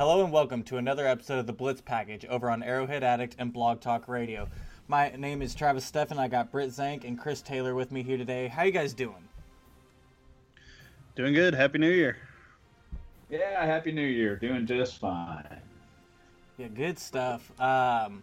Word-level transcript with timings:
Hello 0.00 0.24
and 0.24 0.32
welcome 0.32 0.62
to 0.62 0.78
another 0.78 1.06
episode 1.06 1.40
of 1.40 1.46
the 1.46 1.52
Blitz 1.52 1.82
Package 1.82 2.24
over 2.24 2.50
on 2.50 2.62
Arrowhead 2.62 3.04
Addict 3.04 3.36
and 3.38 3.52
Blog 3.52 3.82
Talk 3.82 4.08
Radio. 4.08 4.48
My 4.88 5.10
name 5.10 5.42
is 5.42 5.54
Travis 5.54 5.90
Steffen. 5.90 6.16
I 6.16 6.26
got 6.26 6.50
Britt 6.50 6.72
Zank 6.72 7.04
and 7.04 7.18
Chris 7.18 7.42
Taylor 7.42 7.74
with 7.74 7.92
me 7.92 8.02
here 8.02 8.16
today. 8.16 8.48
How 8.48 8.62
you 8.62 8.72
guys 8.72 8.94
doing? 8.94 9.28
Doing 11.16 11.34
good. 11.34 11.52
Happy 11.52 11.76
New 11.76 11.90
Year. 11.90 12.16
Yeah, 13.28 13.66
Happy 13.66 13.92
New 13.92 14.06
Year. 14.06 14.36
Doing 14.36 14.64
just 14.64 14.98
fine. 14.98 15.44
Yeah, 16.56 16.68
good 16.68 16.98
stuff. 16.98 17.52
Um, 17.60 18.22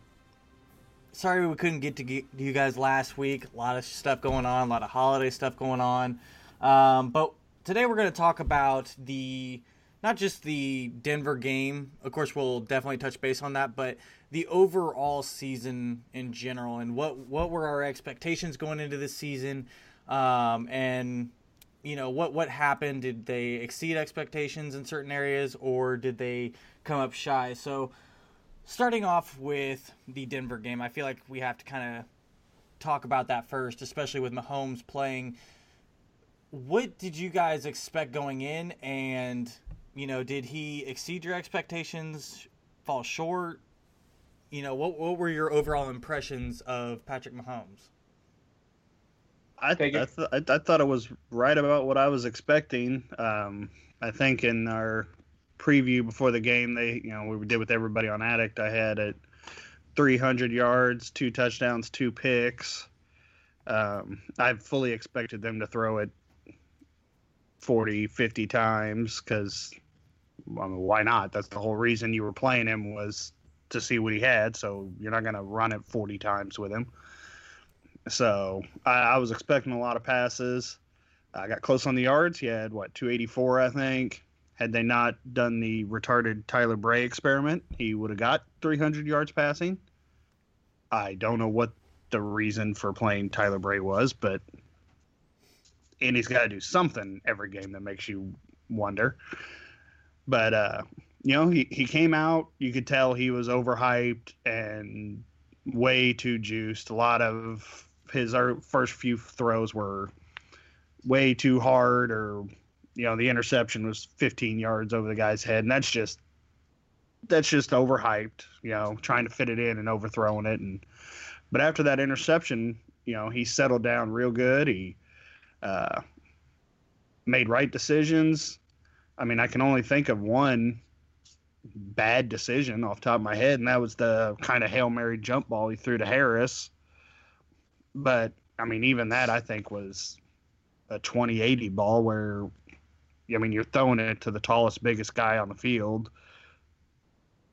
sorry 1.11 1.45
we 1.45 1.53
couldn't 1.53 1.81
get 1.81 1.98
to 1.98 2.03
get 2.03 2.25
you 2.36 2.53
guys 2.53 2.75
last 2.75 3.20
week. 3.20 3.45
A 3.53 3.55
lot 3.55 3.78
of 3.78 3.86
stuff 3.86 4.20
going 4.20 4.48
on, 4.48 4.67
a 4.67 4.70
lot 4.72 4.81
of 4.81 4.89
holiday 4.89 5.30
stuff 5.30 5.55
going 5.55 5.81
on. 5.81 6.20
Um, 6.59 7.11
but 7.11 7.33
today 7.66 7.86
we're 7.86 7.98
going 7.98 8.11
to 8.11 8.17
talk 8.17 8.39
about 8.39 8.95
the 8.98 9.61
not 10.08 10.16
just 10.16 10.44
the 10.44 10.90
Denver 11.02 11.36
game. 11.36 11.92
Of 12.02 12.14
course, 12.14 12.34
we'll 12.34 12.62
definitely 12.62 12.98
touch 12.98 13.20
base 13.20 13.42
on 13.42 13.52
that, 13.54 13.76
but 13.76 13.98
the 14.32 14.48
overall 14.48 15.22
season 15.22 16.06
in 16.14 16.32
general 16.32 16.80
and 16.80 16.96
what 16.96 17.18
what 17.18 17.52
were 17.52 17.68
our 17.68 17.84
expectations 17.84 18.56
going 18.56 18.80
into 18.80 18.96
this 18.96 19.14
season, 19.14 19.68
um, 20.08 20.70
and 20.72 21.30
you 21.84 21.98
know 21.98 22.10
what 22.10 22.32
what 22.32 22.48
happened? 22.48 23.02
Did 23.02 23.26
they 23.26 23.56
exceed 23.56 23.98
expectations 23.98 24.76
in 24.76 24.86
certain 24.86 25.12
areas, 25.12 25.58
or 25.60 25.98
did 25.98 26.18
they 26.18 26.54
come 26.86 27.02
up 27.02 27.12
shy? 27.12 27.52
So, 27.52 27.92
starting 28.64 29.04
off 29.04 29.38
with 29.38 29.92
the 30.08 30.26
Denver 30.26 30.58
game, 30.58 30.80
I 30.80 30.88
feel 30.88 31.04
like 31.04 31.18
we 31.28 31.42
have 31.42 31.58
to 31.58 31.66
kind 31.66 31.98
of 31.98 32.06
talk 32.80 33.04
about 33.04 33.28
that 33.28 33.50
first, 33.50 33.82
especially 33.82 34.22
with 34.22 34.32
Mahomes 34.32 34.88
playing. 34.88 35.36
What 36.52 36.98
did 36.98 37.18
you 37.18 37.30
guys 37.30 37.66
expect 37.66 38.14
going 38.14 38.40
in, 38.40 38.72
and 38.82 39.52
you 39.98 40.08
know, 40.08 40.23
did 40.23 40.45
he 40.45 40.86
exceed 40.86 41.26
your 41.26 41.34
expectations? 41.34 42.48
Fall 42.84 43.03
short? 43.03 43.59
You 44.52 44.61
know, 44.61 44.76
what 44.76 44.98
what 44.99 45.17
were 45.17 45.30
your 45.30 45.52
overall 45.52 45.89
impressions 45.89 46.61
of 46.61 47.05
Patrick 47.05 47.36
Mahomes? 47.36 47.89
I 49.60 49.72
I, 49.72 49.76
th- 49.76 49.99
I, 50.32 50.44
I, 50.48 50.58
thought 50.60 50.82
it 50.82 50.88
was 50.88 51.10
right 51.32 51.58
about 51.58 51.88
what 51.88 51.98
I 51.98 52.08
was 52.10 52.26
expecting. 52.26 53.04
Um, 53.17 53.72
I 54.02 54.11
think 54.11 54.44
in 54.44 54.67
our 54.67 55.08
preview 55.58 56.05
before 56.05 56.30
the 56.30 56.39
game, 56.39 56.76
they 56.76 57.02
you 57.04 57.10
know 57.10 57.26
we 57.26 57.45
did 57.48 57.58
with 57.58 57.72
everybody 57.72 58.08
on 58.08 58.22
Addict. 58.22 58.60
I 58.60 58.70
had 58.70 58.99
it 58.99 59.16
300 59.95 60.52
yards, 60.52 61.10
two 61.10 61.32
touchdowns, 61.32 61.89
two 61.89 62.11
picks. 62.11 62.88
Um, 63.66 64.22
I 64.38 64.54
fully 64.54 64.92
expected 64.92 65.42
them 65.42 65.60
to 65.60 65.67
throw 65.67 65.98
it 65.98 66.11
40, 67.60 68.08
50 68.08 68.48
times 68.48 69.20
because 69.20 69.73
I 70.50 70.68
mean, 70.68 70.78
why 70.78 71.04
not? 71.04 71.32
That's 71.32 71.48
the 71.48 71.60
whole 71.60 71.76
reason 71.76 72.14
you 72.14 72.24
were 72.24 72.34
playing 72.34 72.68
him 72.68 72.94
was 72.94 73.34
to 73.70 73.82
see 73.82 74.00
what 74.00 74.14
he 74.14 74.20
had. 74.20 74.56
So 74.56 74.92
you're 75.00 75.12
not 75.12 75.24
going 75.24 75.36
to 75.36 75.42
run 75.42 75.72
it 75.72 75.86
40 75.86 76.18
times 76.18 76.58
with 76.58 76.72
him. 76.72 76.88
So 78.08 78.64
I, 78.86 79.02
I, 79.02 79.18
was 79.18 79.32
expecting 79.32 79.74
a 79.74 79.80
lot 79.80 79.98
of 79.98 80.04
passes. 80.04 80.78
I 81.34 81.48
got 81.48 81.62
close 81.62 81.86
on 81.86 81.96
the 81.96 82.04
yards. 82.04 82.40
He 82.40 82.48
had 82.48 82.72
what 82.72 82.94
284, 82.96 83.60
I 83.60 83.70
think. 83.70 84.24
Had 84.56 84.72
they 84.72 84.82
not 84.82 85.16
done 85.34 85.60
the 85.60 85.84
retarded 85.86 86.44
Tyler 86.48 86.78
Bray 86.78 87.04
experiment, 87.04 87.64
he 87.78 87.94
would 87.94 88.10
have 88.10 88.18
got 88.18 88.44
300 88.62 89.06
yards 89.06 89.32
passing. 89.32 89.78
I 90.92 91.16
don't 91.16 91.38
know 91.38 91.50
what 91.50 91.74
the 92.10 92.22
reason 92.22 92.74
for 92.74 92.94
playing 92.94 93.30
Tyler 93.30 93.60
Bray 93.60 93.80
was, 93.80 94.14
but 94.14 94.42
and 96.02 96.16
he's 96.16 96.28
got 96.28 96.44
to 96.44 96.50
do 96.50 96.60
something 96.60 97.22
every 97.26 97.50
game 97.50 97.72
that 97.74 97.82
makes 97.82 98.08
you 98.08 98.34
wonder. 98.70 99.18
But 100.27 100.54
uh, 100.54 100.82
you 101.23 101.33
know, 101.33 101.49
he, 101.49 101.67
he 101.71 101.86
came 101.86 102.14
out, 102.14 102.49
you 102.60 102.71
could 102.71 102.88
tell 102.88 103.14
he 103.14 103.32
was 103.32 103.48
overhyped 103.48 104.33
and 104.45 105.23
way 105.65 106.14
too 106.14 106.38
juiced. 106.38 106.89
A 106.89 106.95
lot 106.95 107.21
of 107.21 107.88
his 108.11 108.36
first 108.61 108.93
few 108.93 109.17
throws 109.17 109.73
were 109.73 110.10
way 111.05 111.33
too 111.33 111.60
hard 111.60 112.11
or 112.11 112.45
you 112.95 113.04
know, 113.04 113.16
the 113.16 113.30
interception 113.30 113.86
was 113.86 114.08
15 114.17 114.58
yards 114.58 114.93
over 114.93 115.08
the 115.08 115.16
guy's 115.16 115.43
head 115.43 115.64
and 115.64 115.71
that's 115.71 115.92
just 115.92 116.20
that's 117.27 117.49
just 117.49 117.71
overhyped, 117.71 118.45
you 118.64 118.71
know, 118.71 118.98
trying 119.02 119.26
to 119.26 119.30
fit 119.30 119.49
it 119.49 119.60
in 119.60 119.77
and 119.77 119.89
overthrowing 119.89 120.45
it 120.45 120.60
and 120.60 120.86
but 121.52 121.61
after 121.61 121.83
that 121.83 121.99
interception, 121.99 122.77
you 123.05 123.14
know, 123.14 123.30
he 123.30 123.45
settled 123.45 123.83
down 123.83 124.11
real 124.11 124.32
good. 124.32 124.67
He 124.67 124.98
uh, 125.64 126.02
made 127.26 127.49
right 127.49 127.71
decisions. 127.71 128.60
I 129.18 129.25
mean, 129.25 129.39
I 129.39 129.48
can 129.48 129.62
only 129.62 129.81
think 129.81 130.10
of 130.10 130.22
one 130.22 130.80
bad 131.75 132.30
decision 132.30 132.83
off 132.83 133.01
top 133.01 133.16
of 133.16 133.22
my 133.22 133.36
head, 133.36 133.60
and 133.60 133.68
that 133.68 133.81
was 133.81 133.95
the 133.95 134.36
kind 134.42 134.63
of 134.63 134.69
hail 134.69 134.89
mary 134.89 135.18
jump 135.18 135.50
ball 135.50 135.69
he 135.69 135.75
threw 135.75 135.98
to 135.98 136.06
Harris. 136.06 136.69
But 137.95 138.31
I 138.60 138.66
mean, 138.66 138.83
even 138.83 139.10
that 139.10 139.30
I 139.30 139.39
think 139.39 139.72
was 139.72 140.18
a 140.89 141.00
20-80 141.00 141.74
ball 141.75 142.04
where, 142.04 142.50
I 143.33 143.38
mean, 143.38 143.51
you're 143.51 143.63
throwing 143.63 144.00
it 144.00 144.22
to 144.22 144.31
the 144.31 144.39
tallest, 144.39 144.81
biggest 144.81 145.13
guy 145.13 145.38
on 145.38 145.50
the 145.50 145.56
field. 145.56 146.10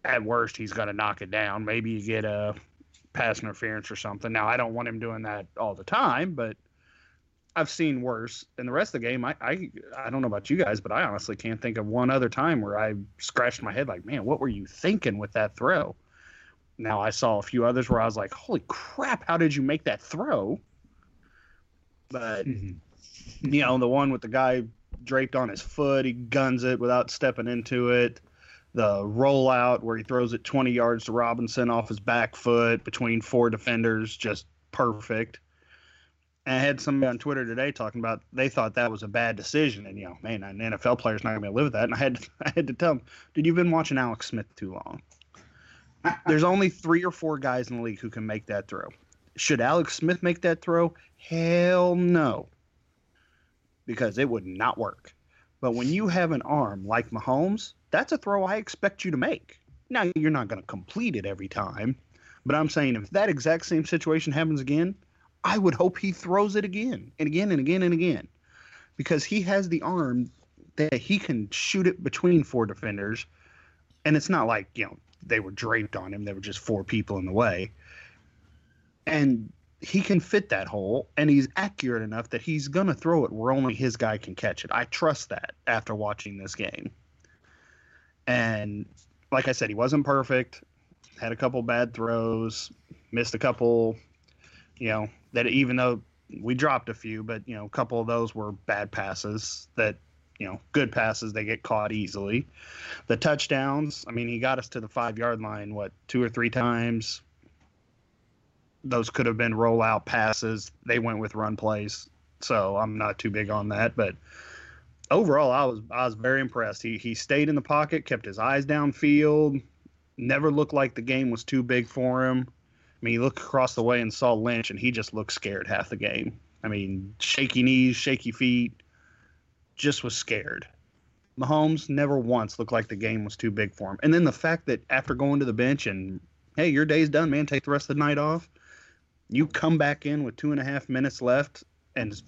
At 0.04 0.22
worst, 0.22 0.56
he's 0.56 0.72
going 0.72 0.88
to 0.88 0.92
knock 0.92 1.22
it 1.22 1.30
down. 1.30 1.64
Maybe 1.64 1.90
you 1.90 2.02
get 2.02 2.24
a 2.24 2.54
pass 3.14 3.42
interference 3.42 3.90
or 3.90 3.96
something. 3.96 4.30
Now, 4.30 4.46
I 4.46 4.56
don't 4.56 4.74
want 4.74 4.86
him 4.86 4.98
doing 4.98 5.22
that 5.22 5.46
all 5.58 5.74
the 5.74 5.84
time, 5.84 6.34
but 6.34 6.56
I've 7.56 7.70
seen 7.70 8.02
worse. 8.02 8.44
In 8.58 8.66
the 8.66 8.72
rest 8.72 8.94
of 8.94 9.00
the 9.00 9.08
game, 9.08 9.24
I, 9.24 9.34
I 9.40 9.70
I 9.96 10.10
don't 10.10 10.20
know 10.22 10.26
about 10.26 10.50
you 10.50 10.56
guys, 10.56 10.80
but 10.80 10.90
I 10.90 11.04
honestly 11.04 11.36
can't 11.36 11.60
think 11.60 11.78
of 11.78 11.86
one 11.86 12.10
other 12.10 12.28
time 12.28 12.60
where 12.60 12.78
I 12.78 12.94
scratched 13.18 13.62
my 13.62 13.72
head 13.72 13.86
like, 13.86 14.04
man, 14.04 14.24
what 14.24 14.40
were 14.40 14.48
you 14.48 14.66
thinking 14.66 15.18
with 15.18 15.32
that 15.32 15.56
throw? 15.56 15.94
Now 16.78 17.00
I 17.00 17.10
saw 17.10 17.38
a 17.38 17.42
few 17.42 17.64
others 17.64 17.88
where 17.88 18.00
I 18.00 18.04
was 18.04 18.16
like, 18.16 18.34
holy 18.34 18.62
crap, 18.66 19.24
how 19.28 19.36
did 19.36 19.54
you 19.54 19.62
make 19.62 19.84
that 19.84 20.02
throw? 20.02 20.58
But 22.08 22.46
mm-hmm. 22.46 23.54
you 23.54 23.60
know, 23.60 23.78
the 23.78 23.88
one 23.88 24.10
with 24.10 24.22
the 24.22 24.28
guy 24.28 24.64
draped 25.04 25.36
on 25.36 25.48
his 25.48 25.62
foot, 25.62 26.04
he 26.04 26.12
guns 26.12 26.64
it 26.64 26.80
without 26.80 27.10
stepping 27.10 27.46
into 27.46 27.90
it. 27.90 28.20
The 28.74 29.04
rollout 29.04 29.84
where 29.84 29.96
he 29.96 30.02
throws 30.02 30.32
it 30.32 30.42
20 30.42 30.72
yards 30.72 31.04
to 31.04 31.12
Robinson 31.12 31.70
off 31.70 31.88
his 31.88 32.00
back 32.00 32.34
foot 32.34 32.82
between 32.82 33.20
four 33.20 33.48
defenders, 33.48 34.16
just 34.16 34.46
perfect 34.72 35.38
and 35.38 35.43
I 36.46 36.58
had 36.58 36.80
somebody 36.80 37.08
on 37.08 37.18
Twitter 37.18 37.46
today 37.46 37.72
talking 37.72 38.00
about 38.00 38.22
they 38.32 38.50
thought 38.50 38.74
that 38.74 38.90
was 38.90 39.02
a 39.02 39.08
bad 39.08 39.36
decision, 39.36 39.86
and 39.86 39.98
you 39.98 40.04
know, 40.04 40.18
man, 40.22 40.42
an 40.42 40.58
NFL 40.58 40.98
player's 40.98 41.24
not 41.24 41.30
gonna 41.34 41.46
to 41.46 41.52
live 41.52 41.64
with 41.64 41.72
that. 41.72 41.84
And 41.84 41.94
I 41.94 41.98
had 41.98 42.18
I 42.42 42.52
had 42.54 42.66
to 42.66 42.74
tell 42.74 42.92
him, 42.92 43.02
dude, 43.32 43.46
you've 43.46 43.56
been 43.56 43.70
watching 43.70 43.98
Alex 43.98 44.26
Smith 44.26 44.54
too 44.56 44.72
long. 44.72 45.00
There's 46.26 46.44
only 46.44 46.68
three 46.68 47.02
or 47.02 47.10
four 47.10 47.38
guys 47.38 47.70
in 47.70 47.78
the 47.78 47.82
league 47.82 47.98
who 47.98 48.10
can 48.10 48.26
make 48.26 48.44
that 48.46 48.68
throw. 48.68 48.88
Should 49.36 49.62
Alex 49.62 49.94
Smith 49.94 50.22
make 50.22 50.42
that 50.42 50.60
throw? 50.60 50.92
Hell 51.16 51.94
no, 51.96 52.48
because 53.86 54.18
it 54.18 54.28
would 54.28 54.46
not 54.46 54.76
work. 54.76 55.14
But 55.62 55.74
when 55.74 55.88
you 55.88 56.08
have 56.08 56.32
an 56.32 56.42
arm 56.42 56.86
like 56.86 57.10
Mahomes, 57.10 57.72
that's 57.90 58.12
a 58.12 58.18
throw 58.18 58.44
I 58.44 58.56
expect 58.56 59.02
you 59.02 59.10
to 59.10 59.16
make. 59.16 59.58
Now 59.88 60.10
you're 60.14 60.30
not 60.30 60.48
going 60.48 60.60
to 60.60 60.66
complete 60.66 61.16
it 61.16 61.24
every 61.24 61.48
time, 61.48 61.96
but 62.44 62.54
I'm 62.54 62.68
saying 62.68 62.96
if 62.96 63.08
that 63.10 63.30
exact 63.30 63.64
same 63.64 63.86
situation 63.86 64.32
happens 64.32 64.60
again, 64.60 64.94
I 65.44 65.58
would 65.58 65.74
hope 65.74 65.98
he 65.98 66.10
throws 66.10 66.56
it 66.56 66.64
again 66.64 67.12
and 67.18 67.26
again 67.26 67.52
and 67.52 67.60
again 67.60 67.82
and 67.82 67.92
again. 67.94 68.28
because 68.96 69.24
he 69.24 69.42
has 69.42 69.68
the 69.68 69.82
arm 69.82 70.30
that 70.76 70.94
he 70.94 71.18
can 71.18 71.48
shoot 71.50 71.86
it 71.86 72.02
between 72.02 72.44
four 72.44 72.66
defenders. 72.66 73.26
And 74.04 74.16
it's 74.16 74.28
not 74.28 74.46
like, 74.46 74.68
you 74.74 74.86
know, 74.86 74.98
they 75.26 75.40
were 75.40 75.50
draped 75.50 75.96
on 75.96 76.12
him, 76.12 76.24
there 76.24 76.34
were 76.34 76.40
just 76.40 76.58
four 76.58 76.84
people 76.84 77.18
in 77.18 77.26
the 77.26 77.32
way. 77.32 77.72
And 79.06 79.52
he 79.80 80.00
can 80.00 80.20
fit 80.20 80.48
that 80.48 80.66
hole 80.66 81.08
and 81.16 81.28
he's 81.28 81.48
accurate 81.56 82.02
enough 82.02 82.30
that 82.30 82.40
he's 82.40 82.68
going 82.68 82.86
to 82.86 82.94
throw 82.94 83.24
it 83.24 83.32
where 83.32 83.52
only 83.52 83.74
his 83.74 83.96
guy 83.96 84.16
can 84.16 84.34
catch 84.34 84.64
it. 84.64 84.70
I 84.72 84.84
trust 84.84 85.28
that 85.28 85.52
after 85.66 85.94
watching 85.94 86.38
this 86.38 86.54
game. 86.54 86.90
And 88.26 88.86
like 89.30 89.48
I 89.48 89.52
said, 89.52 89.68
he 89.68 89.74
wasn't 89.74 90.06
perfect, 90.06 90.62
had 91.20 91.32
a 91.32 91.36
couple 91.36 91.60
bad 91.62 91.92
throws, 91.92 92.72
missed 93.12 93.34
a 93.34 93.38
couple, 93.38 93.96
you 94.78 94.88
know, 94.88 95.08
that 95.34 95.46
even 95.46 95.76
though 95.76 96.00
we 96.40 96.54
dropped 96.54 96.88
a 96.88 96.94
few, 96.94 97.22
but, 97.22 97.42
you 97.46 97.54
know, 97.54 97.66
a 97.66 97.68
couple 97.68 98.00
of 98.00 98.06
those 98.06 98.34
were 98.34 98.52
bad 98.52 98.90
passes 98.90 99.68
that, 99.76 99.96
you 100.38 100.46
know, 100.46 100.58
good 100.72 100.90
passes, 100.90 101.32
they 101.32 101.44
get 101.44 101.62
caught 101.62 101.92
easily. 101.92 102.46
The 103.06 103.16
touchdowns, 103.16 104.04
I 104.08 104.12
mean, 104.12 104.28
he 104.28 104.38
got 104.38 104.58
us 104.58 104.68
to 104.70 104.80
the 104.80 104.88
five 104.88 105.18
yard 105.18 105.40
line, 105.40 105.74
what, 105.74 105.92
two 106.08 106.22
or 106.22 106.28
three 106.28 106.50
times, 106.50 107.20
those 108.84 109.10
could 109.10 109.26
have 109.26 109.36
been 109.36 109.52
rollout 109.52 110.04
passes. 110.04 110.70
They 110.86 110.98
went 110.98 111.18
with 111.18 111.34
run 111.34 111.56
plays, 111.56 112.08
so 112.40 112.76
I'm 112.76 112.98
not 112.98 113.18
too 113.18 113.30
big 113.30 113.50
on 113.50 113.68
that. 113.70 113.96
But 113.96 114.14
overall, 115.10 115.50
I 115.50 115.64
was 115.64 115.80
I 115.90 116.04
was 116.04 116.14
very 116.14 116.40
impressed. 116.40 116.82
He 116.82 116.98
he 116.98 117.14
stayed 117.14 117.48
in 117.48 117.54
the 117.54 117.62
pocket, 117.62 118.04
kept 118.04 118.26
his 118.26 118.38
eyes 118.38 118.66
downfield, 118.66 119.62
never 120.18 120.50
looked 120.50 120.74
like 120.74 120.94
the 120.94 121.02
game 121.02 121.30
was 121.30 121.44
too 121.44 121.62
big 121.62 121.88
for 121.88 122.26
him. 122.26 122.46
I 123.04 123.06
mean, 123.06 123.12
he 123.12 123.18
looked 123.18 123.38
across 123.38 123.74
the 123.74 123.82
way 123.82 124.00
and 124.00 124.12
saw 124.12 124.32
Lynch, 124.32 124.70
and 124.70 124.78
he 124.78 124.90
just 124.90 125.12
looked 125.12 125.32
scared 125.32 125.66
half 125.66 125.90
the 125.90 125.96
game. 125.96 126.40
I 126.62 126.68
mean, 126.68 127.14
shaky 127.18 127.62
knees, 127.62 127.96
shaky 127.96 128.32
feet, 128.32 128.82
just 129.76 130.02
was 130.02 130.16
scared. 130.16 130.66
Mahomes 131.38 131.90
never 131.90 132.18
once 132.18 132.58
looked 132.58 132.72
like 132.72 132.88
the 132.88 132.96
game 132.96 133.24
was 133.24 133.36
too 133.36 133.50
big 133.50 133.74
for 133.74 133.90
him. 133.90 133.98
And 134.02 134.14
then 134.14 134.24
the 134.24 134.32
fact 134.32 134.66
that 134.66 134.82
after 134.88 135.14
going 135.14 135.40
to 135.40 135.44
the 135.44 135.52
bench 135.52 135.86
and 135.86 136.20
hey, 136.56 136.68
your 136.68 136.86
day's 136.86 137.10
done, 137.10 137.28
man, 137.28 137.44
take 137.44 137.64
the 137.64 137.72
rest 137.72 137.90
of 137.90 137.96
the 137.96 138.00
night 138.00 138.16
off 138.16 138.48
you 139.28 139.46
come 139.46 139.78
back 139.78 140.06
in 140.06 140.24
with 140.24 140.36
two 140.36 140.52
and 140.52 140.60
a 140.60 140.64
half 140.64 140.88
minutes 140.88 141.22
left 141.22 141.64
and 141.96 142.20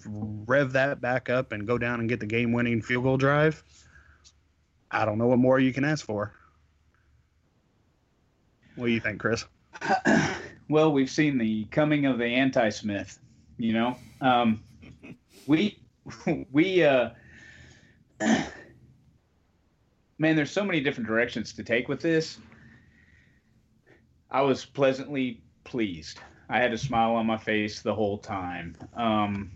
rev 0.47 0.73
that 0.73 1.01
back 1.01 1.29
up 1.29 1.51
and 1.51 1.67
go 1.67 1.77
down 1.77 1.99
and 1.99 2.09
get 2.09 2.19
the 2.19 2.25
game 2.25 2.51
winning 2.51 2.81
field 2.81 3.03
goal 3.03 3.17
drive, 3.17 3.63
I 4.89 5.05
don't 5.05 5.17
know 5.17 5.27
what 5.27 5.39
more 5.39 5.59
you 5.59 5.73
can 5.73 5.83
ask 5.83 6.05
for. 6.05 6.33
What 8.75 8.85
do 8.87 8.91
you 8.91 8.99
think, 8.99 9.19
Chris? 9.19 9.45
well, 10.69 10.91
we've 10.91 11.09
seen 11.09 11.37
the 11.37 11.65
coming 11.65 12.05
of 12.05 12.17
the 12.17 12.25
anti 12.25 12.69
Smith, 12.69 13.19
you 13.57 13.73
know. 13.73 13.95
Um, 14.21 14.61
we, 15.47 15.79
we, 16.51 16.83
uh, 16.83 17.11
man, 18.19 18.51
there's 20.35 20.51
so 20.51 20.63
many 20.63 20.81
different 20.81 21.07
directions 21.07 21.53
to 21.53 21.63
take 21.63 21.87
with 21.87 22.01
this. 22.01 22.37
I 24.29 24.41
was 24.41 24.65
pleasantly 24.65 25.41
pleased 25.63 26.19
I 26.49 26.59
had 26.59 26.73
a 26.73 26.77
smile 26.77 27.15
on 27.15 27.25
my 27.25 27.37
face 27.37 27.81
the 27.81 27.93
whole 27.93 28.17
time. 28.17 28.75
Um, 28.95 29.51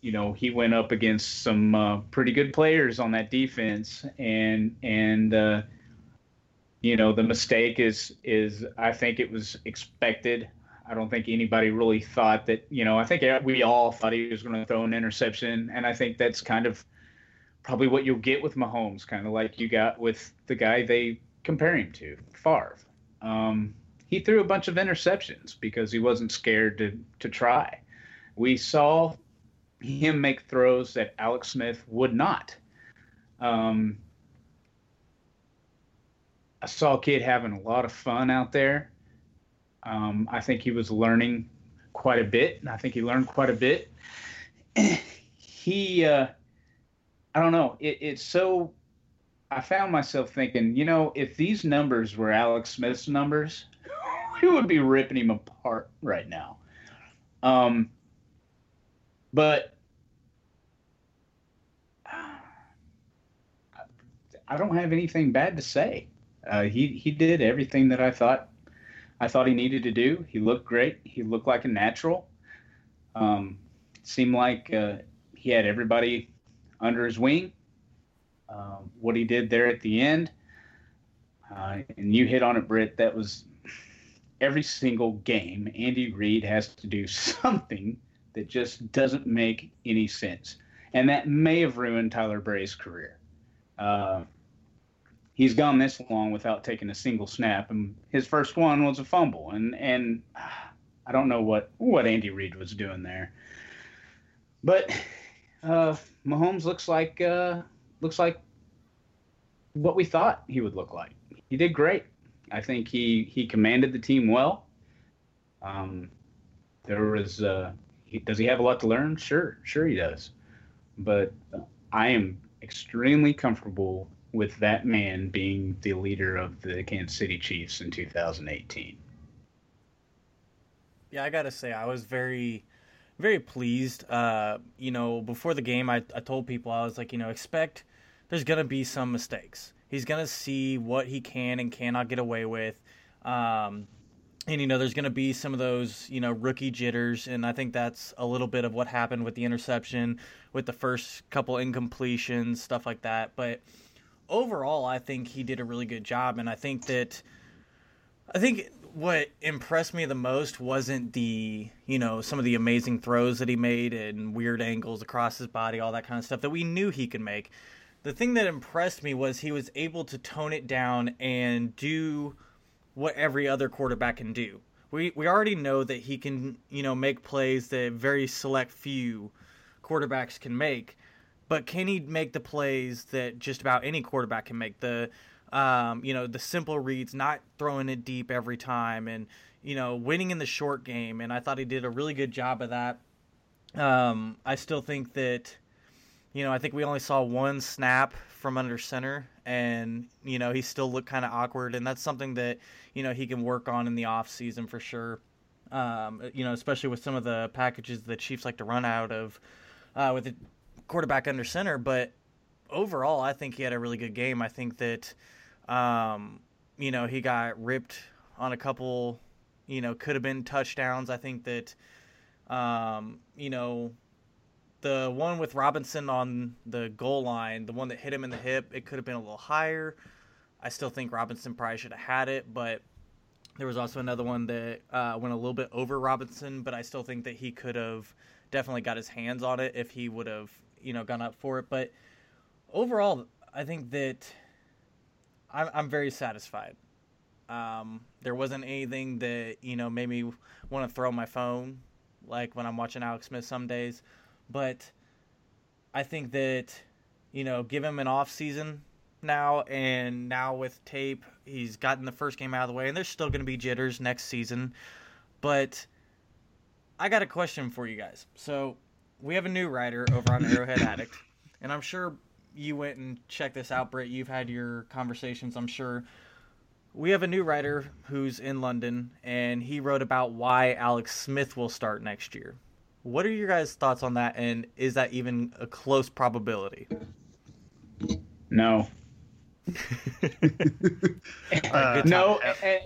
you 0.00 0.12
know, 0.12 0.32
he 0.32 0.50
went 0.50 0.74
up 0.74 0.92
against 0.92 1.42
some 1.42 1.74
uh, 1.74 1.98
pretty 2.12 2.32
good 2.32 2.52
players 2.52 3.00
on 3.00 3.10
that 3.12 3.30
defense, 3.30 4.04
and 4.18 4.76
and 4.82 5.34
uh, 5.34 5.62
you 6.82 6.96
know 6.96 7.12
the 7.12 7.24
mistake 7.24 7.80
is 7.80 8.14
is 8.22 8.64
I 8.78 8.92
think 8.92 9.18
it 9.18 9.30
was 9.30 9.56
expected. 9.64 10.48
I 10.88 10.94
don't 10.94 11.08
think 11.08 11.26
anybody 11.28 11.70
really 11.70 12.00
thought 12.00 12.46
that. 12.46 12.66
You 12.70 12.84
know, 12.84 12.98
I 12.98 13.04
think 13.04 13.22
we 13.44 13.62
all 13.62 13.92
thought 13.92 14.12
he 14.12 14.28
was 14.28 14.42
going 14.42 14.54
to 14.54 14.66
throw 14.66 14.84
an 14.84 14.94
interception, 14.94 15.70
and 15.74 15.86
I 15.86 15.92
think 15.92 16.18
that's 16.18 16.40
kind 16.40 16.66
of 16.66 16.84
probably 17.62 17.88
what 17.88 18.04
you'll 18.04 18.18
get 18.18 18.42
with 18.42 18.54
Mahomes, 18.54 19.06
kind 19.06 19.26
of 19.26 19.32
like 19.32 19.58
you 19.58 19.68
got 19.68 19.98
with 19.98 20.32
the 20.46 20.54
guy 20.54 20.86
they 20.86 21.20
compare 21.42 21.76
him 21.76 21.92
to, 21.92 22.16
Favre. 22.32 22.76
Um, 23.22 23.74
he 24.06 24.20
threw 24.20 24.40
a 24.40 24.44
bunch 24.44 24.68
of 24.68 24.76
interceptions 24.76 25.58
because 25.58 25.90
he 25.90 25.98
wasn't 25.98 26.30
scared 26.30 26.78
to 26.78 26.98
to 27.18 27.28
try. 27.28 27.80
We 28.36 28.56
saw 28.56 29.14
him 29.80 30.20
make 30.20 30.42
throws 30.42 30.94
that 30.94 31.14
Alex 31.18 31.48
Smith 31.48 31.82
would 31.88 32.14
not. 32.14 32.56
Um, 33.40 33.98
I 36.62 36.66
saw 36.66 36.94
a 36.94 37.00
kid 37.00 37.22
having 37.22 37.52
a 37.52 37.60
lot 37.60 37.84
of 37.84 37.92
fun 37.92 38.30
out 38.30 38.52
there. 38.52 38.90
Um, 39.86 40.28
I 40.32 40.40
think 40.40 40.62
he 40.62 40.72
was 40.72 40.90
learning 40.90 41.48
quite 41.92 42.18
a 42.18 42.24
bit, 42.24 42.58
and 42.60 42.68
I 42.68 42.76
think 42.76 42.92
he 42.92 43.02
learned 43.02 43.28
quite 43.28 43.50
a 43.50 43.54
bit. 43.54 43.92
he, 45.36 46.04
uh, 46.04 46.26
I 47.34 47.40
don't 47.40 47.52
know, 47.52 47.76
it, 47.78 47.98
it's 48.00 48.22
so. 48.22 48.72
I 49.48 49.60
found 49.60 49.92
myself 49.92 50.30
thinking, 50.30 50.74
you 50.74 50.84
know, 50.84 51.12
if 51.14 51.36
these 51.36 51.64
numbers 51.64 52.16
were 52.16 52.32
Alex 52.32 52.70
Smith's 52.70 53.06
numbers, 53.06 53.66
we 54.42 54.48
would 54.48 54.66
be 54.66 54.80
ripping 54.80 55.18
him 55.18 55.30
apart 55.30 55.88
right 56.02 56.28
now. 56.28 56.56
Um, 57.44 57.90
but 59.32 59.76
I 64.48 64.56
don't 64.56 64.74
have 64.76 64.90
anything 64.90 65.30
bad 65.30 65.54
to 65.56 65.62
say. 65.62 66.08
Uh, 66.44 66.64
he 66.64 66.88
he 66.88 67.12
did 67.12 67.40
everything 67.40 67.88
that 67.90 68.00
I 68.00 68.10
thought 68.10 68.48
I 69.20 69.28
thought 69.28 69.46
he 69.46 69.54
needed 69.54 69.82
to 69.84 69.90
do. 69.90 70.24
He 70.28 70.38
looked 70.38 70.64
great. 70.64 70.98
He 71.04 71.22
looked 71.22 71.46
like 71.46 71.64
a 71.64 71.68
natural. 71.68 72.28
Um, 73.14 73.58
seemed 74.02 74.34
like 74.34 74.72
uh, 74.72 74.96
he 75.34 75.50
had 75.50 75.66
everybody 75.66 76.30
under 76.80 77.04
his 77.04 77.18
wing. 77.18 77.52
Uh, 78.48 78.78
what 79.00 79.16
he 79.16 79.24
did 79.24 79.50
there 79.50 79.66
at 79.66 79.80
the 79.80 80.00
end, 80.00 80.30
uh, 81.54 81.78
and 81.96 82.14
you 82.14 82.26
hit 82.26 82.44
on 82.44 82.56
it, 82.56 82.68
Britt. 82.68 82.96
That 82.96 83.14
was 83.14 83.44
every 84.40 84.62
single 84.62 85.12
game, 85.12 85.68
Andy 85.76 86.12
Reid 86.12 86.44
has 86.44 86.68
to 86.76 86.86
do 86.86 87.06
something 87.06 87.96
that 88.34 88.48
just 88.48 88.92
doesn't 88.92 89.26
make 89.26 89.72
any 89.84 90.06
sense. 90.06 90.56
And 90.92 91.08
that 91.08 91.26
may 91.26 91.60
have 91.60 91.78
ruined 91.78 92.12
Tyler 92.12 92.40
Bray's 92.40 92.74
career. 92.74 93.18
He's 95.36 95.52
gone 95.52 95.76
this 95.76 96.00
long 96.08 96.30
without 96.30 96.64
taking 96.64 96.88
a 96.88 96.94
single 96.94 97.26
snap, 97.26 97.70
and 97.70 97.94
his 98.08 98.26
first 98.26 98.56
one 98.56 98.84
was 98.86 98.98
a 98.98 99.04
fumble. 99.04 99.50
And 99.50 99.74
and 99.74 100.22
I 101.06 101.12
don't 101.12 101.28
know 101.28 101.42
what 101.42 101.70
what 101.76 102.06
Andy 102.06 102.30
Reid 102.30 102.54
was 102.54 102.72
doing 102.72 103.02
there, 103.02 103.34
but 104.64 104.90
uh, 105.62 105.94
Mahomes 106.26 106.64
looks 106.64 106.88
like 106.88 107.20
uh, 107.20 107.60
looks 108.00 108.18
like 108.18 108.40
what 109.74 109.94
we 109.94 110.06
thought 110.06 110.42
he 110.48 110.62
would 110.62 110.74
look 110.74 110.94
like. 110.94 111.12
He 111.50 111.58
did 111.58 111.74
great. 111.74 112.04
I 112.50 112.62
think 112.62 112.88
he 112.88 113.24
he 113.30 113.46
commanded 113.46 113.92
the 113.92 113.98
team 113.98 114.28
well. 114.28 114.64
Um, 115.60 116.10
there 116.84 117.04
was 117.10 117.42
uh, 117.42 117.72
he, 118.06 118.20
does 118.20 118.38
he 118.38 118.46
have 118.46 118.58
a 118.58 118.62
lot 118.62 118.80
to 118.80 118.86
learn? 118.86 119.16
Sure, 119.16 119.58
sure 119.64 119.86
he 119.86 119.96
does. 119.96 120.30
But 120.96 121.34
I 121.92 122.08
am 122.08 122.40
extremely 122.62 123.34
comfortable 123.34 124.08
with 124.36 124.56
that 124.58 124.84
man 124.84 125.28
being 125.30 125.76
the 125.80 125.94
leader 125.94 126.36
of 126.36 126.60
the 126.60 126.82
Kansas 126.82 127.16
City 127.16 127.38
Chiefs 127.38 127.80
in 127.80 127.90
2018. 127.90 128.96
Yeah, 131.10 131.24
I 131.24 131.30
gotta 131.30 131.50
say 131.50 131.72
I 131.72 131.86
was 131.86 132.04
very 132.04 132.64
very 133.18 133.38
pleased. 133.38 134.08
Uh, 134.10 134.58
you 134.78 134.90
know, 134.90 135.22
before 135.22 135.54
the 135.54 135.62
game, 135.62 135.88
I, 135.88 136.02
I 136.14 136.20
told 136.20 136.46
people 136.46 136.70
I 136.70 136.84
was 136.84 136.98
like, 136.98 137.12
you 137.12 137.18
know, 137.18 137.30
expect 137.30 137.84
there's 138.28 138.44
gonna 138.44 138.64
be 138.64 138.84
some 138.84 139.10
mistakes. 139.10 139.72
He's 139.88 140.04
to 140.04 140.26
see 140.26 140.76
what 140.78 141.06
he 141.06 141.20
can 141.20 141.58
and 141.58 141.72
cannot 141.72 142.08
get 142.08 142.18
away 142.18 142.44
with. 142.44 142.78
Um, 143.24 143.86
and 144.46 144.60
you 144.60 144.66
know 144.66 144.78
there's 144.78 144.94
going 144.94 145.04
to 145.04 145.10
be 145.10 145.32
some 145.32 145.52
of 145.52 145.58
those 145.58 146.08
you 146.08 146.20
know 146.20 146.32
rookie 146.32 146.70
jitters 146.70 147.26
and 147.26 147.44
i 147.44 147.52
think 147.52 147.72
that's 147.72 148.14
a 148.18 148.24
little 148.24 148.46
bit 148.46 148.64
of 148.64 148.74
what 148.74 148.86
happened 148.86 149.24
with 149.24 149.34
the 149.34 149.44
interception 149.44 150.20
with 150.52 150.66
the 150.66 150.72
first 150.72 151.28
couple 151.30 151.56
incompletions 151.56 152.58
stuff 152.58 152.86
like 152.86 153.02
that 153.02 153.32
but 153.36 153.60
overall 154.28 154.84
i 154.84 154.98
think 154.98 155.28
he 155.28 155.42
did 155.42 155.60
a 155.60 155.64
really 155.64 155.86
good 155.86 156.04
job 156.04 156.38
and 156.38 156.48
i 156.48 156.54
think 156.54 156.86
that 156.86 157.22
i 158.34 158.38
think 158.38 158.68
what 158.94 159.28
impressed 159.42 159.92
me 159.92 160.04
the 160.06 160.14
most 160.14 160.58
wasn't 160.58 161.12
the 161.12 161.68
you 161.86 161.98
know 161.98 162.20
some 162.20 162.38
of 162.38 162.44
the 162.44 162.54
amazing 162.54 162.98
throws 162.98 163.38
that 163.38 163.48
he 163.48 163.56
made 163.56 163.92
and 163.92 164.34
weird 164.34 164.62
angles 164.62 165.02
across 165.02 165.38
his 165.38 165.46
body 165.46 165.80
all 165.80 165.92
that 165.92 166.06
kind 166.06 166.18
of 166.18 166.24
stuff 166.24 166.40
that 166.40 166.50
we 166.50 166.64
knew 166.64 166.90
he 166.90 167.06
could 167.06 167.20
make 167.20 167.50
the 168.06 168.12
thing 168.12 168.34
that 168.34 168.46
impressed 168.46 169.02
me 169.02 169.14
was 169.14 169.40
he 169.40 169.50
was 169.50 169.68
able 169.74 170.04
to 170.04 170.16
tone 170.16 170.52
it 170.52 170.68
down 170.68 171.16
and 171.18 171.74
do 171.74 172.36
what 172.94 173.16
every 173.16 173.48
other 173.48 173.68
quarterback 173.68 174.18
can 174.18 174.32
do. 174.32 174.60
We 174.92 175.12
we 175.16 175.26
already 175.26 175.56
know 175.56 175.82
that 175.82 175.96
he 175.96 176.16
can, 176.16 176.56
you 176.70 176.84
know, 176.84 176.94
make 176.94 177.24
plays 177.24 177.66
that 177.68 177.94
very 177.94 178.28
select 178.28 178.70
few 178.70 179.32
quarterbacks 179.82 180.38
can 180.38 180.56
make, 180.56 180.96
but 181.48 181.66
can 181.66 181.86
he 181.86 182.00
make 182.00 182.32
the 182.32 182.40
plays 182.40 183.04
that 183.04 183.38
just 183.38 183.60
about 183.60 183.84
any 183.84 184.02
quarterback 184.02 184.46
can 184.46 184.58
make? 184.58 184.80
The 184.80 185.10
um, 185.52 186.04
you 186.04 186.12
know, 186.12 186.26
the 186.26 186.40
simple 186.40 186.78
reads, 186.78 187.14
not 187.14 187.40
throwing 187.56 187.88
it 187.88 188.04
deep 188.04 188.30
every 188.30 188.56
time 188.56 189.08
and 189.08 189.26
you 189.62 189.74
know, 189.74 189.96
winning 189.96 190.30
in 190.30 190.38
the 190.38 190.46
short 190.46 190.84
game 190.84 191.20
and 191.20 191.32
I 191.32 191.40
thought 191.40 191.58
he 191.58 191.64
did 191.64 191.84
a 191.84 191.90
really 191.90 192.14
good 192.14 192.30
job 192.30 192.62
of 192.62 192.70
that. 192.70 192.98
Um, 193.74 194.36
I 194.44 194.54
still 194.54 194.80
think 194.80 195.12
that 195.14 195.56
you 196.36 196.44
know, 196.44 196.52
I 196.52 196.58
think 196.58 196.74
we 196.74 196.84
only 196.84 197.00
saw 197.00 197.22
one 197.22 197.62
snap 197.62 198.12
from 198.28 198.58
under 198.58 198.76
center, 198.76 199.26
and 199.46 200.06
you 200.22 200.38
know 200.38 200.52
he 200.52 200.60
still 200.60 200.92
looked 200.92 201.08
kind 201.08 201.24
of 201.24 201.32
awkward, 201.32 201.74
and 201.74 201.86
that's 201.86 202.02
something 202.02 202.34
that 202.34 202.58
you 202.92 203.02
know 203.02 203.14
he 203.14 203.26
can 203.26 203.42
work 203.42 203.70
on 203.70 203.86
in 203.86 203.94
the 203.94 204.04
off 204.04 204.28
season 204.28 204.66
for 204.66 204.78
sure. 204.78 205.18
Um, 205.72 206.22
you 206.34 206.44
know, 206.44 206.52
especially 206.52 206.90
with 206.90 207.02
some 207.02 207.14
of 207.14 207.24
the 207.24 207.50
packages 207.54 208.02
the 208.02 208.16
Chiefs 208.16 208.44
like 208.44 208.58
to 208.58 208.64
run 208.64 208.84
out 208.84 209.12
of 209.12 209.40
uh, 209.96 210.10
with 210.12 210.24
the 210.24 210.34
quarterback 210.88 211.28
under 211.28 211.44
center. 211.44 211.78
But 211.78 212.12
overall, 212.70 213.20
I 213.20 213.32
think 213.32 213.54
he 213.54 213.62
had 213.62 213.72
a 213.72 213.78
really 213.78 213.96
good 213.96 214.14
game. 214.14 214.42
I 214.42 214.48
think 214.48 214.78
that 214.78 215.14
um, 215.68 216.40
you 216.78 216.90
know 216.90 217.06
he 217.06 217.20
got 217.20 217.62
ripped 217.62 217.98
on 218.38 218.52
a 218.52 218.56
couple, 218.56 219.20
you 219.66 219.80
know, 219.80 219.94
could 219.94 220.14
have 220.14 220.22
been 220.22 220.44
touchdowns. 220.44 221.10
I 221.10 221.16
think 221.16 221.44
that 221.44 221.74
um, 222.48 223.20
you 223.36 223.50
know 223.50 223.92
the 224.80 225.12
one 225.14 225.38
with 225.38 225.54
Robinson 225.54 226.08
on 226.08 226.54
the 226.66 226.90
goal 226.90 227.22
line, 227.22 227.66
the 227.66 227.72
one 227.72 227.88
that 227.88 227.98
hit 227.98 228.12
him 228.12 228.24
in 228.24 228.30
the 228.30 228.36
hip, 228.36 228.70
it 228.72 228.84
could 228.86 228.96
have 228.96 229.04
been 229.04 229.16
a 229.16 229.20
little 229.20 229.36
higher. 229.36 229.96
I 230.62 230.68
still 230.68 230.90
think 230.90 231.12
Robinson 231.12 231.54
probably 231.54 231.78
should 231.78 231.92
have 231.92 232.00
had 232.00 232.28
it, 232.28 232.52
but 232.52 232.82
there 233.58 233.66
was 233.66 233.76
also 233.76 234.00
another 234.00 234.22
one 234.22 234.46
that 234.46 234.80
uh, 234.90 235.18
went 235.20 235.32
a 235.32 235.36
little 235.36 235.54
bit 235.54 235.68
over 235.72 235.98
Robinson, 235.98 236.62
but 236.62 236.74
I 236.74 236.82
still 236.82 237.02
think 237.02 237.24
that 237.24 237.36
he 237.36 237.50
could 237.50 237.74
have 237.74 238.14
definitely 238.50 238.82
got 238.82 238.96
his 238.96 239.08
hands 239.08 239.42
on 239.42 239.60
it 239.60 239.72
if 239.74 239.90
he 239.90 240.08
would 240.08 240.26
have, 240.26 240.50
you 240.86 240.92
know, 240.92 241.04
gone 241.04 241.20
up 241.20 241.34
for 241.34 241.58
it. 241.58 241.66
But 241.68 241.90
overall, 242.72 243.26
I 243.52 243.64
think 243.64 243.90
that 243.90 244.26
I'm, 245.50 245.68
I'm 245.74 245.88
very 245.88 246.10
satisfied. 246.10 246.76
Um, 247.48 248.00
there 248.22 248.34
wasn't 248.34 248.64
anything 248.64 249.18
that 249.18 249.56
you 249.62 249.76
know 249.76 249.90
made 249.90 250.08
me 250.08 250.24
want 250.70 250.88
to 250.88 250.94
throw 250.94 251.10
my 251.12 251.26
phone, 251.26 251.80
like 252.26 252.54
when 252.54 252.66
I'm 252.66 252.76
watching 252.76 253.02
Alex 253.02 253.26
Smith 253.26 253.44
some 253.44 253.66
days. 253.66 254.02
But 254.50 254.90
I 255.92 256.02
think 256.02 256.32
that 256.32 256.74
you 257.32 257.44
know, 257.44 257.62
give 257.62 257.84
him 257.84 257.98
an 257.98 258.06
off 258.06 258.30
season 258.30 258.80
now, 259.22 259.60
and 259.62 260.28
now 260.28 260.54
with 260.54 260.82
tape, 260.84 261.24
he's 261.44 261.76
gotten 261.76 262.04
the 262.04 262.12
first 262.12 262.38
game 262.38 262.54
out 262.54 262.62
of 262.62 262.68
the 262.68 262.74
way, 262.74 262.88
and 262.88 262.96
there's 262.96 263.08
still 263.08 263.28
going 263.28 263.40
to 263.40 263.46
be 263.46 263.56
jitters 263.56 264.00
next 264.00 264.24
season. 264.24 264.72
But 265.40 265.86
I 266.98 267.08
got 267.08 267.22
a 267.22 267.26
question 267.26 267.70
for 267.70 267.86
you 267.86 267.96
guys. 267.96 268.26
So 268.34 268.76
we 269.20 269.34
have 269.34 269.46
a 269.46 269.50
new 269.50 269.68
writer 269.68 270.06
over 270.12 270.32
on 270.32 270.44
Arrowhead 270.44 270.82
Addict, 270.82 271.14
and 271.60 271.72
I'm 271.72 271.80
sure 271.80 272.14
you 272.54 272.76
went 272.76 272.96
and 272.96 273.18
checked 273.28 273.54
this 273.54 273.70
out, 273.70 273.90
Britt. 273.90 274.08
You've 274.08 274.28
had 274.28 274.48
your 274.48 274.82
conversations, 274.84 275.56
I'm 275.56 275.66
sure. 275.66 276.04
We 276.94 277.10
have 277.10 277.22
a 277.22 277.26
new 277.26 277.42
writer 277.42 277.90
who's 278.04 278.40
in 278.40 278.60
London, 278.60 279.10
and 279.22 279.62
he 279.62 279.80
wrote 279.80 280.00
about 280.00 280.32
why 280.32 280.74
Alex 280.74 281.14
Smith 281.14 281.56
will 281.56 281.68
start 281.68 282.02
next 282.02 282.34
year. 282.34 282.54
What 283.02 283.26
are 283.26 283.30
your 283.30 283.48
guys' 283.48 283.74
thoughts 283.74 284.02
on 284.02 284.14
that, 284.14 284.34
and 284.36 284.66
is 284.76 284.94
that 284.94 285.12
even 285.12 285.52
a 285.60 285.66
close 285.66 286.08
probability? 286.08 286.88
No. 288.50 288.88
uh, 291.72 292.02
no, 292.04 292.40
and, 292.40 292.82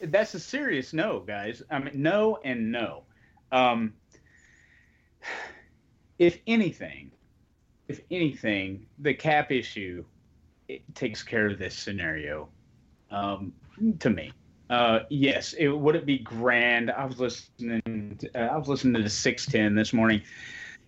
and 0.00 0.12
that's 0.12 0.34
a 0.34 0.40
serious 0.40 0.92
no, 0.92 1.20
guys. 1.20 1.62
I 1.70 1.78
mean, 1.78 2.02
no 2.02 2.38
and 2.44 2.72
no. 2.72 3.04
Um, 3.52 3.94
if 6.18 6.38
anything, 6.46 7.10
if 7.88 8.00
anything, 8.10 8.86
the 8.98 9.14
cap 9.14 9.50
issue 9.50 10.04
takes 10.94 11.22
care 11.22 11.46
of 11.46 11.58
this 11.58 11.74
scenario. 11.74 12.48
Um, 13.10 13.52
to 13.98 14.10
me, 14.10 14.32
uh, 14.68 15.00
yes, 15.10 15.52
it 15.54 15.68
would 15.68 15.96
it 15.96 16.06
be 16.06 16.18
grand. 16.18 16.90
I 16.90 17.04
was 17.04 17.18
listening. 17.18 18.16
To, 18.20 18.30
uh, 18.34 18.54
I 18.54 18.56
was 18.56 18.68
listening 18.68 18.94
to 18.94 19.02
the 19.02 19.10
six 19.10 19.46
ten 19.46 19.74
this 19.74 19.92
morning. 19.92 20.22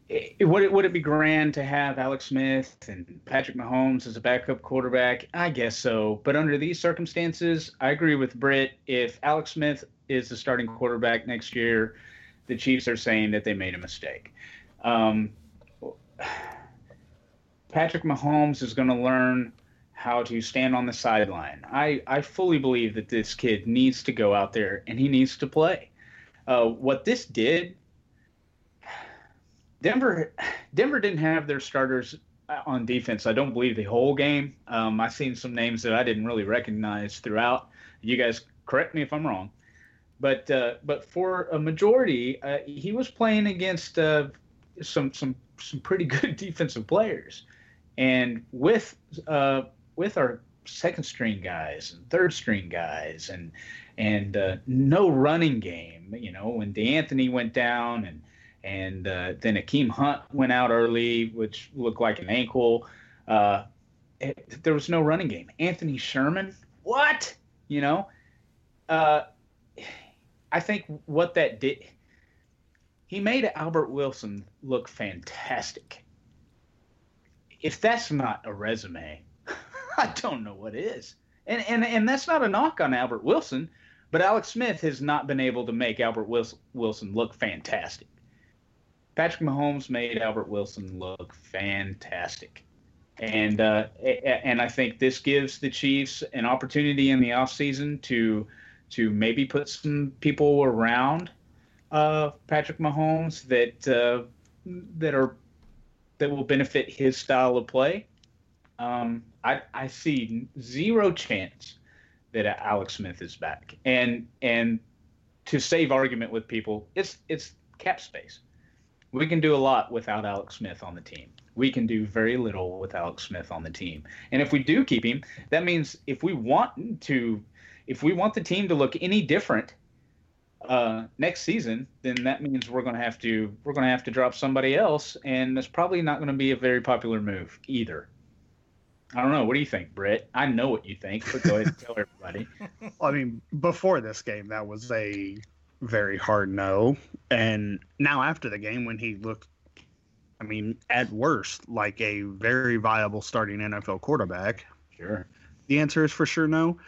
It, 0.08 0.44
would 0.44 0.62
it 0.62 0.70
would 0.70 0.84
it 0.84 0.92
be 0.92 1.00
grand 1.00 1.54
to 1.54 1.64
have 1.64 1.98
Alex 1.98 2.26
Smith 2.26 2.76
and 2.86 3.20
Patrick 3.24 3.56
Mahomes 3.56 4.06
as 4.06 4.16
a 4.16 4.20
backup 4.20 4.62
quarterback? 4.62 5.26
I 5.34 5.50
guess 5.50 5.76
so. 5.76 6.20
But 6.22 6.36
under 6.36 6.58
these 6.58 6.78
circumstances, 6.78 7.72
I 7.80 7.90
agree 7.90 8.14
with 8.14 8.34
Britt. 8.34 8.72
If 8.86 9.18
Alex 9.22 9.52
Smith 9.52 9.84
is 10.08 10.28
the 10.28 10.36
starting 10.36 10.66
quarterback 10.66 11.26
next 11.26 11.56
year, 11.56 11.96
the 12.46 12.56
Chiefs 12.56 12.88
are 12.88 12.96
saying 12.96 13.30
that 13.32 13.44
they 13.44 13.54
made 13.54 13.74
a 13.74 13.78
mistake. 13.78 14.32
Um, 14.82 15.30
Patrick 17.70 18.02
Mahomes 18.02 18.62
is 18.62 18.74
going 18.74 18.88
to 18.88 18.94
learn 18.94 19.52
how 19.92 20.22
to 20.24 20.40
stand 20.40 20.74
on 20.74 20.84
the 20.84 20.92
sideline. 20.92 21.64
I, 21.70 22.02
I 22.06 22.20
fully 22.20 22.58
believe 22.58 22.94
that 22.94 23.08
this 23.08 23.34
kid 23.34 23.66
needs 23.66 24.02
to 24.04 24.12
go 24.12 24.34
out 24.34 24.52
there 24.52 24.82
and 24.86 24.98
he 24.98 25.08
needs 25.08 25.36
to 25.38 25.46
play. 25.46 25.90
Uh, 26.46 26.66
what 26.66 27.04
this 27.04 27.24
did, 27.24 27.76
Denver, 29.80 30.32
Denver 30.74 31.00
didn't 31.00 31.18
have 31.18 31.46
their 31.46 31.60
starters 31.60 32.16
on 32.66 32.84
defense. 32.84 33.26
I 33.26 33.32
don't 33.32 33.52
believe 33.52 33.76
the 33.76 33.84
whole 33.84 34.14
game. 34.14 34.54
Um, 34.66 35.00
I've 35.00 35.12
seen 35.12 35.34
some 35.34 35.54
names 35.54 35.82
that 35.82 35.94
I 35.94 36.02
didn't 36.02 36.26
really 36.26 36.44
recognize 36.44 37.20
throughout. 37.20 37.68
You 38.00 38.16
guys 38.16 38.42
correct 38.66 38.94
me 38.94 39.02
if 39.02 39.12
I'm 39.12 39.26
wrong, 39.26 39.50
but 40.22 40.48
uh, 40.52 40.74
but 40.84 41.04
for 41.04 41.48
a 41.50 41.58
majority, 41.58 42.40
uh, 42.42 42.58
he 42.64 42.92
was 42.92 43.10
playing 43.10 43.48
against 43.48 43.98
uh, 43.98 44.28
some 44.80 45.12
some 45.12 45.34
some 45.58 45.80
pretty 45.80 46.04
good 46.20 46.36
defensive 46.36 46.86
players, 46.86 47.42
and 47.98 48.44
with 48.52 48.96
uh, 49.26 49.62
with 49.96 50.16
our 50.16 50.40
second 50.64 51.02
string 51.02 51.40
guys 51.42 51.92
and 51.92 52.08
third 52.08 52.32
string 52.32 52.68
guys 52.68 53.30
and 53.30 53.50
and 53.98 54.36
uh, 54.36 54.56
no 54.68 55.10
running 55.10 55.58
game. 55.58 56.14
You 56.16 56.30
know, 56.30 56.50
when 56.50 56.72
D'Anthony 56.72 57.28
went 57.28 57.52
down 57.52 58.04
and 58.04 58.22
and 58.62 59.08
uh, 59.08 59.32
then 59.40 59.56
Akeem 59.56 59.90
Hunt 59.90 60.22
went 60.32 60.52
out 60.52 60.70
early, 60.70 61.30
which 61.30 61.68
looked 61.74 62.00
like 62.00 62.20
an 62.20 62.28
ankle. 62.28 62.86
It, 64.20 64.62
there 64.62 64.72
was 64.72 64.88
no 64.88 65.00
running 65.00 65.26
game. 65.26 65.50
Anthony 65.58 65.96
Sherman, 65.96 66.54
what? 66.84 67.34
You 67.66 67.80
know, 67.80 68.06
uh, 68.88 69.22
I 70.52 70.60
think 70.60 70.84
what 71.06 71.34
that 71.34 71.60
did, 71.60 71.84
he 73.06 73.20
made 73.20 73.50
Albert 73.54 73.90
Wilson 73.90 74.44
look 74.62 74.86
fantastic. 74.86 76.04
If 77.60 77.80
that's 77.80 78.10
not 78.10 78.42
a 78.44 78.52
resume, 78.52 79.22
I 79.98 80.12
don't 80.14 80.44
know 80.44 80.54
what 80.54 80.74
is. 80.74 81.14
And, 81.46 81.64
and, 81.68 81.84
and 81.84 82.08
that's 82.08 82.28
not 82.28 82.44
a 82.44 82.48
knock 82.48 82.80
on 82.80 82.92
Albert 82.94 83.24
Wilson, 83.24 83.70
but 84.10 84.20
Alex 84.20 84.48
Smith 84.48 84.82
has 84.82 85.00
not 85.00 85.26
been 85.26 85.40
able 85.40 85.64
to 85.66 85.72
make 85.72 85.98
Albert 85.98 86.28
Wilson 86.28 87.14
look 87.14 87.34
fantastic. 87.34 88.06
Patrick 89.14 89.48
Mahomes 89.48 89.90
made 89.90 90.18
Albert 90.18 90.48
Wilson 90.48 90.98
look 90.98 91.34
fantastic. 91.34 92.64
And 93.18 93.60
uh, 93.60 93.88
and 94.02 94.60
I 94.60 94.68
think 94.68 94.98
this 94.98 95.18
gives 95.18 95.58
the 95.58 95.70
Chiefs 95.70 96.22
an 96.32 96.46
opportunity 96.46 97.10
in 97.10 97.20
the 97.20 97.30
offseason 97.30 98.00
to 98.02 98.46
to 98.92 99.10
maybe 99.10 99.44
put 99.44 99.68
some 99.68 100.12
people 100.20 100.62
around 100.64 101.30
uh, 101.90 102.30
Patrick 102.46 102.78
Mahomes 102.78 103.42
that 103.48 103.88
uh, 103.88 104.22
that 104.98 105.14
are 105.14 105.36
that 106.18 106.30
will 106.30 106.44
benefit 106.44 106.88
his 106.88 107.16
style 107.16 107.56
of 107.56 107.66
play. 107.66 108.06
Um, 108.78 109.22
I, 109.44 109.62
I 109.74 109.86
see 109.86 110.46
zero 110.60 111.10
chance 111.12 111.74
that 112.32 112.46
Alex 112.46 112.94
Smith 112.94 113.22
is 113.22 113.36
back. 113.36 113.76
And 113.84 114.26
and 114.40 114.78
to 115.46 115.58
save 115.58 115.92
argument 115.92 116.30
with 116.30 116.48
people, 116.48 116.88
it's 116.94 117.18
it's 117.28 117.52
cap 117.78 118.00
space. 118.00 118.40
We 119.12 119.26
can 119.26 119.40
do 119.40 119.54
a 119.54 119.56
lot 119.58 119.92
without 119.92 120.24
Alex 120.24 120.56
Smith 120.56 120.82
on 120.82 120.94
the 120.94 121.00
team. 121.00 121.28
We 121.54 121.70
can 121.70 121.86
do 121.86 122.06
very 122.06 122.38
little 122.38 122.78
with 122.78 122.94
Alex 122.94 123.24
Smith 123.24 123.52
on 123.52 123.62
the 123.62 123.70
team. 123.70 124.04
And 124.32 124.40
if 124.40 124.52
we 124.52 124.62
do 124.62 124.84
keep 124.84 125.04
him, 125.04 125.22
that 125.50 125.64
means 125.64 125.98
if 126.06 126.22
we 126.22 126.32
want 126.32 127.00
to 127.02 127.42
if 127.86 128.02
we 128.02 128.12
want 128.12 128.34
the 128.34 128.42
team 128.42 128.68
to 128.68 128.74
look 128.74 128.96
any 129.00 129.22
different 129.22 129.74
uh, 130.68 131.04
next 131.18 131.42
season, 131.42 131.86
then 132.02 132.14
that 132.24 132.42
means 132.42 132.70
we're 132.70 132.82
going 132.82 132.94
to 132.94 133.02
have 133.02 133.18
to 133.18 133.54
we're 133.64 133.72
going 133.72 133.84
to 133.84 133.90
have 133.90 134.04
to 134.04 134.10
drop 134.10 134.34
somebody 134.34 134.76
else, 134.76 135.16
and 135.24 135.56
that's 135.56 135.66
probably 135.66 136.02
not 136.02 136.18
going 136.18 136.28
to 136.28 136.34
be 136.34 136.52
a 136.52 136.56
very 136.56 136.80
popular 136.80 137.20
move 137.20 137.58
either. 137.66 138.08
I 139.14 139.20
don't 139.20 139.32
know. 139.32 139.44
What 139.44 139.54
do 139.54 139.60
you 139.60 139.66
think, 139.66 139.94
Britt? 139.94 140.28
I 140.34 140.46
know 140.46 140.68
what 140.70 140.86
you 140.86 140.96
think, 140.96 141.30
but 141.30 141.42
go 141.42 141.56
ahead 141.56 141.66
and 141.66 141.78
tell 141.78 141.96
everybody. 141.98 142.46
I 143.00 143.10
mean, 143.10 143.42
before 143.60 144.00
this 144.00 144.22
game, 144.22 144.48
that 144.48 144.66
was 144.66 144.90
a 144.90 145.36
very 145.82 146.16
hard 146.16 146.48
no. 146.50 146.96
And 147.30 147.80
now 147.98 148.22
after 148.22 148.48
the 148.48 148.58
game, 148.58 148.86
when 148.86 148.96
he 148.96 149.16
looked, 149.16 149.48
I 150.40 150.44
mean, 150.44 150.78
at 150.88 151.10
worst, 151.10 151.68
like 151.68 152.00
a 152.00 152.22
very 152.22 152.76
viable 152.78 153.20
starting 153.20 153.58
NFL 153.58 154.00
quarterback, 154.00 154.64
sure. 154.96 155.26
The 155.66 155.78
answer 155.78 156.04
is 156.04 156.12
for 156.12 156.24
sure 156.24 156.48
no. 156.48 156.78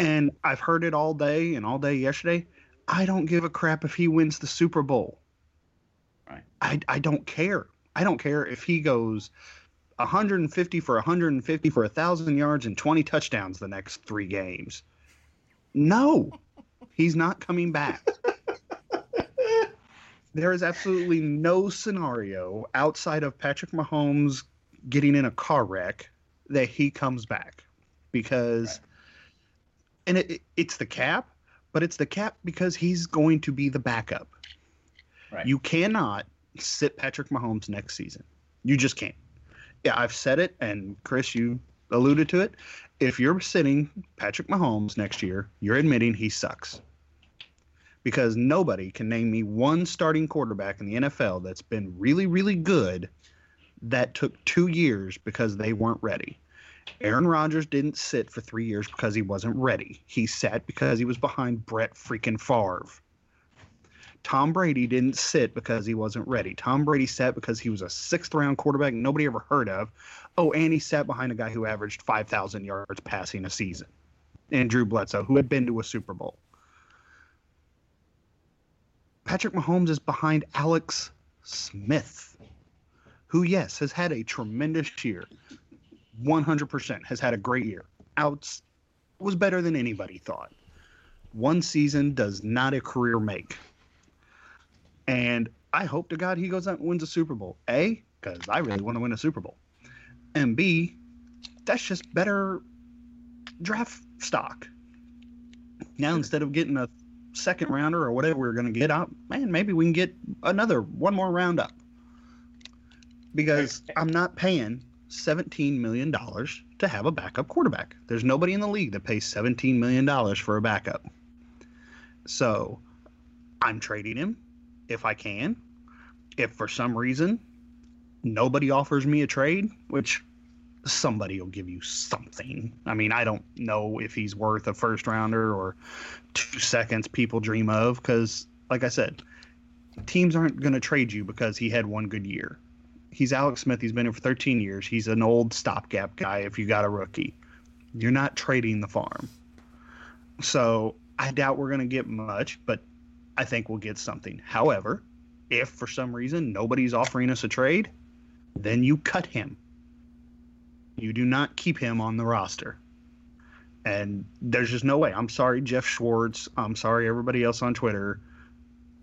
And 0.00 0.30
I've 0.42 0.60
heard 0.60 0.82
it 0.82 0.94
all 0.94 1.12
day 1.12 1.54
and 1.56 1.66
all 1.66 1.78
day 1.78 1.94
yesterday. 1.94 2.46
I 2.88 3.04
don't 3.04 3.26
give 3.26 3.44
a 3.44 3.50
crap 3.50 3.84
if 3.84 3.94
he 3.94 4.08
wins 4.08 4.38
the 4.38 4.46
Super 4.46 4.82
Bowl. 4.82 5.20
Right. 6.28 6.42
I, 6.62 6.80
I 6.88 6.98
don't 6.98 7.26
care. 7.26 7.66
I 7.94 8.02
don't 8.02 8.16
care 8.16 8.46
if 8.46 8.62
he 8.62 8.80
goes 8.80 9.30
150 9.96 10.80
for 10.80 10.94
150 10.94 11.68
for 11.68 11.82
1,000 11.82 12.38
yards 12.38 12.64
and 12.64 12.78
20 12.78 13.02
touchdowns 13.02 13.58
the 13.58 13.68
next 13.68 14.02
three 14.06 14.26
games. 14.26 14.82
No, 15.74 16.30
he's 16.92 17.14
not 17.14 17.46
coming 17.46 17.70
back. 17.70 18.08
there 20.34 20.52
is 20.52 20.62
absolutely 20.62 21.20
no 21.20 21.68
scenario 21.68 22.64
outside 22.72 23.22
of 23.22 23.36
Patrick 23.36 23.72
Mahomes 23.72 24.44
getting 24.88 25.14
in 25.14 25.26
a 25.26 25.30
car 25.30 25.66
wreck 25.66 26.08
that 26.48 26.70
he 26.70 26.90
comes 26.90 27.26
back 27.26 27.64
because. 28.12 28.80
And 30.06 30.18
it, 30.18 30.42
it's 30.56 30.76
the 30.76 30.86
cap 30.86 31.28
but 31.72 31.82
it's 31.82 31.96
the 31.96 32.06
cap 32.06 32.36
because 32.44 32.74
he's 32.74 33.06
going 33.06 33.40
to 33.40 33.52
be 33.52 33.68
the 33.68 33.78
backup. 33.78 34.28
Right. 35.32 35.46
you 35.46 35.60
cannot 35.60 36.26
sit 36.58 36.96
patrick 36.96 37.28
mahomes 37.28 37.68
next 37.68 37.96
season. 37.96 38.24
You 38.64 38.76
just 38.76 38.96
can't. 38.96 39.14
Yeah 39.84 39.98
i've 39.98 40.12
said 40.12 40.38
it 40.38 40.56
and 40.60 40.96
chris 41.04 41.34
you 41.34 41.60
alluded 41.90 42.28
to 42.30 42.40
it. 42.40 42.54
If 42.98 43.20
you're 43.20 43.40
sitting 43.40 43.88
patrick 44.16 44.48
mahomes 44.48 44.96
next 44.96 45.22
year 45.22 45.48
you're 45.60 45.76
admitting 45.76 46.14
he 46.14 46.28
sucks. 46.28 46.80
Because 48.02 48.34
nobody 48.34 48.90
can 48.90 49.08
name 49.10 49.30
me 49.30 49.42
one 49.42 49.84
starting 49.84 50.26
quarterback 50.26 50.80
in 50.80 50.86
the 50.86 50.94
NFL 50.94 51.42
that's 51.42 51.60
been 51.60 51.94
really, 51.98 52.26
really 52.26 52.54
good 52.54 53.10
that 53.82 54.14
took 54.14 54.42
two 54.44 54.68
years 54.68 55.18
because 55.18 55.56
they 55.56 55.74
weren't 55.74 55.98
ready. 56.02 56.38
Aaron 57.00 57.26
Rodgers 57.26 57.66
didn't 57.66 57.96
sit 57.96 58.30
for 58.30 58.40
three 58.40 58.66
years 58.66 58.86
because 58.86 59.14
he 59.14 59.22
wasn't 59.22 59.56
ready. 59.56 60.02
He 60.06 60.26
sat 60.26 60.66
because 60.66 60.98
he 60.98 61.04
was 61.04 61.18
behind 61.18 61.64
Brett 61.66 61.94
freaking 61.94 62.40
Favre. 62.40 62.86
Tom 64.22 64.52
Brady 64.52 64.86
didn't 64.86 65.16
sit 65.16 65.54
because 65.54 65.86
he 65.86 65.94
wasn't 65.94 66.28
ready. 66.28 66.54
Tom 66.54 66.84
Brady 66.84 67.06
sat 67.06 67.34
because 67.34 67.58
he 67.58 67.70
was 67.70 67.82
a 67.82 67.88
sixth 67.88 68.34
round 68.34 68.58
quarterback 68.58 68.92
nobody 68.92 69.24
ever 69.24 69.40
heard 69.48 69.68
of. 69.68 69.90
Oh, 70.36 70.52
and 70.52 70.72
he 70.72 70.78
sat 70.78 71.06
behind 71.06 71.32
a 71.32 71.34
guy 71.34 71.50
who 71.50 71.66
averaged 71.66 72.02
5,000 72.02 72.64
yards 72.64 73.00
passing 73.00 73.44
a 73.44 73.50
season. 73.50 73.88
And 74.52 74.68
Drew 74.68 74.84
Bledsoe, 74.84 75.24
who 75.24 75.36
had 75.36 75.48
been 75.48 75.66
to 75.66 75.80
a 75.80 75.84
Super 75.84 76.12
Bowl. 76.12 76.38
Patrick 79.24 79.54
Mahomes 79.54 79.90
is 79.90 79.98
behind 79.98 80.44
Alex 80.54 81.12
Smith, 81.42 82.36
who, 83.28 83.42
yes, 83.44 83.78
has 83.78 83.92
had 83.92 84.12
a 84.12 84.24
tremendous 84.24 85.04
year. 85.04 85.24
100% 86.22 87.04
has 87.04 87.20
had 87.20 87.34
a 87.34 87.36
great 87.36 87.64
year. 87.64 87.84
Outs 88.16 88.62
was 89.18 89.34
better 89.34 89.62
than 89.62 89.76
anybody 89.76 90.18
thought. 90.18 90.52
One 91.32 91.62
season 91.62 92.14
does 92.14 92.42
not 92.42 92.74
a 92.74 92.80
career 92.80 93.20
make. 93.20 93.56
And 95.06 95.48
I 95.72 95.84
hope 95.84 96.08
to 96.10 96.16
God 96.16 96.38
he 96.38 96.48
goes 96.48 96.66
out 96.66 96.78
and 96.78 96.88
wins 96.88 97.02
a 97.02 97.06
Super 97.06 97.34
Bowl. 97.34 97.56
A, 97.68 98.02
because 98.20 98.40
I 98.48 98.58
really 98.58 98.82
want 98.82 98.96
to 98.96 99.00
win 99.00 99.12
a 99.12 99.16
Super 99.16 99.40
Bowl. 99.40 99.56
And 100.34 100.56
B, 100.56 100.96
that's 101.64 101.82
just 101.82 102.12
better 102.14 102.62
draft 103.62 104.02
stock. 104.18 104.66
Now, 105.98 106.14
instead 106.14 106.42
of 106.42 106.52
getting 106.52 106.76
a 106.76 106.88
second 107.32 107.70
rounder 107.70 108.02
or 108.02 108.12
whatever 108.12 108.38
we 108.38 108.48
are 108.48 108.52
going 108.52 108.72
to 108.72 108.78
get 108.78 108.90
out, 108.90 109.10
man, 109.28 109.50
maybe 109.50 109.72
we 109.72 109.84
can 109.84 109.92
get 109.92 110.14
another 110.42 110.82
one 110.82 111.14
more 111.14 111.30
round 111.30 111.60
up. 111.60 111.72
Because 113.34 113.82
I'm 113.96 114.08
not 114.08 114.34
paying 114.34 114.82
$17 115.10 115.78
million 115.78 116.12
to 116.12 116.88
have 116.88 117.06
a 117.06 117.10
backup 117.10 117.48
quarterback. 117.48 117.96
There's 118.06 118.24
nobody 118.24 118.54
in 118.54 118.60
the 118.60 118.68
league 118.68 118.92
that 118.92 119.04
pays 119.04 119.24
$17 119.32 119.76
million 119.76 120.34
for 120.36 120.56
a 120.56 120.62
backup. 120.62 121.04
So 122.26 122.78
I'm 123.60 123.80
trading 123.80 124.16
him 124.16 124.36
if 124.88 125.04
I 125.04 125.14
can. 125.14 125.56
If 126.36 126.52
for 126.52 126.68
some 126.68 126.96
reason 126.96 127.40
nobody 128.22 128.70
offers 128.70 129.06
me 129.06 129.22
a 129.22 129.26
trade, 129.26 129.70
which 129.88 130.22
somebody 130.86 131.40
will 131.40 131.48
give 131.48 131.68
you 131.68 131.80
something. 131.80 132.72
I 132.86 132.94
mean, 132.94 133.12
I 133.12 133.24
don't 133.24 133.44
know 133.56 133.98
if 133.98 134.14
he's 134.14 134.36
worth 134.36 134.66
a 134.66 134.74
first 134.74 135.06
rounder 135.06 135.54
or 135.54 135.76
two 136.34 136.58
seconds 136.60 137.08
people 137.08 137.40
dream 137.40 137.68
of 137.68 137.96
because, 137.96 138.46
like 138.70 138.84
I 138.84 138.88
said, 138.88 139.22
teams 140.06 140.36
aren't 140.36 140.60
going 140.60 140.72
to 140.72 140.80
trade 140.80 141.12
you 141.12 141.24
because 141.24 141.58
he 141.58 141.68
had 141.68 141.84
one 141.84 142.06
good 142.06 142.26
year. 142.26 142.58
He's 143.10 143.32
Alex 143.32 143.62
Smith. 143.62 143.80
He's 143.80 143.92
been 143.92 144.06
here 144.06 144.12
for 144.12 144.20
13 144.20 144.60
years. 144.60 144.86
He's 144.86 145.08
an 145.08 145.22
old 145.22 145.52
stopgap 145.52 146.16
guy 146.16 146.38
if 146.38 146.58
you 146.58 146.66
got 146.66 146.84
a 146.84 146.88
rookie. 146.88 147.34
You're 147.94 148.12
not 148.12 148.36
trading 148.36 148.80
the 148.80 148.88
farm. 148.88 149.28
So 150.40 150.94
I 151.18 151.32
doubt 151.32 151.58
we're 151.58 151.68
going 151.68 151.80
to 151.80 151.86
get 151.86 152.06
much, 152.06 152.60
but 152.66 152.82
I 153.36 153.44
think 153.44 153.68
we'll 153.68 153.78
get 153.78 153.98
something. 153.98 154.40
However, 154.44 155.02
if 155.50 155.68
for 155.68 155.86
some 155.86 156.14
reason 156.14 156.52
nobody's 156.52 156.94
offering 156.94 157.30
us 157.30 157.42
a 157.42 157.48
trade, 157.48 157.90
then 158.56 158.84
you 158.84 158.96
cut 158.96 159.26
him 159.26 159.56
you 161.00 161.12
do 161.12 161.24
not 161.24 161.56
keep 161.56 161.78
him 161.78 162.00
on 162.00 162.16
the 162.16 162.24
roster. 162.24 162.78
And 163.84 164.24
there's 164.42 164.70
just 164.70 164.84
no 164.84 164.98
way. 164.98 165.12
I'm 165.12 165.28
sorry, 165.28 165.62
Jeff 165.62 165.86
Schwartz. 165.86 166.48
I'm 166.56 166.76
sorry, 166.76 167.08
everybody 167.08 167.42
else 167.42 167.62
on 167.62 167.72
Twitter. 167.72 168.20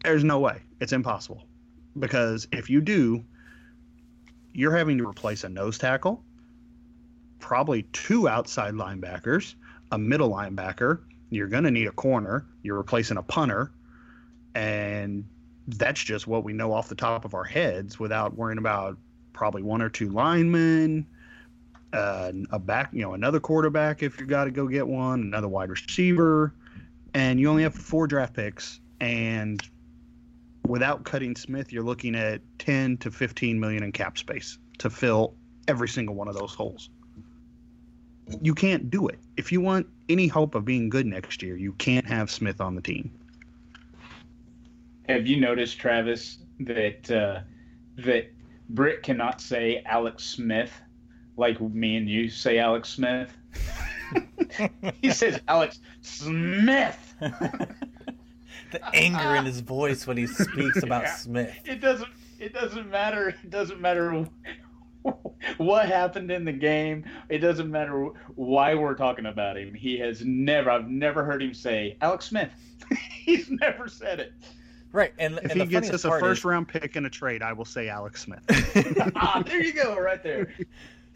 There's 0.03 0.23
no 0.23 0.39
way. 0.39 0.61
It's 0.79 0.93
impossible. 0.93 1.43
Because 1.97 2.47
if 2.51 2.69
you 2.69 2.81
do, 2.81 3.25
you're 4.57 4.75
having 4.75 4.97
to 4.97 5.07
replace 5.07 5.43
a 5.43 5.49
nose 5.49 5.77
tackle, 5.77 6.23
probably 7.37 7.83
two 7.93 8.27
outside 8.27 8.73
linebackers, 8.73 9.53
a 9.91 9.99
middle 9.99 10.31
linebacker. 10.31 11.01
You're 11.29 11.47
going 11.47 11.63
to 11.63 11.69
need 11.69 11.85
a 11.85 11.91
corner. 11.91 12.43
You're 12.63 12.77
replacing 12.77 13.17
a 13.17 13.21
punter. 13.21 13.71
And 14.55 15.25
that's 15.67 16.03
just 16.03 16.25
what 16.25 16.43
we 16.43 16.53
know 16.53 16.73
off 16.73 16.89
the 16.89 16.95
top 16.95 17.23
of 17.23 17.35
our 17.35 17.43
heads 17.43 17.99
without 17.99 18.35
worrying 18.35 18.57
about 18.57 18.97
probably 19.31 19.61
one 19.61 19.83
or 19.83 19.89
two 19.89 20.09
linemen 20.09 21.05
uh, 21.93 22.31
a 22.49 22.57
back, 22.57 22.89
you 22.91 23.03
know, 23.03 23.13
another 23.13 23.39
quarterback 23.39 24.01
if 24.01 24.19
you've 24.19 24.27
got 24.27 24.45
to 24.45 24.51
go 24.51 24.67
get 24.67 24.87
one, 24.87 25.21
another 25.21 25.47
wide 25.47 25.69
receiver, 25.69 26.51
and 27.13 27.39
you 27.39 27.47
only 27.47 27.61
have 27.61 27.75
four 27.75 28.07
draft 28.07 28.33
picks. 28.33 28.79
And 28.99 29.61
without 30.67 31.03
cutting 31.03 31.35
Smith, 31.35 31.71
you're 31.71 31.83
looking 31.83 32.15
at 32.15 32.41
10 32.59 32.97
to 32.97 33.11
15 33.11 33.59
million 33.59 33.83
in 33.83 33.91
cap 33.91 34.17
space 34.17 34.57
to 34.79 34.89
fill 34.89 35.33
every 35.67 35.87
single 35.87 36.15
one 36.15 36.27
of 36.27 36.35
those 36.35 36.53
holes. 36.53 36.89
You 38.41 38.53
can't 38.53 38.89
do 38.89 39.07
it. 39.07 39.19
If 39.37 39.51
you 39.51 39.61
want 39.61 39.87
any 40.09 40.27
hope 40.27 40.55
of 40.55 40.65
being 40.65 40.89
good 40.89 41.05
next 41.05 41.41
year, 41.41 41.55
you 41.55 41.73
can't 41.73 42.05
have 42.05 42.29
Smith 42.29 42.59
on 42.59 42.75
the 42.75 42.81
team. 42.81 43.11
Have 45.07 45.25
you 45.25 45.39
noticed, 45.39 45.79
Travis, 45.79 46.39
that 46.59 47.09
uh, 47.09 47.39
that 48.03 48.29
Britt 48.69 49.03
cannot 49.03 49.39
say 49.39 49.81
Alex 49.85 50.25
Smith 50.25 50.73
like 51.37 51.61
me 51.61 51.95
and 51.95 52.09
you 52.09 52.29
say 52.29 52.59
Alex 52.59 52.89
Smith. 52.89 53.35
he 55.01 55.11
says 55.11 55.39
Alex 55.47 55.79
Smith. 56.01 57.15
the 58.71 58.95
anger 58.95 59.35
in 59.35 59.45
his 59.45 59.59
voice 59.61 60.07
when 60.07 60.17
he 60.17 60.27
speaks 60.27 60.83
about 60.83 61.03
yeah. 61.03 61.15
Smith. 61.15 61.55
It 61.65 61.81
doesn't. 61.81 62.09
It 62.39 62.53
doesn't 62.53 62.89
matter. 62.89 63.29
It 63.29 63.49
doesn't 63.49 63.81
matter 63.81 64.27
what 65.57 65.87
happened 65.87 66.31
in 66.31 66.45
the 66.45 66.51
game. 66.51 67.05
It 67.29 67.39
doesn't 67.39 67.69
matter 67.69 68.09
why 68.35 68.75
we're 68.75 68.95
talking 68.95 69.25
about 69.25 69.57
him. 69.57 69.73
He 69.73 69.97
has 69.99 70.23
never. 70.23 70.69
I've 70.69 70.89
never 70.89 71.23
heard 71.23 71.41
him 71.41 71.53
say 71.53 71.97
Alex 72.01 72.25
Smith. 72.25 72.51
He's 73.11 73.49
never 73.49 73.87
said 73.87 74.19
it. 74.19 74.33
Right, 74.93 75.13
and 75.19 75.37
if 75.43 75.51
and 75.51 75.61
he 75.61 75.67
gets 75.67 75.89
us 75.89 76.05
a 76.05 76.09
first 76.11 76.39
is... 76.39 76.45
round 76.45 76.69
pick 76.69 76.95
in 76.95 77.05
a 77.05 77.09
trade, 77.09 77.41
I 77.41 77.51
will 77.51 77.65
say 77.65 77.89
Alex 77.89 78.21
Smith. 78.21 78.39
ah, 79.17 79.43
there 79.45 79.61
you 79.61 79.73
go, 79.73 79.99
right 79.99 80.23
there. 80.23 80.53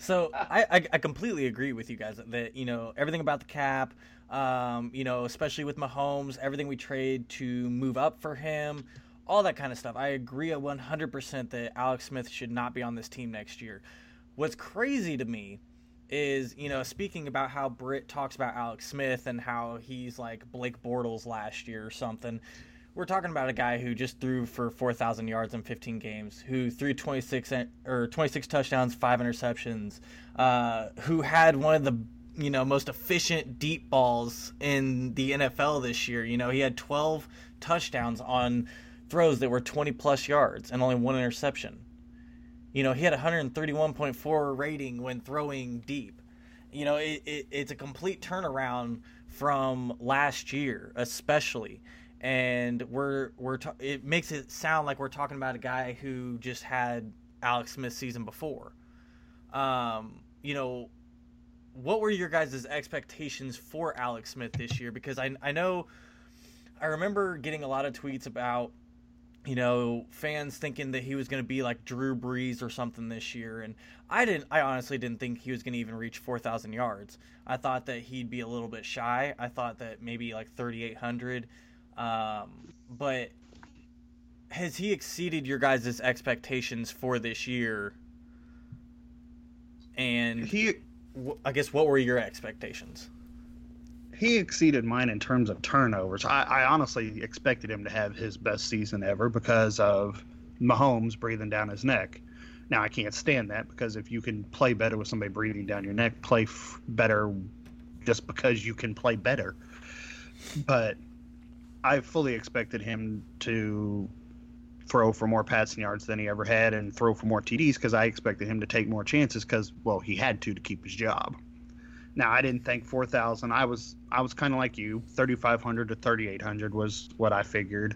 So 0.02 0.32
I, 0.34 0.66
I, 0.72 0.88
I 0.94 0.98
completely 0.98 1.46
agree 1.46 1.74
with 1.74 1.92
you 1.92 1.96
guys 1.96 2.20
that 2.26 2.56
you 2.56 2.66
know 2.66 2.92
everything 2.98 3.22
about 3.22 3.40
the 3.40 3.46
cap, 3.46 3.94
um, 4.32 4.90
you 4.96 5.04
know 5.04 5.26
especially 5.26 5.64
with 5.64 5.78
Mahomes, 5.78 6.40
everything 6.40 6.68
we 6.68 6.76
trade 6.76 7.30
to 7.30 7.70
move 7.70 7.98
up 7.98 8.20
for 8.20 8.34
him, 8.34 8.84
all 9.28 9.44
that 9.44 9.56
kind 9.56 9.72
of 9.72 9.78
stuff. 9.78 9.96
I 9.96 10.10
agree 10.10 10.50
100% 10.50 11.50
that 11.52 11.74
Alex 11.76 12.06
Smith 12.06 12.28
should 12.28 12.50
not 12.50 12.74
be 12.74 12.82
on 12.82 12.96
this 12.96 13.08
team 13.08 13.30
next 13.30 13.62
year. 13.62 13.84
What's 14.36 14.56
crazy 14.56 15.18
to 15.18 15.26
me 15.26 15.60
is 16.10 16.56
you 16.58 16.68
know 16.68 16.82
speaking 16.82 17.28
about 17.28 17.52
how 17.52 17.70
Britt 17.70 18.08
talks 18.08 18.36
about 18.36 18.56
Alex 18.56 18.88
Smith 18.88 19.28
and 19.28 19.40
how 19.40 19.78
he's 19.78 20.18
like 20.18 20.52
Blake 20.52 20.82
Bortles 20.82 21.28
last 21.28 21.68
year 21.68 21.86
or 21.86 21.92
something 21.92 22.42
we're 22.94 23.06
talking 23.06 23.32
about 23.32 23.48
a 23.48 23.54
guy 23.54 23.78
who 23.78 23.96
just 23.96 24.20
threw 24.20 24.46
for 24.46 24.70
4,000 24.70 25.28
yards 25.28 25.54
in 25.54 25.62
15 25.62 26.00
games, 26.00 26.44
who 26.46 26.70
threw 26.70 26.94
26 26.94 27.54
or 27.86 28.08
26 28.08 28.48
touchdowns, 28.48 28.94
five 28.94 29.22
interceptions, 29.22 30.02
uh, 30.36 30.90
who 31.02 31.22
had 31.22 31.56
one 31.56 31.76
of 31.76 31.84
the 31.84 31.98
you 32.36 32.50
know 32.50 32.64
most 32.64 32.90
efficient 32.90 33.60
deep 33.60 33.90
balls 33.90 34.54
in 34.60 35.14
the 35.14 35.32
NFL 35.32 35.84
this 35.84 36.08
year. 36.08 36.26
You 36.26 36.38
know, 36.38 36.50
he 36.50 36.60
had 36.60 36.76
12 36.78 37.28
touchdowns 37.60 38.20
on 38.20 38.68
throws 39.10 39.40
that 39.40 39.50
were 39.50 39.62
20 39.62 39.92
plus 39.94 40.28
yards 40.28 40.72
and 40.72 40.82
only 40.82 40.96
one 40.96 41.16
interception. 41.16 41.80
You 42.74 42.84
know, 42.84 42.94
he 42.94 43.04
had 43.04 43.14
131.4 43.14 44.58
rating 44.58 45.02
when 45.02 45.20
throwing 45.20 45.80
deep. 45.80 46.22
You 46.72 46.86
know, 46.86 46.96
it, 46.96 47.22
it, 47.26 47.48
it's 47.52 47.72
a 47.72 47.76
complete 47.76 48.22
turnaround 48.22 49.02
from 49.28 49.94
last 50.00 50.54
year, 50.54 50.94
especially 50.96 51.82
and 52.22 52.84
we're 52.84 53.32
we're 53.38 53.58
it 53.80 54.04
makes 54.04 54.32
it 54.32 54.52
sound 54.52 54.86
like 54.86 55.00
we're 55.00 55.10
talking 55.10 55.38
about 55.38 55.56
a 55.56 55.60
guy 55.60 55.98
who 56.00 56.38
just 56.38 56.64
had 56.64 57.12
Alex 57.44 57.74
Smith 57.74 57.94
season 57.94 58.24
before. 58.24 58.72
Um, 59.52 60.22
you 60.44 60.54
know, 60.54 60.90
what 61.74 62.00
were 62.00 62.12
your 62.12 62.30
guys' 62.30 62.66
expectations 62.66 63.58
for 63.58 63.98
Alex 63.98 64.30
Smith 64.30 64.54
this 64.54 64.80
year? 64.80 64.92
Because 64.92 65.18
I 65.18 65.32
I 65.42 65.52
know 65.52 65.88
I 66.80 66.86
remember 66.86 67.38
getting 67.38 67.64
a 67.64 67.68
lot 67.68 67.86
of 67.86 67.94
tweets 67.94 68.28
about 68.28 68.72
you 69.46 69.56
know, 69.56 70.06
fans 70.12 70.58
thinking 70.58 70.92
that 70.92 71.02
he 71.02 71.16
was 71.16 71.28
going 71.28 71.42
to 71.42 71.48
be 71.48 71.64
like 71.64 71.84
Drew 71.84 72.16
Brees 72.16 72.62
or 72.62 72.70
something 72.70 73.10
this 73.10 73.34
year, 73.34 73.62
and 73.62 73.74
I 74.10 74.26
didn't. 74.26 74.46
I 74.52 74.62
honestly 74.62 74.98
didn't 74.98 75.20
think 75.20 75.40
he 75.40 75.52
was 75.52 75.64
going 75.64 75.74
to 75.74 75.80
even 75.80 75.96
reach 75.96 76.20
4,000 76.20 76.74
yards. 76.74 77.18
I 77.48 77.58
thought 77.58 77.88
that 77.88 78.00
he'd 78.02 78.30
be 78.30 78.42
a 78.42 78.48
little 78.48 78.68
bit 78.68 78.86
shy. 78.86 79.34
I 79.40 79.48
thought 79.48 79.80
that 79.80 80.02
maybe 80.02 80.34
like 80.34 80.56
3,800. 80.56 81.48
Um, 82.02 82.50
but 82.98 83.30
has 84.50 84.76
he 84.76 84.92
exceeded 84.92 85.46
your 85.46 85.60
guys' 85.60 86.02
expectations 86.02 86.90
for 86.90 87.20
this 87.20 87.46
year? 87.46 87.94
And 89.98 90.44
he, 90.44 90.74
I 91.46 91.52
guess, 91.52 91.72
what 91.72 91.88
were 91.88 92.00
your 92.00 92.18
expectations? 92.18 93.10
he 94.22 94.38
exceeded 94.38 94.86
mine 94.86 95.10
in 95.10 95.20
terms 95.20 95.50
of 95.50 95.60
turnovers. 95.64 96.26
I, 96.26 96.44
I, 96.44 96.66
honestly 96.66 97.24
expected 97.24 97.72
him 97.72 97.84
to 97.86 97.90
have 97.90 98.16
his 98.16 98.38
best 98.38 98.68
season 98.68 99.02
ever 99.02 99.30
because 99.30 99.80
of 99.80 100.24
Mahomes 100.62 101.20
breathing 101.20 101.50
down 101.50 101.70
his 101.70 101.84
neck. 101.84 102.22
Now 102.70 102.84
I 102.84 102.88
can't 102.88 103.16
stand 103.16 103.50
that 103.50 103.68
because 103.68 103.96
if 103.96 104.12
you 104.12 104.22
can 104.22 104.44
play 104.44 104.74
better 104.74 104.96
with 104.96 105.08
somebody 105.08 105.32
breathing 105.32 105.66
down 105.66 105.84
your 105.84 105.96
neck, 105.96 106.22
play 106.22 106.44
f- 106.44 106.80
better 106.90 107.34
just 108.06 108.28
because 108.28 108.64
you 108.64 108.76
can 108.76 108.94
play 108.94 109.16
better. 109.16 109.56
But 110.68 110.98
I 111.84 112.00
fully 112.02 112.36
expected 112.36 112.82
him 112.82 113.24
to 113.40 114.10
throw 114.88 115.14
for 115.14 115.28
more 115.28 115.44
passing 115.44 115.82
yards 115.82 116.06
than 116.06 116.20
he 116.20 116.28
ever 116.28 116.44
had 116.44 116.74
and 116.74 116.94
throw 116.94 117.14
for 117.14 117.26
more 117.26 117.42
TDs 117.42 117.76
because 117.76 117.94
I 117.94 118.06
expected 118.06 118.48
him 118.48 118.60
to 118.60 118.68
take 118.68 118.88
more 118.88 119.04
chances 119.04 119.46
because 119.46 119.72
well 119.84 120.00
he 120.00 120.16
had 120.16 120.42
to 120.42 120.54
to 120.54 120.62
keep 120.62 120.84
his 120.84 120.94
job. 120.94 121.36
Now 122.16 122.30
I 122.30 122.42
didn't 122.42 122.66
think 122.66 122.86
4,000. 122.86 123.52
I 123.52 123.66
was 123.66 123.96
I 124.12 124.22
was 124.22 124.34
kind 124.34 124.54
of 124.54 124.60
like 124.60 124.78
you. 124.78 125.02
3,500 125.10 125.88
to 125.88 125.96
3,800 125.96 126.74
was 126.74 127.10
what 127.18 127.32
I 127.32 127.44
figured. 127.44 127.96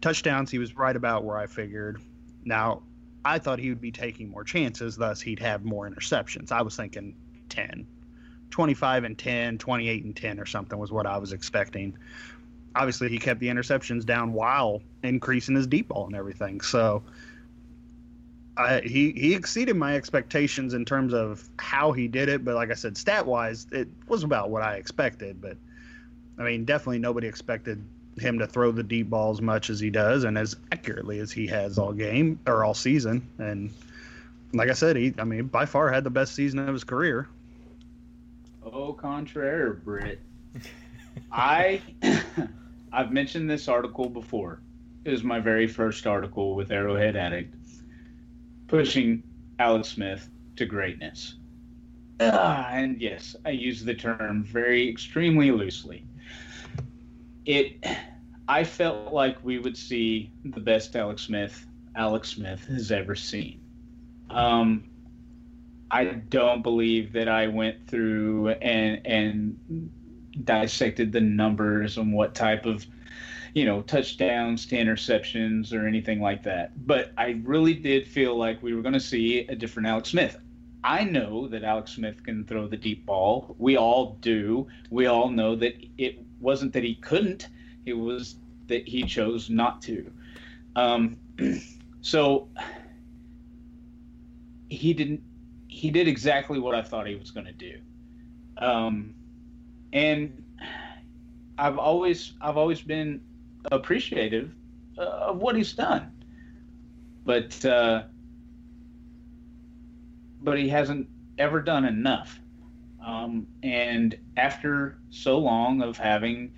Touchdowns, 0.00 0.50
he 0.50 0.58
was 0.58 0.76
right 0.76 0.94
about 0.94 1.24
where 1.24 1.38
I 1.38 1.46
figured. 1.46 2.00
Now 2.44 2.82
I 3.24 3.38
thought 3.38 3.58
he 3.58 3.70
would 3.70 3.80
be 3.80 3.90
taking 3.90 4.28
more 4.30 4.44
chances, 4.44 4.96
thus 4.96 5.20
he'd 5.20 5.40
have 5.40 5.64
more 5.64 5.90
interceptions. 5.90 6.52
I 6.52 6.62
was 6.62 6.76
thinking 6.76 7.16
10, 7.48 7.86
25 8.50 9.04
and 9.04 9.18
10, 9.18 9.58
28 9.58 10.04
and 10.04 10.16
10 10.16 10.38
or 10.38 10.46
something 10.46 10.78
was 10.78 10.92
what 10.92 11.06
I 11.06 11.16
was 11.18 11.32
expecting. 11.32 11.96
Obviously, 12.74 13.08
he 13.08 13.18
kept 13.18 13.40
the 13.40 13.48
interceptions 13.48 14.04
down 14.04 14.32
while 14.32 14.82
increasing 15.02 15.54
his 15.54 15.66
deep 15.66 15.88
ball 15.88 16.06
and 16.06 16.14
everything. 16.14 16.60
So 16.60 17.02
I, 18.58 18.80
he 18.80 19.12
he 19.12 19.34
exceeded 19.34 19.76
my 19.76 19.94
expectations 19.94 20.74
in 20.74 20.84
terms 20.84 21.14
of 21.14 21.48
how 21.58 21.92
he 21.92 22.08
did 22.08 22.28
it, 22.28 22.44
but 22.44 22.56
like 22.56 22.70
I 22.70 22.74
said, 22.74 22.96
stat 22.96 23.24
wise, 23.24 23.68
it 23.70 23.88
was 24.08 24.24
about 24.24 24.50
what 24.50 24.62
I 24.62 24.74
expected. 24.74 25.40
But 25.40 25.56
I 26.38 26.42
mean, 26.42 26.64
definitely 26.64 26.98
nobody 26.98 27.28
expected 27.28 27.82
him 28.18 28.40
to 28.40 28.48
throw 28.48 28.72
the 28.72 28.82
deep 28.82 29.10
ball 29.10 29.30
as 29.30 29.40
much 29.40 29.70
as 29.70 29.78
he 29.78 29.90
does 29.90 30.24
and 30.24 30.36
as 30.36 30.56
accurately 30.72 31.20
as 31.20 31.30
he 31.30 31.46
has 31.46 31.78
all 31.78 31.92
game 31.92 32.40
or 32.48 32.64
all 32.64 32.74
season. 32.74 33.28
And 33.38 33.72
like 34.52 34.70
I 34.70 34.74
said, 34.74 34.96
he 34.96 35.14
I 35.18 35.24
mean 35.24 35.46
by 35.46 35.64
far 35.64 35.92
had 35.92 36.02
the 36.02 36.10
best 36.10 36.34
season 36.34 36.58
of 36.58 36.72
his 36.72 36.82
career. 36.82 37.28
Oh, 38.64 38.92
contraire, 38.92 39.74
Britt. 39.74 40.20
I 41.30 41.80
I've 42.92 43.12
mentioned 43.12 43.50
this 43.50 43.68
article 43.68 44.08
before. 44.08 44.60
It 45.04 45.10
was 45.10 45.22
my 45.22 45.40
very 45.40 45.66
first 45.66 46.06
article 46.06 46.54
with 46.54 46.70
Arrowhead 46.70 47.16
Addict 47.16 47.54
pushing 48.68 49.22
Alex 49.58 49.88
Smith 49.88 50.28
to 50.56 50.66
greatness. 50.66 51.34
Uh, 52.20 52.66
and 52.70 53.00
yes, 53.00 53.34
I 53.44 53.50
use 53.50 53.84
the 53.84 53.94
term 53.94 54.44
very 54.44 54.88
extremely 54.88 55.50
loosely. 55.50 56.04
It, 57.46 57.84
I 58.46 58.64
felt 58.64 59.12
like 59.12 59.42
we 59.42 59.58
would 59.58 59.76
see 59.76 60.30
the 60.44 60.60
best 60.60 60.94
Alex 60.94 61.22
Smith 61.22 61.66
Alex 61.96 62.28
Smith 62.28 62.64
has 62.66 62.92
ever 62.92 63.14
seen. 63.14 63.60
Um, 64.30 64.84
I 65.90 66.04
don't 66.04 66.62
believe 66.62 67.12
that 67.14 67.28
I 67.28 67.48
went 67.48 67.88
through 67.88 68.50
and 68.50 69.06
and 69.06 69.90
dissected 70.44 71.12
the 71.12 71.20
numbers 71.20 71.98
and 71.98 72.12
what 72.12 72.34
type 72.34 72.66
of 72.66 72.86
you 73.54 73.64
know, 73.64 73.82
touchdowns 73.82 74.66
to 74.66 74.76
interceptions 74.76 75.72
or 75.72 75.86
anything 75.86 76.20
like 76.20 76.42
that. 76.44 76.86
But 76.86 77.12
I 77.16 77.40
really 77.44 77.74
did 77.74 78.06
feel 78.06 78.36
like 78.36 78.62
we 78.62 78.74
were 78.74 78.82
going 78.82 78.94
to 78.94 79.00
see 79.00 79.40
a 79.48 79.56
different 79.56 79.88
Alex 79.88 80.10
Smith. 80.10 80.38
I 80.84 81.04
know 81.04 81.48
that 81.48 81.64
Alex 81.64 81.92
Smith 81.92 82.22
can 82.22 82.44
throw 82.44 82.68
the 82.68 82.76
deep 82.76 83.04
ball. 83.04 83.56
We 83.58 83.76
all 83.76 84.16
do. 84.20 84.68
We 84.90 85.06
all 85.06 85.28
know 85.28 85.56
that 85.56 85.74
it 85.96 86.20
wasn't 86.40 86.72
that 86.74 86.84
he 86.84 86.94
couldn't, 86.96 87.48
it 87.84 87.94
was 87.94 88.36
that 88.68 88.86
he 88.86 89.02
chose 89.02 89.50
not 89.50 89.82
to. 89.82 90.10
Um, 90.76 91.16
so 92.00 92.48
he 94.68 94.92
didn't 94.92 95.22
he 95.68 95.90
did 95.90 96.08
exactly 96.08 96.58
what 96.58 96.74
I 96.74 96.82
thought 96.82 97.06
he 97.06 97.14
was 97.14 97.30
going 97.30 97.46
to 97.46 97.52
do. 97.52 97.78
Um, 98.56 99.14
and 99.92 100.44
I've 101.56 101.78
always 101.78 102.32
I've 102.40 102.56
always 102.56 102.80
been 102.80 103.20
appreciative 103.72 104.54
uh, 104.96 105.02
of 105.02 105.38
what 105.38 105.56
he's 105.56 105.72
done, 105.72 106.12
but 107.24 107.64
uh, 107.64 108.04
but 110.42 110.58
he 110.58 110.68
hasn't 110.68 111.08
ever 111.38 111.60
done 111.60 111.84
enough. 111.84 112.38
Um, 113.04 113.46
and 113.62 114.18
after 114.36 114.98
so 115.10 115.38
long 115.38 115.82
of 115.82 115.96
having 115.96 116.52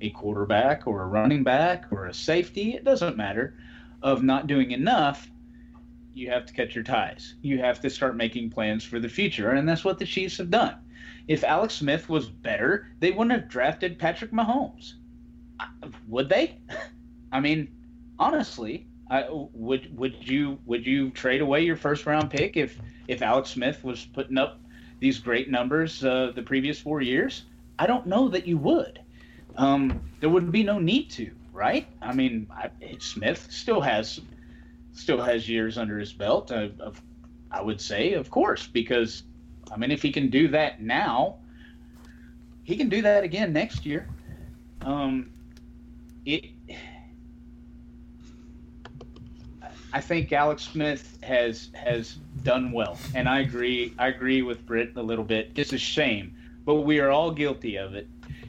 a 0.00 0.10
quarterback 0.10 0.86
or 0.86 1.02
a 1.02 1.06
running 1.06 1.44
back 1.44 1.86
or 1.90 2.06
a 2.06 2.14
safety, 2.14 2.74
it 2.74 2.84
doesn't 2.84 3.16
matter, 3.16 3.54
of 4.02 4.22
not 4.22 4.46
doing 4.46 4.72
enough, 4.72 5.30
you 6.14 6.28
have 6.30 6.44
to 6.46 6.52
cut 6.52 6.74
your 6.74 6.82
ties. 6.84 7.34
You 7.40 7.58
have 7.58 7.80
to 7.80 7.90
start 7.90 8.16
making 8.16 8.50
plans 8.50 8.84
for 8.84 8.98
the 8.98 9.08
future. 9.08 9.50
And 9.50 9.68
that's 9.68 9.84
what 9.84 9.98
the 9.98 10.04
Chiefs 10.04 10.38
have 10.38 10.50
done. 10.50 10.76
If 11.28 11.44
Alex 11.44 11.74
Smith 11.74 12.08
was 12.08 12.28
better, 12.28 12.88
they 12.98 13.10
wouldn't 13.10 13.32
have 13.32 13.48
drafted 13.48 13.98
Patrick 13.98 14.32
Mahomes 14.32 14.94
would 16.08 16.28
they? 16.28 16.58
I 17.32 17.40
mean, 17.40 17.68
honestly, 18.18 18.86
I, 19.10 19.26
would 19.30 19.96
would 19.96 20.28
you 20.28 20.58
would 20.66 20.86
you 20.86 21.10
trade 21.10 21.40
away 21.40 21.62
your 21.62 21.76
first 21.76 22.06
round 22.06 22.30
pick 22.30 22.56
if 22.56 22.78
if 23.08 23.22
Alex 23.22 23.50
Smith 23.50 23.82
was 23.84 24.04
putting 24.04 24.38
up 24.38 24.60
these 25.00 25.18
great 25.18 25.50
numbers 25.50 26.04
uh, 26.04 26.32
the 26.34 26.42
previous 26.42 26.80
four 26.80 27.00
years? 27.00 27.44
I 27.78 27.86
don't 27.86 28.06
know 28.06 28.28
that 28.28 28.46
you 28.46 28.58
would. 28.58 29.00
Um, 29.56 30.00
there 30.20 30.30
would 30.30 30.50
be 30.52 30.62
no 30.62 30.78
need 30.78 31.10
to, 31.12 31.30
right? 31.52 31.86
I 32.00 32.14
mean, 32.14 32.46
I, 32.50 32.70
Smith 32.98 33.48
still 33.50 33.80
has 33.80 34.20
still 34.92 35.20
has 35.20 35.48
years 35.48 35.78
under 35.78 35.98
his 35.98 36.12
belt. 36.12 36.50
Of, 36.50 36.80
of, 36.80 37.02
I 37.50 37.60
would 37.60 37.80
say, 37.80 38.12
of 38.12 38.30
course, 38.30 38.66
because 38.66 39.24
I 39.70 39.76
mean, 39.76 39.90
if 39.90 40.02
he 40.02 40.12
can 40.12 40.28
do 40.28 40.48
that 40.48 40.82
now, 40.82 41.36
he 42.64 42.76
can 42.76 42.88
do 42.88 43.02
that 43.02 43.24
again 43.24 43.52
next 43.52 43.86
year. 43.86 44.08
Um, 44.82 45.30
it 46.24 46.46
I 49.92 50.00
think 50.00 50.32
Alex 50.32 50.62
Smith 50.64 51.18
has 51.22 51.68
has 51.74 52.14
done 52.42 52.72
well, 52.72 52.98
and 53.14 53.28
I 53.28 53.40
agree. 53.40 53.94
I 53.98 54.08
agree 54.08 54.42
with 54.42 54.64
Britt 54.64 54.92
a 54.96 55.02
little 55.02 55.24
bit. 55.24 55.52
It's 55.54 55.72
a 55.72 55.78
shame, 55.78 56.34
but 56.64 56.76
we 56.76 56.98
are 56.98 57.10
all 57.10 57.30
guilty 57.30 57.76
of 57.76 57.94
it. 57.94 58.08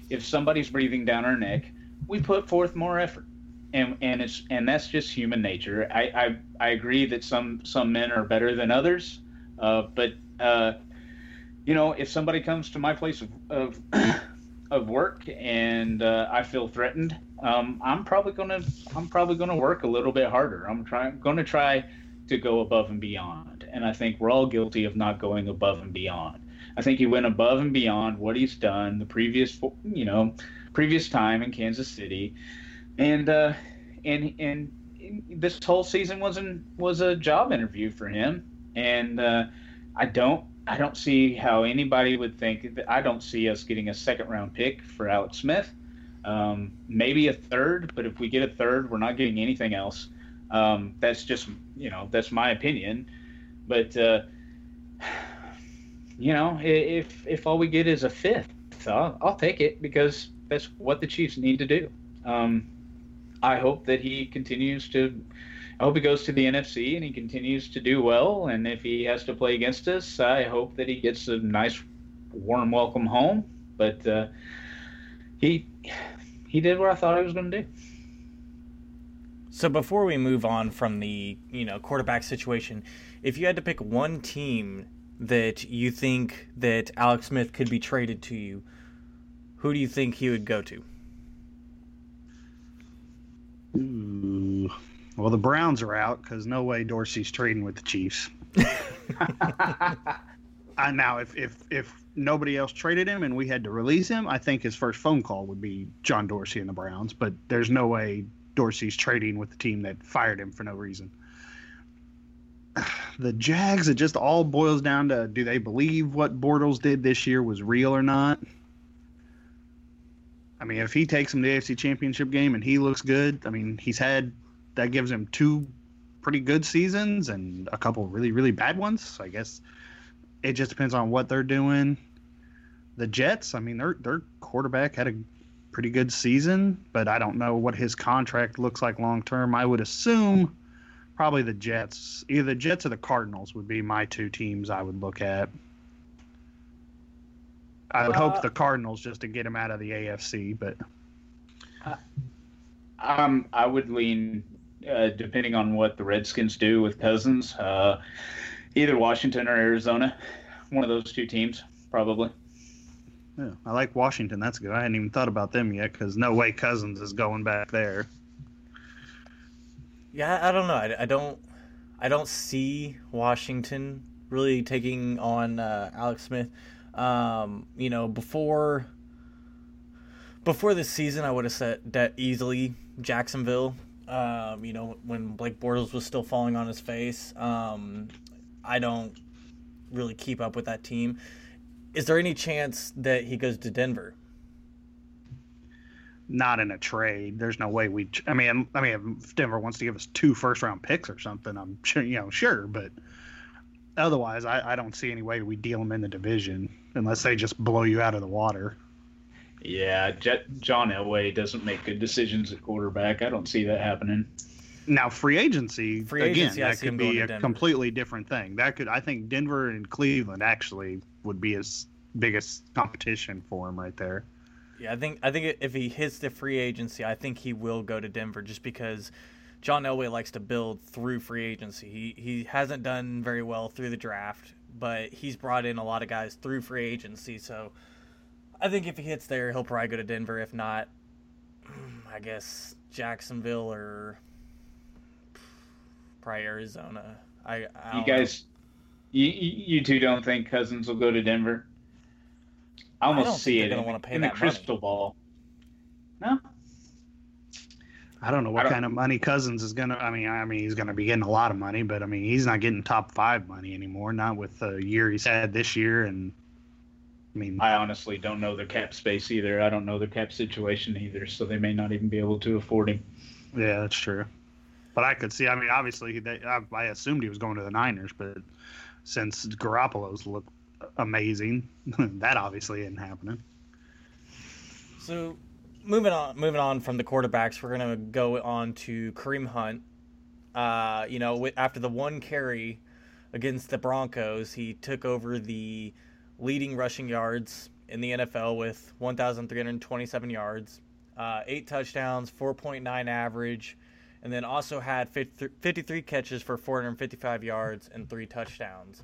If 0.09 0.25
somebody's 0.25 0.69
breathing 0.69 1.03
down 1.03 1.25
our 1.25 1.35
neck, 1.35 1.65
we 2.07 2.21
put 2.21 2.47
forth 2.47 2.75
more 2.75 2.97
effort, 2.99 3.25
and 3.73 3.97
and 4.01 4.21
it's 4.21 4.43
and 4.49 4.67
that's 4.67 4.87
just 4.87 5.11
human 5.11 5.41
nature. 5.41 5.87
I 5.91 6.01
I, 6.01 6.37
I 6.61 6.69
agree 6.69 7.05
that 7.07 7.25
some 7.25 7.59
some 7.65 7.91
men 7.91 8.11
are 8.11 8.23
better 8.23 8.55
than 8.55 8.71
others, 8.71 9.19
uh, 9.59 9.83
but 9.93 10.13
uh, 10.39 10.73
you 11.65 11.73
know 11.73 11.93
if 11.93 12.09
somebody 12.09 12.41
comes 12.41 12.69
to 12.71 12.79
my 12.79 12.93
place 12.93 13.21
of 13.21 13.29
of, 13.49 13.79
of 14.71 14.89
work 14.89 15.23
and 15.27 16.01
uh, 16.01 16.27
I 16.31 16.43
feel 16.43 16.67
threatened 16.67 17.17
um, 17.43 17.81
I'm 17.83 18.05
probably 18.05 18.31
gonna 18.31 18.61
I'm 18.95 19.07
probably 19.07 19.35
gonna 19.35 19.55
work 19.55 19.83
a 19.83 19.87
little 19.87 20.13
bit 20.13 20.29
harder. 20.29 20.65
I'm 20.65 20.85
trying 20.85 21.19
gonna 21.19 21.43
try 21.43 21.83
to 22.29 22.37
go 22.37 22.61
above 22.61 22.89
and 22.89 23.01
beyond, 23.01 23.67
and 23.71 23.85
I 23.85 23.91
think 23.91 24.19
we're 24.19 24.31
all 24.31 24.45
guilty 24.45 24.85
of 24.85 24.95
not 24.95 25.19
going 25.19 25.49
above 25.49 25.79
and 25.79 25.91
beyond. 25.91 26.39
I 26.77 26.81
think 26.81 26.99
he 26.99 27.05
went 27.05 27.25
above 27.25 27.59
and 27.59 27.73
beyond 27.73 28.17
what 28.17 28.37
he's 28.37 28.55
done 28.55 28.97
the 28.97 29.05
previous 29.05 29.59
you 29.83 30.05
know 30.05 30.35
previous 30.71 31.09
time 31.09 31.43
in 31.43 31.51
Kansas 31.51 31.89
City, 31.89 32.33
and 32.97 33.27
uh, 33.27 33.53
and 34.05 34.33
and 34.39 34.71
this 35.29 35.61
whole 35.61 35.83
season 35.83 36.21
wasn't 36.21 36.63
was 36.77 37.01
a 37.01 37.13
job 37.13 37.51
interview 37.51 37.91
for 37.91 38.07
him, 38.07 38.45
and 38.73 39.19
uh, 39.19 39.43
I 39.97 40.05
don't 40.05 40.45
I 40.65 40.77
don't 40.77 40.95
see 40.95 41.33
how 41.33 41.63
anybody 41.63 42.15
would 42.15 42.37
think 42.37 42.79
I 42.87 43.01
don't 43.01 43.21
see 43.21 43.49
us 43.49 43.63
getting 43.63 43.89
a 43.89 43.93
second 43.93 44.29
round 44.29 44.53
pick 44.53 44.81
for 44.81 45.09
Alex 45.09 45.37
Smith. 45.37 45.71
Um, 46.25 46.71
maybe 46.87 47.27
a 47.27 47.33
third, 47.33 47.91
but 47.95 48.05
if 48.05 48.19
we 48.19 48.29
get 48.29 48.43
a 48.43 48.47
third, 48.47 48.89
we're 48.89 48.97
not 48.97 49.17
getting 49.17 49.39
anything 49.39 49.73
else. 49.73 50.07
Um, 50.51 50.95
that's 50.99 51.25
just, 51.25 51.49
you 51.75 51.89
know, 51.89 52.07
that's 52.11 52.31
my 52.31 52.51
opinion. 52.51 53.09
But, 53.67 53.97
uh, 53.97 54.21
you 56.17 56.33
know, 56.33 56.59
if 56.61 57.27
if 57.27 57.45
all 57.45 57.57
we 57.57 57.67
get 57.67 57.87
is 57.87 58.03
a 58.03 58.09
fifth, 58.09 58.53
I'll, 58.87 59.17
I'll, 59.21 59.35
take 59.35 59.59
it 59.59 59.81
because 59.81 60.29
that's 60.47 60.69
what 60.77 61.01
the 61.01 61.07
Chiefs 61.07 61.37
need 61.37 61.57
to 61.59 61.65
do. 61.65 61.89
Um, 62.23 62.67
I 63.41 63.57
hope 63.57 63.85
that 63.87 63.99
he 63.99 64.25
continues 64.25 64.87
to. 64.89 65.21
I 65.83 65.85
hope 65.85 65.97
he 65.97 66.01
goes 66.01 66.23
to 66.23 66.31
the 66.31 66.45
NFC 66.45 66.95
and 66.95 67.03
he 67.03 67.11
continues 67.11 67.69
to 67.71 67.81
do 67.81 68.01
well. 68.01 68.47
And 68.47 68.65
if 68.65 68.81
he 68.81 69.03
has 69.03 69.25
to 69.25 69.33
play 69.33 69.53
against 69.53 69.85
us, 69.89 70.17
I 70.17 70.43
hope 70.43 70.77
that 70.77 70.87
he 70.87 71.01
gets 71.01 71.27
a 71.27 71.39
nice, 71.39 71.83
warm 72.31 72.71
welcome 72.71 73.05
home. 73.05 73.43
But 73.75 74.07
uh, 74.07 74.27
he 75.39 75.67
he 76.47 76.61
did 76.61 76.79
what 76.79 76.89
I 76.89 76.95
thought 76.95 77.17
he 77.17 77.23
was 77.25 77.33
going 77.33 77.51
to 77.51 77.63
do. 77.63 77.67
So 79.49 79.67
before 79.67 80.05
we 80.05 80.15
move 80.15 80.45
on 80.45 80.71
from 80.71 81.01
the 81.01 81.37
you 81.51 81.65
know 81.65 81.79
quarterback 81.79 82.23
situation, 82.23 82.85
if 83.21 83.37
you 83.37 83.45
had 83.45 83.57
to 83.57 83.61
pick 83.61 83.81
one 83.81 84.21
team 84.21 84.85
that 85.19 85.65
you 85.65 85.91
think 85.91 86.47
that 86.55 86.91
Alex 86.95 87.25
Smith 87.25 87.51
could 87.51 87.69
be 87.69 87.79
traded 87.79 88.21
to 88.21 88.35
you, 88.37 88.63
who 89.57 89.73
do 89.73 89.79
you 89.79 89.89
think 89.89 90.15
he 90.15 90.29
would 90.29 90.45
go 90.45 90.61
to? 90.61 90.81
Ooh. 93.75 94.32
Well, 95.17 95.29
the 95.29 95.37
Browns 95.37 95.81
are 95.81 95.95
out 95.95 96.21
because 96.21 96.47
no 96.47 96.63
way 96.63 96.83
Dorsey's 96.83 97.31
trading 97.31 97.63
with 97.63 97.75
the 97.75 97.83
Chiefs. 97.83 98.29
I 100.77 100.91
now, 100.91 101.17
if 101.19 101.35
if 101.35 101.63
if 101.69 101.93
nobody 102.15 102.57
else 102.57 102.71
traded 102.71 103.07
him 103.07 103.23
and 103.23 103.35
we 103.35 103.47
had 103.47 103.63
to 103.63 103.69
release 103.69 104.07
him, 104.07 104.27
I 104.27 104.37
think 104.37 104.63
his 104.63 104.75
first 104.75 104.99
phone 104.99 105.21
call 105.21 105.45
would 105.45 105.61
be 105.61 105.87
John 106.01 106.27
Dorsey 106.27 106.59
and 106.59 106.69
the 106.69 106.73
Browns. 106.73 107.13
But 107.13 107.33
there's 107.47 107.69
no 107.69 107.87
way 107.87 108.25
Dorsey's 108.55 108.95
trading 108.95 109.37
with 109.37 109.49
the 109.51 109.57
team 109.57 109.83
that 109.83 110.03
fired 110.03 110.39
him 110.39 110.51
for 110.51 110.63
no 110.63 110.73
reason. 110.73 111.11
The 113.19 113.31
Jags, 113.31 113.89
it 113.89 113.93
just 113.93 114.17
all 114.17 114.43
boils 114.43 114.81
down 114.81 115.09
to 115.09 115.27
do 115.27 115.43
they 115.43 115.59
believe 115.59 116.15
what 116.15 116.41
Bortles 116.41 116.81
did 116.81 117.03
this 117.03 117.27
year 117.27 117.43
was 117.43 117.61
real 117.61 117.95
or 117.95 118.01
not? 118.01 118.39
I 120.59 120.65
mean, 120.65 120.79
if 120.79 120.93
he 120.93 121.05
takes 121.05 121.31
him 121.31 121.43
to 121.43 121.47
the 121.47 121.57
AFC 121.57 121.77
Championship 121.77 122.31
game 122.31 122.55
and 122.55 122.63
he 122.63 122.79
looks 122.79 123.03
good, 123.03 123.43
I 123.45 123.51
mean, 123.51 123.77
he's 123.77 123.99
had 123.99 124.31
that 124.75 124.91
gives 124.91 125.11
him 125.11 125.27
two 125.31 125.67
pretty 126.21 126.39
good 126.39 126.65
seasons 126.65 127.29
and 127.29 127.67
a 127.71 127.77
couple 127.77 128.07
really 128.07 128.31
really 128.31 128.51
bad 128.51 128.77
ones. 128.77 129.17
I 129.21 129.27
guess 129.27 129.61
it 130.41 130.53
just 130.53 130.69
depends 130.69 130.93
on 130.93 131.09
what 131.09 131.29
they're 131.29 131.43
doing. 131.43 131.97
The 132.97 133.07
Jets, 133.07 133.55
I 133.55 133.59
mean, 133.59 133.77
their 133.77 133.95
their 133.99 134.21
quarterback 134.39 134.95
had 134.95 135.07
a 135.07 135.13
pretty 135.71 135.89
good 135.89 136.13
season, 136.13 136.85
but 136.93 137.07
I 137.07 137.17
don't 137.19 137.37
know 137.37 137.55
what 137.55 137.75
his 137.75 137.95
contract 137.95 138.59
looks 138.59 138.81
like 138.81 138.99
long 138.99 139.23
term. 139.23 139.55
I 139.55 139.65
would 139.65 139.81
assume 139.81 140.55
probably 141.15 141.41
the 141.41 141.53
Jets, 141.53 142.23
either 142.29 142.43
the 142.43 142.55
Jets 142.55 142.85
or 142.85 142.89
the 142.89 142.97
Cardinals 142.97 143.53
would 143.55 143.67
be 143.67 143.81
my 143.81 144.05
two 144.05 144.29
teams 144.29 144.69
I 144.69 144.81
would 144.81 145.01
look 145.01 145.21
at. 145.21 145.49
I 147.91 148.07
would 148.07 148.15
uh, 148.15 148.19
hope 148.19 148.41
the 148.41 148.49
Cardinals 148.49 149.01
just 149.01 149.21
to 149.21 149.27
get 149.27 149.45
him 149.45 149.55
out 149.55 149.71
of 149.71 149.79
the 149.79 149.91
AFC, 149.91 150.57
but 150.57 150.77
um, 152.99 153.45
I 153.53 153.65
would 153.65 153.89
lean, 153.89 154.43
uh, 154.89 155.09
depending 155.09 155.55
on 155.55 155.75
what 155.75 155.97
the 155.97 156.03
Redskins 156.03 156.57
do 156.57 156.81
with 156.81 156.99
Cousins, 156.99 157.55
uh, 157.55 158.01
either 158.75 158.97
Washington 158.97 159.47
or 159.47 159.55
Arizona, 159.55 160.15
one 160.69 160.83
of 160.83 160.89
those 160.89 161.11
two 161.11 161.25
teams, 161.25 161.63
probably. 161.91 162.29
Yeah, 163.37 163.51
I 163.65 163.71
like 163.71 163.95
Washington. 163.95 164.39
That's 164.39 164.59
good. 164.59 164.71
I 164.71 164.81
hadn't 164.81 164.95
even 164.95 165.09
thought 165.09 165.27
about 165.27 165.51
them 165.51 165.73
yet 165.73 165.91
because 165.91 166.17
no 166.17 166.33
way 166.33 166.51
Cousins 166.51 167.01
is 167.01 167.13
going 167.13 167.43
back 167.43 167.71
there. 167.71 168.07
Yeah, 170.11 170.47
I 170.47 170.51
don't 170.51 170.67
know. 170.67 170.75
I, 170.75 170.95
I 170.99 171.05
don't. 171.05 171.39
I 171.99 172.09
don't 172.09 172.27
see 172.27 172.97
Washington 173.11 174.03
really 174.29 174.61
taking 174.61 175.17
on 175.19 175.59
uh, 175.59 175.89
Alex 175.95 176.23
Smith. 176.23 176.49
Um, 176.93 177.65
you 177.77 177.89
know, 177.89 178.07
before 178.07 178.85
before 180.43 180.73
this 180.73 180.89
season, 180.89 181.25
I 181.25 181.31
would 181.31 181.45
have 181.45 181.53
said 181.53 181.93
that 181.93 182.13
easily 182.17 182.75
Jacksonville. 183.01 183.75
Um, 184.13 184.63
you 184.63 184.73
know, 184.73 184.97
when 185.07 185.29
Blake 185.29 185.59
Bortles 185.59 185.91
was 185.91 186.05
still 186.05 186.21
falling 186.21 186.55
on 186.55 186.67
his 186.67 186.79
face. 186.79 187.33
Um, 187.35 188.09
I 188.63 188.77
don't 188.77 189.11
really 189.91 190.13
keep 190.13 190.39
up 190.39 190.55
with 190.55 190.65
that 190.65 190.83
team. 190.83 191.17
Is 191.95 192.05
there 192.05 192.19
any 192.19 192.35
chance 192.35 192.93
that 192.97 193.23
he 193.23 193.37
goes 193.37 193.57
to 193.57 193.71
Denver? 193.71 194.13
Not 196.29 196.59
in 196.59 196.69
a 196.69 196.77
trade. 196.77 197.39
There's 197.39 197.57
no 197.57 197.69
way 197.69 197.87
we. 197.87 198.07
I 198.27 198.35
mean, 198.35 198.67
I 198.75 198.81
mean, 198.81 199.17
if 199.19 199.35
Denver 199.35 199.59
wants 199.59 199.79
to 199.79 199.85
give 199.85 199.95
us 199.95 200.05
two 200.13 200.35
first 200.35 200.61
round 200.61 200.83
picks 200.83 201.09
or 201.09 201.17
something, 201.17 201.57
I'm 201.57 201.79
sure 201.81 202.03
you 202.03 202.19
know, 202.19 202.29
sure, 202.29 202.67
but 202.67 202.91
otherwise, 203.97 204.45
I, 204.45 204.73
I 204.73 204.75
don't 204.75 204.95
see 204.95 205.11
any 205.11 205.23
way 205.23 205.41
we 205.41 205.55
deal 205.55 205.81
him 205.81 205.91
in 205.91 206.01
the 206.01 206.07
division 206.07 206.69
unless 206.93 207.23
they 207.23 207.35
just 207.35 207.57
blow 207.57 207.81
you 207.81 207.99
out 207.99 208.13
of 208.13 208.21
the 208.21 208.27
water. 208.27 208.77
Yeah, 209.63 210.11
Jet, 210.11 210.43
John 210.59 210.89
Elway 210.89 211.33
doesn't 211.33 211.63
make 211.63 211.85
good 211.85 211.99
decisions 211.99 212.51
at 212.51 212.61
quarterback. 212.61 213.21
I 213.21 213.29
don't 213.29 213.47
see 213.47 213.63
that 213.65 213.79
happening. 213.79 214.27
Now, 214.85 215.09
free 215.09 215.37
agency, 215.37 216.03
free 216.03 216.23
agency 216.23 216.61
again, 216.61 216.71
that 216.71 216.79
could 216.79 216.97
be 216.97 217.21
a 217.21 217.39
completely 217.39 217.89
different 217.89 218.27
thing. 218.27 218.57
That 218.57 218.75
could, 218.75 218.89
I 218.89 218.99
think, 218.99 219.29
Denver 219.29 219.69
and 219.69 219.89
Cleveland 219.89 220.43
actually 220.43 221.01
would 221.23 221.39
be 221.39 221.53
his 221.53 221.87
biggest 222.19 222.73
competition 222.73 223.41
for 223.49 223.69
him 223.69 223.79
right 223.79 223.95
there. 223.95 224.25
Yeah, 224.79 224.91
I 224.91 224.95
think 224.97 225.19
I 225.23 225.31
think 225.31 225.57
if 225.61 225.73
he 225.73 225.87
hits 225.87 226.17
the 226.19 226.29
free 226.29 226.57
agency, 226.57 227.05
I 227.05 227.15
think 227.15 227.37
he 227.37 227.53
will 227.53 227.83
go 227.83 228.01
to 228.01 228.09
Denver 228.09 228.41
just 228.41 228.63
because 228.63 229.11
John 229.61 229.83
Elway 229.83 230.11
likes 230.11 230.31
to 230.31 230.41
build 230.41 230.81
through 230.81 231.21
free 231.21 231.45
agency. 231.45 231.89
He 231.89 232.21
he 232.21 232.43
hasn't 232.43 232.83
done 232.83 233.23
very 233.23 233.43
well 233.43 233.69
through 233.69 233.91
the 233.91 233.97
draft, 233.97 234.53
but 234.77 235.13
he's 235.13 235.37
brought 235.37 235.65
in 235.65 235.77
a 235.77 235.83
lot 235.83 236.03
of 236.03 236.09
guys 236.09 236.35
through 236.35 236.61
free 236.61 236.85
agency. 236.85 237.37
So 237.37 237.71
I 238.63 238.69
think 238.69 238.87
if 238.87 238.95
he 238.95 239.03
hits 239.03 239.27
there, 239.27 239.51
he'll 239.51 239.65
probably 239.65 239.89
go 239.89 239.97
to 239.97 240.05
Denver. 240.05 240.39
If 240.39 240.53
not, 240.53 240.87
I 242.11 242.19
guess 242.21 242.75
Jacksonville 242.91 243.71
or 243.71 244.17
probably 246.21 246.43
Arizona. 246.43 247.17
I, 247.45 247.65
I 247.75 247.99
you 247.99 248.05
guys, 248.05 248.45
you 249.11 249.27
you 249.27 249.83
two 249.83 249.99
don't 249.99 250.23
think 250.23 250.49
Cousins 250.49 250.87
will 250.87 250.95
go 250.95 251.11
to 251.11 251.21
Denver? 251.21 251.65
I 253.01 253.07
almost 253.07 253.27
I 253.27 253.33
see 253.33 253.59
it 253.59 253.73
in, 253.73 253.79
in 254.09 254.21
the 254.21 254.29
crystal 254.29 254.75
money. 254.75 254.81
ball. 254.81 255.15
No. 256.21 256.39
I 258.21 258.31
don't 258.31 258.45
know 258.45 258.51
what 258.51 258.63
don't, 258.63 258.71
kind 258.71 258.85
of 258.85 258.93
money 258.93 259.19
Cousins 259.19 259.61
is 259.61 259.73
gonna. 259.73 259.95
I 259.95 260.09
mean, 260.09 260.29
I 260.29 260.45
mean, 260.45 260.59
he's 260.59 260.73
gonna 260.73 260.93
be 260.93 261.03
getting 261.03 261.23
a 261.23 261.29
lot 261.29 261.51
of 261.51 261.57
money, 261.57 261.83
but 261.83 262.01
I 262.01 262.05
mean, 262.05 262.23
he's 262.23 262.45
not 262.45 262.61
getting 262.61 262.81
top 262.81 263.11
five 263.11 263.45
money 263.49 263.73
anymore. 263.73 264.13
Not 264.13 264.37
with 264.37 264.57
the 264.59 264.77
year 264.77 265.11
he's 265.11 265.25
had 265.25 265.51
this 265.51 265.75
year, 265.75 266.05
and 266.05 266.31
I 267.35 267.39
mean, 267.39 267.59
I 267.59 267.73
honestly 267.73 268.17
don't 268.17 268.39
know 268.39 268.55
their 268.55 268.65
cap 268.65 268.93
space 268.93 269.31
either. 269.31 269.61
I 269.61 269.69
don't 269.69 269.85
know 269.85 269.97
their 269.97 270.07
cap 270.07 270.31
situation 270.31 270.95
either, 270.97 271.25
so 271.25 271.45
they 271.45 271.57
may 271.57 271.73
not 271.73 271.91
even 271.91 272.07
be 272.07 272.19
able 272.19 272.39
to 272.41 272.57
afford 272.57 272.89
him. 272.89 273.03
Yeah, 273.55 273.81
that's 273.81 273.95
true. 273.95 274.25
But 274.93 275.03
I 275.03 275.15
could 275.15 275.33
see. 275.33 275.47
I 275.47 275.55
mean, 275.55 275.69
obviously, 275.71 276.19
they, 276.19 276.39
I, 276.45 276.59
I 276.71 276.83
assumed 276.85 277.23
he 277.23 277.29
was 277.29 277.39
going 277.39 277.55
to 277.55 277.63
the 277.63 277.71
Niners, 277.71 278.11
but 278.15 278.37
since 279.03 279.47
Garoppolo's 279.47 280.27
looked 280.27 280.49
amazing, 280.97 281.67
that 281.97 282.37
obviously 282.37 282.81
isn't 282.81 282.97
happening. 282.97 283.41
So, 284.99 285.35
moving 285.83 286.13
on, 286.13 286.37
moving 286.37 286.59
on 286.59 286.79
from 286.79 286.97
the 286.97 287.03
quarterbacks, 287.03 287.61
we're 287.63 287.75
gonna 287.75 287.95
go 287.95 288.41
on 288.41 288.73
to 288.73 289.11
Kareem 289.13 289.47
Hunt. 289.47 289.81
Uh, 290.53 291.07
you 291.09 291.17
know, 291.17 291.49
after 291.57 291.79
the 291.79 291.89
one 291.89 292.19
carry 292.19 292.79
against 293.33 293.71
the 293.71 293.77
Broncos, 293.79 294.53
he 294.53 294.75
took 294.75 295.03
over 295.03 295.39
the 295.39 295.93
leading 296.39 296.75
rushing 296.75 297.07
yards 297.07 297.69
in 297.89 298.01
the 298.01 298.11
NFL 298.11 298.57
with 298.57 298.93
1,327 298.99 300.29
yards, 300.29 300.81
uh, 301.17 301.41
eight 301.45 301.67
touchdowns, 301.67 302.31
4.9 302.31 303.07
average, 303.07 303.77
and 304.23 304.31
then 304.31 304.43
also 304.43 304.79
had 304.79 305.09
53 305.09 306.01
catches 306.01 306.41
for 306.41 306.57
455 306.57 307.43
yards 307.43 307.89
and 307.93 308.09
three 308.09 308.25
touchdowns. 308.25 309.03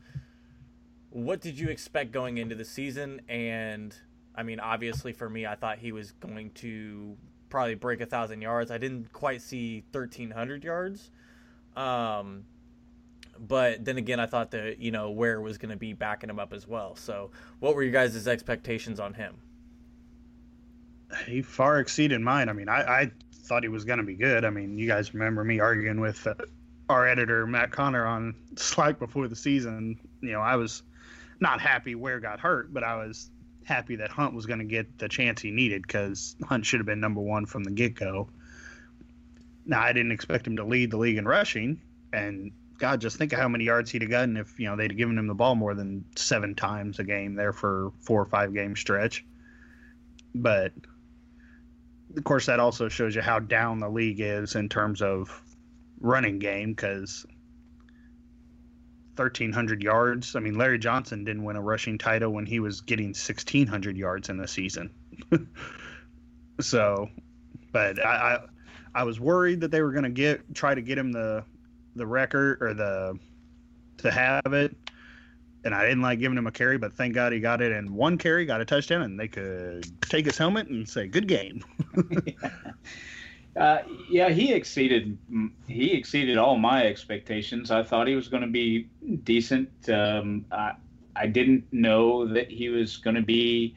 What 1.09 1.41
did 1.41 1.59
you 1.59 1.69
expect 1.69 2.11
going 2.11 2.37
into 2.37 2.55
the 2.55 2.65
season? 2.65 3.21
And 3.27 3.95
I 4.35 4.43
mean, 4.43 4.59
obviously 4.59 5.11
for 5.11 5.29
me, 5.29 5.45
I 5.45 5.55
thought 5.55 5.79
he 5.79 5.91
was 5.91 6.13
going 6.13 6.51
to 6.51 7.17
probably 7.49 7.75
break 7.75 7.99
a 7.99 8.05
thousand 8.05 8.41
yards. 8.41 8.71
I 8.71 8.77
didn't 8.77 9.11
quite 9.11 9.41
see 9.41 9.83
1,300 9.91 10.63
yards. 10.63 11.11
Um, 11.75 12.45
but 13.47 13.85
then 13.85 13.97
again, 13.97 14.19
I 14.19 14.25
thought 14.25 14.51
that 14.51 14.79
you 14.79 14.91
know 14.91 15.11
Ware 15.11 15.41
was 15.41 15.57
going 15.57 15.71
to 15.71 15.77
be 15.77 15.93
backing 15.93 16.29
him 16.29 16.39
up 16.39 16.53
as 16.53 16.67
well. 16.67 16.95
So, 16.95 17.31
what 17.59 17.75
were 17.75 17.83
your 17.83 17.91
guys' 17.91 18.27
expectations 18.27 18.99
on 18.99 19.13
him? 19.13 19.35
He 21.25 21.41
far 21.41 21.79
exceeded 21.79 22.21
mine. 22.21 22.49
I 22.49 22.53
mean, 22.53 22.69
I, 22.69 22.81
I 22.81 23.11
thought 23.33 23.63
he 23.63 23.69
was 23.69 23.83
going 23.83 23.97
to 23.97 24.05
be 24.05 24.15
good. 24.15 24.45
I 24.45 24.49
mean, 24.49 24.77
you 24.77 24.87
guys 24.87 25.13
remember 25.13 25.43
me 25.43 25.59
arguing 25.59 25.99
with 25.99 26.25
uh, 26.27 26.35
our 26.87 27.07
editor 27.07 27.47
Matt 27.47 27.71
Connor 27.71 28.05
on 28.05 28.35
Slack 28.55 28.99
before 28.99 29.27
the 29.27 29.35
season. 29.35 29.99
You 30.21 30.33
know, 30.33 30.41
I 30.41 30.55
was 30.55 30.83
not 31.39 31.61
happy 31.61 31.95
Ware 31.95 32.19
got 32.19 32.39
hurt, 32.39 32.73
but 32.73 32.83
I 32.83 32.95
was 32.95 33.31
happy 33.63 33.95
that 33.97 34.09
Hunt 34.09 34.33
was 34.33 34.45
going 34.45 34.59
to 34.59 34.65
get 34.65 34.97
the 34.97 35.07
chance 35.07 35.41
he 35.41 35.51
needed 35.51 35.83
because 35.83 36.35
Hunt 36.43 36.65
should 36.65 36.79
have 36.79 36.87
been 36.87 36.99
number 36.99 37.21
one 37.21 37.45
from 37.45 37.63
the 37.63 37.71
get 37.71 37.95
go. 37.95 38.29
Now, 39.65 39.81
I 39.81 39.93
didn't 39.93 40.11
expect 40.11 40.47
him 40.47 40.55
to 40.55 40.63
lead 40.63 40.91
the 40.91 40.97
league 40.97 41.17
in 41.17 41.25
rushing, 41.25 41.79
and 42.11 42.51
God, 42.79 43.01
just 43.01 43.17
think 43.17 43.33
of 43.33 43.39
how 43.39 43.49
many 43.49 43.65
yards 43.65 43.91
he'd 43.91 44.01
have 44.01 44.11
gotten 44.11 44.37
if 44.37 44.57
you 44.59 44.67
know 44.67 44.75
they'd 44.75 44.95
given 44.95 45.17
him 45.17 45.27
the 45.27 45.35
ball 45.35 45.55
more 45.55 45.75
than 45.75 46.05
seven 46.15 46.55
times 46.55 46.99
a 46.99 47.03
game 47.03 47.35
there 47.35 47.53
for 47.53 47.91
four 47.99 48.21
or 48.21 48.25
five 48.25 48.53
game 48.53 48.75
stretch. 48.75 49.25
But 50.33 50.71
of 52.15 52.23
course, 52.23 52.45
that 52.45 52.59
also 52.59 52.87
shows 52.87 53.15
you 53.15 53.21
how 53.21 53.39
down 53.39 53.79
the 53.79 53.89
league 53.89 54.21
is 54.21 54.55
in 54.55 54.69
terms 54.69 55.01
of 55.01 55.41
running 55.99 56.39
game 56.39 56.71
because 56.71 57.25
1,300 59.19 59.83
yards. 59.83 60.35
I 60.35 60.39
mean, 60.39 60.57
Larry 60.57 60.79
Johnson 60.79 61.25
didn't 61.25 61.43
win 61.43 61.57
a 61.57 61.61
rushing 61.61 61.97
title 61.97 62.31
when 62.31 62.45
he 62.45 62.61
was 62.61 62.79
getting 62.79 63.07
1,600 63.07 63.97
yards 63.97 64.29
in 64.29 64.37
the 64.37 64.47
season. 64.47 64.89
so, 66.61 67.09
but 67.73 68.03
I, 68.03 68.09
I, 68.09 68.39
I 68.95 69.03
was 69.03 69.19
worried 69.19 69.61
that 69.61 69.71
they 69.71 69.81
were 69.81 69.91
going 69.91 70.05
to 70.05 70.09
get 70.09 70.55
try 70.55 70.73
to 70.73 70.81
get 70.81 70.97
him 70.97 71.11
the 71.11 71.43
the 71.95 72.05
record 72.05 72.57
or 72.61 72.73
the 72.73 73.17
to 73.97 74.11
have 74.11 74.53
it 74.53 74.75
and 75.63 75.75
I 75.75 75.83
didn't 75.83 76.01
like 76.01 76.19
giving 76.19 76.37
him 76.37 76.47
a 76.47 76.51
carry, 76.51 76.77
but 76.77 76.93
thank 76.93 77.13
God 77.13 77.33
he 77.33 77.39
got 77.39 77.61
it 77.61 77.71
in 77.71 77.93
one 77.93 78.17
carry, 78.17 78.45
got 78.45 78.61
a 78.61 78.65
touchdown, 78.65 79.01
and 79.01 79.19
they 79.19 79.27
could 79.27 79.85
take 80.09 80.25
his 80.25 80.37
helmet 80.37 80.67
and 80.67 80.87
say, 80.87 81.07
"Good 81.07 81.27
game." 81.27 81.63
uh, 83.57 83.79
yeah, 84.09 84.29
he 84.29 84.53
exceeded 84.53 85.17
he 85.67 85.93
exceeded 85.93 86.37
all 86.37 86.57
my 86.57 86.85
expectations. 86.85 87.71
I 87.71 87.83
thought 87.83 88.07
he 88.07 88.15
was 88.15 88.27
going 88.27 88.41
to 88.41 88.49
be 88.49 88.87
decent. 89.23 89.69
Um, 89.89 90.45
I 90.51 90.73
I 91.15 91.27
didn't 91.27 91.65
know 91.73 92.25
that 92.25 92.49
he 92.49 92.69
was 92.69 92.97
going 92.97 93.15
to 93.15 93.21
be 93.21 93.75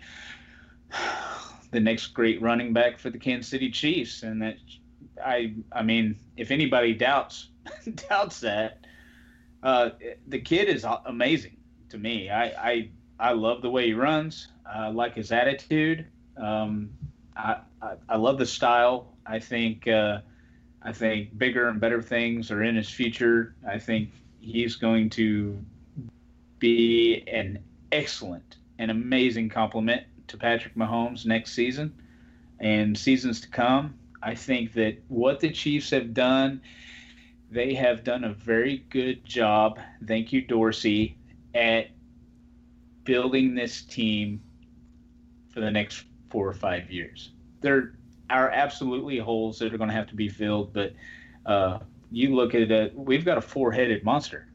the 1.73 1.81
next 1.81 2.09
great 2.09 2.41
running 2.41 2.73
back 2.73 2.99
for 2.99 3.11
the 3.11 3.19
Kansas 3.19 3.51
City 3.51 3.71
Chiefs, 3.71 4.23
and 4.23 4.41
that 4.41 4.57
I 5.25 5.55
I 5.73 5.83
mean, 5.83 6.17
if 6.37 6.53
anybody 6.53 6.95
doubts 6.95 7.49
doubts 8.09 8.41
that, 8.41 8.87
uh, 9.63 9.91
the 10.27 10.41
kid 10.41 10.69
is 10.69 10.85
amazing 11.07 11.57
to 11.91 11.99
me. 11.99 12.31
I 12.31 12.45
I, 12.45 12.89
I 13.19 13.33
love 13.33 13.63
the 13.63 13.71
way 13.71 13.87
he 13.87 13.95
runs. 13.95 14.49
I 14.67 14.89
like 14.89 15.15
his 15.15 15.33
attitude. 15.33 16.07
Um, 16.37 16.91
I, 17.37 17.59
I, 17.81 17.95
I 18.09 18.17
love 18.17 18.39
the 18.39 18.47
style. 18.47 19.13
I 19.27 19.39
think 19.39 19.87
uh, 19.87 20.21
I 20.83 20.93
think 20.93 21.37
bigger 21.37 21.69
and 21.69 21.81
better 21.81 22.03
things 22.03 22.51
are 22.51 22.63
in 22.63 22.77
his 22.77 22.89
future. 22.89 23.55
I 23.69 23.79
think 23.79 24.11
he's 24.41 24.77
going 24.77 25.11
to 25.11 25.59
be 26.59 27.23
an 27.27 27.63
excellent 27.91 28.57
and 28.79 28.91
amazing 28.91 29.49
complement 29.49 30.05
to 30.29 30.37
Patrick 30.37 30.75
Mahomes 30.75 31.25
next 31.25 31.53
season 31.53 31.95
and 32.59 32.97
seasons 32.97 33.41
to 33.43 33.49
come. 33.49 33.95
I 34.23 34.35
think 34.35 34.73
that 34.75 34.99
what 35.09 35.41
the 35.41 35.51
Chiefs 35.51 35.91
have 35.91 36.15
done, 36.15 36.63
they 37.53 37.75
have 37.75 38.03
done 38.03 38.25
a 38.25 38.33
very 38.33 38.79
good 38.89 39.25
job. 39.25 39.79
Thank 40.07 40.33
you, 40.33 40.41
Dorsey, 40.41 41.19
at 41.55 41.89
building 43.05 43.55
this 43.55 43.83
team 43.83 44.41
for 45.53 45.61
the 45.61 45.71
next 45.71 46.07
four 46.31 46.49
or 46.49 46.55
five 46.55 46.91
years. 46.91 47.33
There 47.61 47.93
are 48.31 48.49
absolutely 48.49 49.19
holes 49.19 49.59
that 49.59 49.73
are 49.75 49.77
going 49.77 49.91
to 49.91 49.95
have 49.95 50.09
to 50.09 50.15
be 50.15 50.31
filled, 50.31 50.73
but 50.73 50.95
uh, 51.45 51.81
you 52.11 52.35
look 52.35 52.55
at 52.55 52.71
it, 52.71 52.95
we've 52.95 53.25
got 53.25 53.37
a 53.37 53.43
four-headed 53.43 54.03
monster 54.03 54.49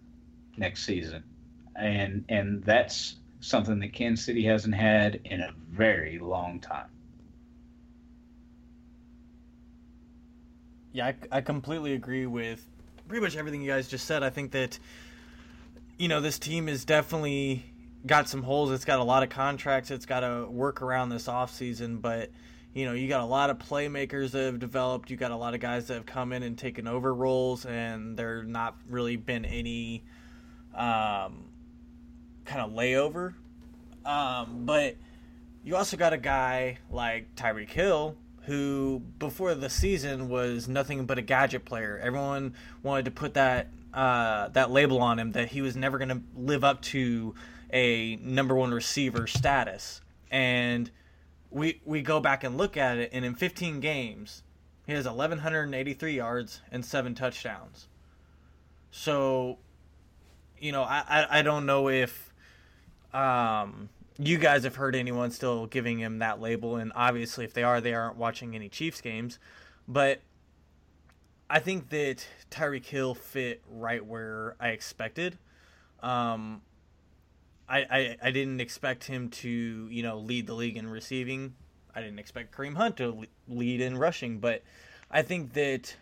next 0.57 0.83
season, 0.83 1.23
and 1.75 2.25
and 2.29 2.63
that's 2.63 3.17
something 3.41 3.77
that 3.79 3.93
Kansas 3.93 4.25
City 4.25 4.43
hasn't 4.43 4.73
had 4.73 5.21
in 5.25 5.41
a 5.41 5.53
very 5.69 6.17
long 6.17 6.59
time. 6.59 6.89
Yeah, 10.93 11.07
I, 11.07 11.15
I 11.31 11.41
completely 11.41 11.93
agree 11.93 12.25
with 12.25 12.65
pretty 13.07 13.23
much 13.23 13.35
everything 13.35 13.61
you 13.61 13.71
guys 13.71 13.87
just 13.87 14.05
said. 14.05 14.23
I 14.23 14.29
think 14.29 14.51
that 14.51 14.79
you 15.97 16.07
know, 16.07 16.21
this 16.21 16.37
team 16.39 16.69
is 16.69 16.85
definitely 16.85 17.65
got 18.05 18.29
some 18.29 18.43
holes. 18.43 18.71
It's 18.71 18.85
got 18.85 18.99
a 18.99 19.03
lot 19.03 19.23
of 19.23 19.29
contracts. 19.29 19.91
It's 19.91 20.05
got 20.05 20.21
to 20.21 20.47
work 20.47 20.81
around 20.81 21.09
this 21.09 21.27
offseason. 21.27 22.01
But, 22.01 22.31
you 22.73 22.85
know, 22.85 22.93
you 22.93 23.07
got 23.07 23.21
a 23.21 23.25
lot 23.25 23.49
of 23.49 23.57
playmakers 23.57 24.31
that 24.31 24.45
have 24.45 24.59
developed. 24.59 25.09
You 25.09 25.17
got 25.17 25.31
a 25.31 25.35
lot 25.35 25.55
of 25.55 25.59
guys 25.59 25.87
that 25.87 25.95
have 25.95 26.05
come 26.05 26.33
in 26.33 26.43
and 26.43 26.57
taken 26.57 26.87
over 26.87 27.13
roles, 27.13 27.65
and 27.65 28.15
there 28.15 28.43
not 28.43 28.77
really 28.89 29.15
been 29.15 29.43
any 29.43 30.03
um, 30.75 31.45
kind 32.45 32.61
of 32.61 32.71
layover. 32.71 33.33
Um, 34.05 34.65
but 34.65 34.95
you 35.63 35.75
also 35.75 35.97
got 35.97 36.13
a 36.13 36.17
guy 36.17 36.77
like 36.91 37.35
Tyreek 37.35 37.69
Hill 37.69 38.15
who 38.47 39.01
before 39.19 39.53
the 39.55 39.69
season 39.69 40.29
was 40.29 40.69
nothing 40.69 41.05
but 41.05 41.17
a 41.17 41.21
gadget 41.21 41.65
player. 41.65 41.99
Everyone 42.01 42.55
wanted 42.81 43.05
to 43.05 43.11
put 43.11 43.33
that 43.33 43.67
uh, 43.93 44.47
that 44.49 44.71
label 44.71 45.01
on 45.01 45.19
him 45.19 45.33
that 45.33 45.49
he 45.49 45.61
was 45.61 45.75
never 45.75 45.97
going 45.97 46.09
to 46.09 46.21
live 46.33 46.63
up 46.63 46.81
to 46.81 47.35
a 47.73 48.15
number 48.17 48.55
one 48.55 48.73
receiver 48.73 49.27
status. 49.27 49.99
And 50.31 50.89
we 51.51 51.81
we 51.83 52.01
go 52.01 52.21
back 52.21 52.45
and 52.45 52.57
look 52.57 52.77
at 52.77 52.97
it, 52.97 53.09
and 53.11 53.25
in 53.25 53.35
15 53.35 53.81
games, 53.81 54.43
he 54.85 54.93
has 54.93 55.05
1,183 55.05 56.13
yards 56.13 56.61
and 56.71 56.85
seven 56.85 57.15
touchdowns. 57.15 57.87
So, 58.91 59.57
you 60.57 60.71
know, 60.71 60.83
I, 60.83 61.03
I, 61.07 61.39
I 61.39 61.41
don't 61.41 61.65
know 61.65 61.89
if 61.89 62.33
um, 63.13 63.89
you 64.19 64.37
guys 64.37 64.63
have 64.63 64.75
heard 64.75 64.95
anyone 64.95 65.31
still 65.31 65.67
giving 65.67 65.99
him 65.99 66.19
that 66.19 66.41
label, 66.41 66.77
and 66.77 66.91
obviously, 66.95 67.45
if 67.45 67.53
they 67.53 67.63
are, 67.63 67.79
they 67.81 67.93
aren't 67.93 68.17
watching 68.17 68.55
any 68.55 68.69
Chiefs 68.69 69.01
games. 69.01 69.39
But 69.87 70.21
I 71.49 71.59
think 71.59 71.89
that 71.89 72.27
Tyreek 72.49 72.85
Hill 72.85 73.15
fit 73.15 73.61
right 73.69 74.05
where 74.05 74.55
I 74.59 74.69
expected. 74.69 75.37
Um, 76.01 76.61
I, 77.69 77.79
I, 77.79 78.17
I 78.23 78.31
didn't 78.31 78.61
expect 78.61 79.05
him 79.05 79.29
to 79.29 79.49
you 79.49 80.03
know 80.03 80.19
lead 80.19 80.47
the 80.47 80.53
league 80.53 80.77
in 80.77 80.89
receiving. 80.89 81.53
I 81.95 82.01
didn't 82.01 82.19
expect 82.19 82.55
Kareem 82.55 82.75
Hunt 82.75 82.97
to 82.97 83.25
lead 83.47 83.81
in 83.81 83.97
rushing, 83.97 84.39
but 84.39 84.63
I 85.09 85.21
think 85.21 85.53
that 85.53 85.95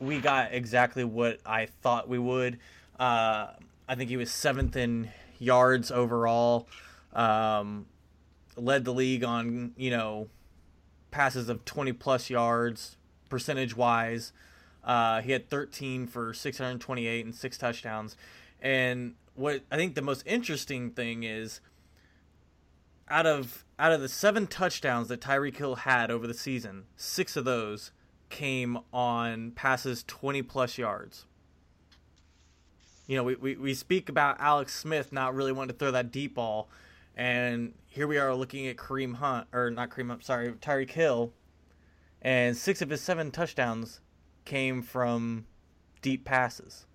we 0.00 0.18
got 0.18 0.52
exactly 0.52 1.04
what 1.04 1.40
I 1.44 1.66
thought 1.66 2.08
we 2.08 2.18
would. 2.18 2.58
Uh, 2.98 3.48
I 3.88 3.94
think 3.94 4.08
he 4.08 4.16
was 4.16 4.30
seventh 4.30 4.76
in 4.76 5.10
yards 5.42 5.90
overall. 5.90 6.68
Um, 7.12 7.86
led 8.56 8.84
the 8.84 8.92
league 8.92 9.24
on 9.24 9.72
you 9.76 9.90
know 9.90 10.28
passes 11.10 11.48
of 11.48 11.64
20 11.64 11.92
plus 11.94 12.30
yards 12.30 12.96
percentage 13.28 13.76
wise. 13.76 14.32
Uh, 14.84 15.20
he 15.20 15.32
had 15.32 15.48
13 15.48 16.06
for 16.06 16.34
628 16.34 17.24
and 17.24 17.34
six 17.34 17.56
touchdowns. 17.56 18.16
And 18.60 19.14
what 19.34 19.62
I 19.70 19.76
think 19.76 19.94
the 19.94 20.02
most 20.02 20.22
interesting 20.26 20.90
thing 20.90 21.22
is 21.22 21.60
out 23.08 23.26
of 23.26 23.64
out 23.78 23.92
of 23.92 24.00
the 24.00 24.08
seven 24.08 24.46
touchdowns 24.46 25.08
that 25.08 25.20
Tyreek 25.20 25.56
Hill 25.56 25.76
had 25.76 26.10
over 26.10 26.26
the 26.26 26.34
season, 26.34 26.84
six 26.96 27.36
of 27.36 27.44
those 27.44 27.90
came 28.30 28.78
on 28.92 29.50
passes 29.50 30.04
20 30.04 30.42
plus 30.42 30.78
yards. 30.78 31.26
You 33.12 33.18
know, 33.18 33.24
we, 33.24 33.34
we, 33.34 33.56
we 33.56 33.74
speak 33.74 34.08
about 34.08 34.40
Alex 34.40 34.74
Smith 34.74 35.12
not 35.12 35.34
really 35.34 35.52
wanting 35.52 35.74
to 35.74 35.78
throw 35.78 35.90
that 35.90 36.10
deep 36.10 36.36
ball, 36.36 36.70
and 37.14 37.74
here 37.86 38.06
we 38.06 38.16
are 38.16 38.34
looking 38.34 38.66
at 38.68 38.76
Kareem 38.76 39.16
Hunt, 39.16 39.48
or 39.52 39.70
not 39.70 39.90
Kareem 39.90 40.08
Hunt, 40.08 40.24
sorry, 40.24 40.50
Tyreek 40.52 40.92
Hill, 40.92 41.30
and 42.22 42.56
six 42.56 42.80
of 42.80 42.88
his 42.88 43.02
seven 43.02 43.30
touchdowns 43.30 44.00
came 44.46 44.80
from 44.80 45.44
deep 46.00 46.24
passes. 46.24 46.86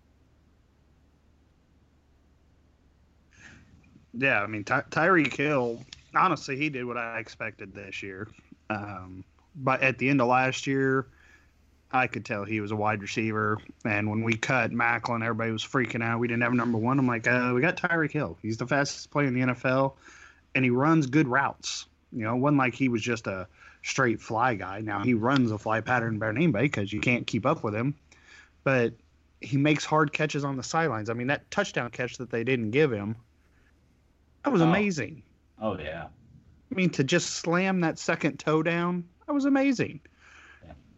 Yeah, 4.16 4.42
I 4.42 4.48
mean 4.48 4.64
Ty- 4.64 4.86
Tyreek 4.90 5.36
Hill. 5.36 5.86
Honestly, 6.16 6.58
he 6.58 6.72
did 6.72 6.86
what 6.86 6.98
I 6.98 7.20
expected 7.20 7.76
this 7.76 8.02
year. 8.02 8.28
Um, 8.72 9.24
but 9.56 9.84
at 9.84 10.00
the 10.00 10.10
end 10.10 10.20
of 10.22 10.30
last 10.30 10.66
year, 10.66 11.10
I 11.92 12.08
could 12.08 12.26
tell 12.26 12.44
he 12.44 12.60
was 12.60 12.72
a 12.72 12.76
wide 12.76 13.02
receiver. 13.02 13.58
And 13.86 14.10
when 14.10 14.24
we 14.24 14.36
cut 14.36 14.72
Maclin, 14.72 15.24
everybody 15.24 15.52
was 15.52 15.64
freaking 15.64 16.04
out. 16.04 16.20
We 16.20 16.28
didn't 16.28 16.44
have 16.44 16.54
number 16.54 16.78
one. 16.78 17.00
I'm 17.00 17.08
like, 17.08 17.28
uh, 17.28 17.52
we 17.56 17.62
got 17.62 17.78
Tyreek 17.78 18.12
Hill. 18.12 18.38
He's 18.42 18.58
the 18.58 18.68
fastest 18.68 19.10
player 19.10 19.28
in 19.28 19.34
the 19.34 19.54
NFL, 19.54 19.94
and 20.54 20.66
he 20.66 20.72
runs 20.72 21.08
good 21.08 21.28
routes. 21.28 21.86
You 22.12 22.24
know, 22.24 22.36
it 22.36 22.40
wasn't 22.40 22.58
like 22.58 22.74
he 22.74 22.90
was 22.90 23.02
just 23.02 23.28
a 23.28 23.48
straight 23.84 24.22
fly 24.22 24.56
guy. 24.56 24.82
Now 24.82 25.04
he 25.04 25.14
runs 25.14 25.52
a 25.52 25.58
fly 25.58 25.82
pattern 25.82 26.20
better 26.20 26.34
than 26.34 26.42
anybody 26.42 26.68
because 26.68 26.92
you 26.92 27.00
can't 27.00 27.26
keep 27.26 27.46
up 27.46 27.64
with 27.64 27.74
him, 27.74 27.96
but 28.64 28.94
he 29.40 29.58
makes 29.58 29.86
hard 29.86 30.12
catches 30.12 30.44
on 30.44 30.58
the 30.58 30.64
sidelines. 30.64 31.10
I 31.10 31.14
mean, 31.14 31.28
that 31.28 31.50
touchdown 31.52 31.90
catch 31.92 32.18
that 32.18 32.30
they 32.30 32.44
didn't 32.44 32.72
give 32.72 32.92
him, 32.92 33.16
that 34.44 34.52
was 34.52 34.62
oh. 34.62 34.68
amazing. 34.68 35.24
Oh 35.62 35.78
yeah. 35.78 36.08
I 36.72 36.76
mean, 36.76 36.90
to 36.92 37.04
just 37.04 37.36
slam 37.36 37.82
that 37.82 37.98
second 37.98 38.38
toe 38.40 38.62
down, 38.62 39.06
that 39.26 39.34
was 39.34 39.46
amazing. 39.46 40.02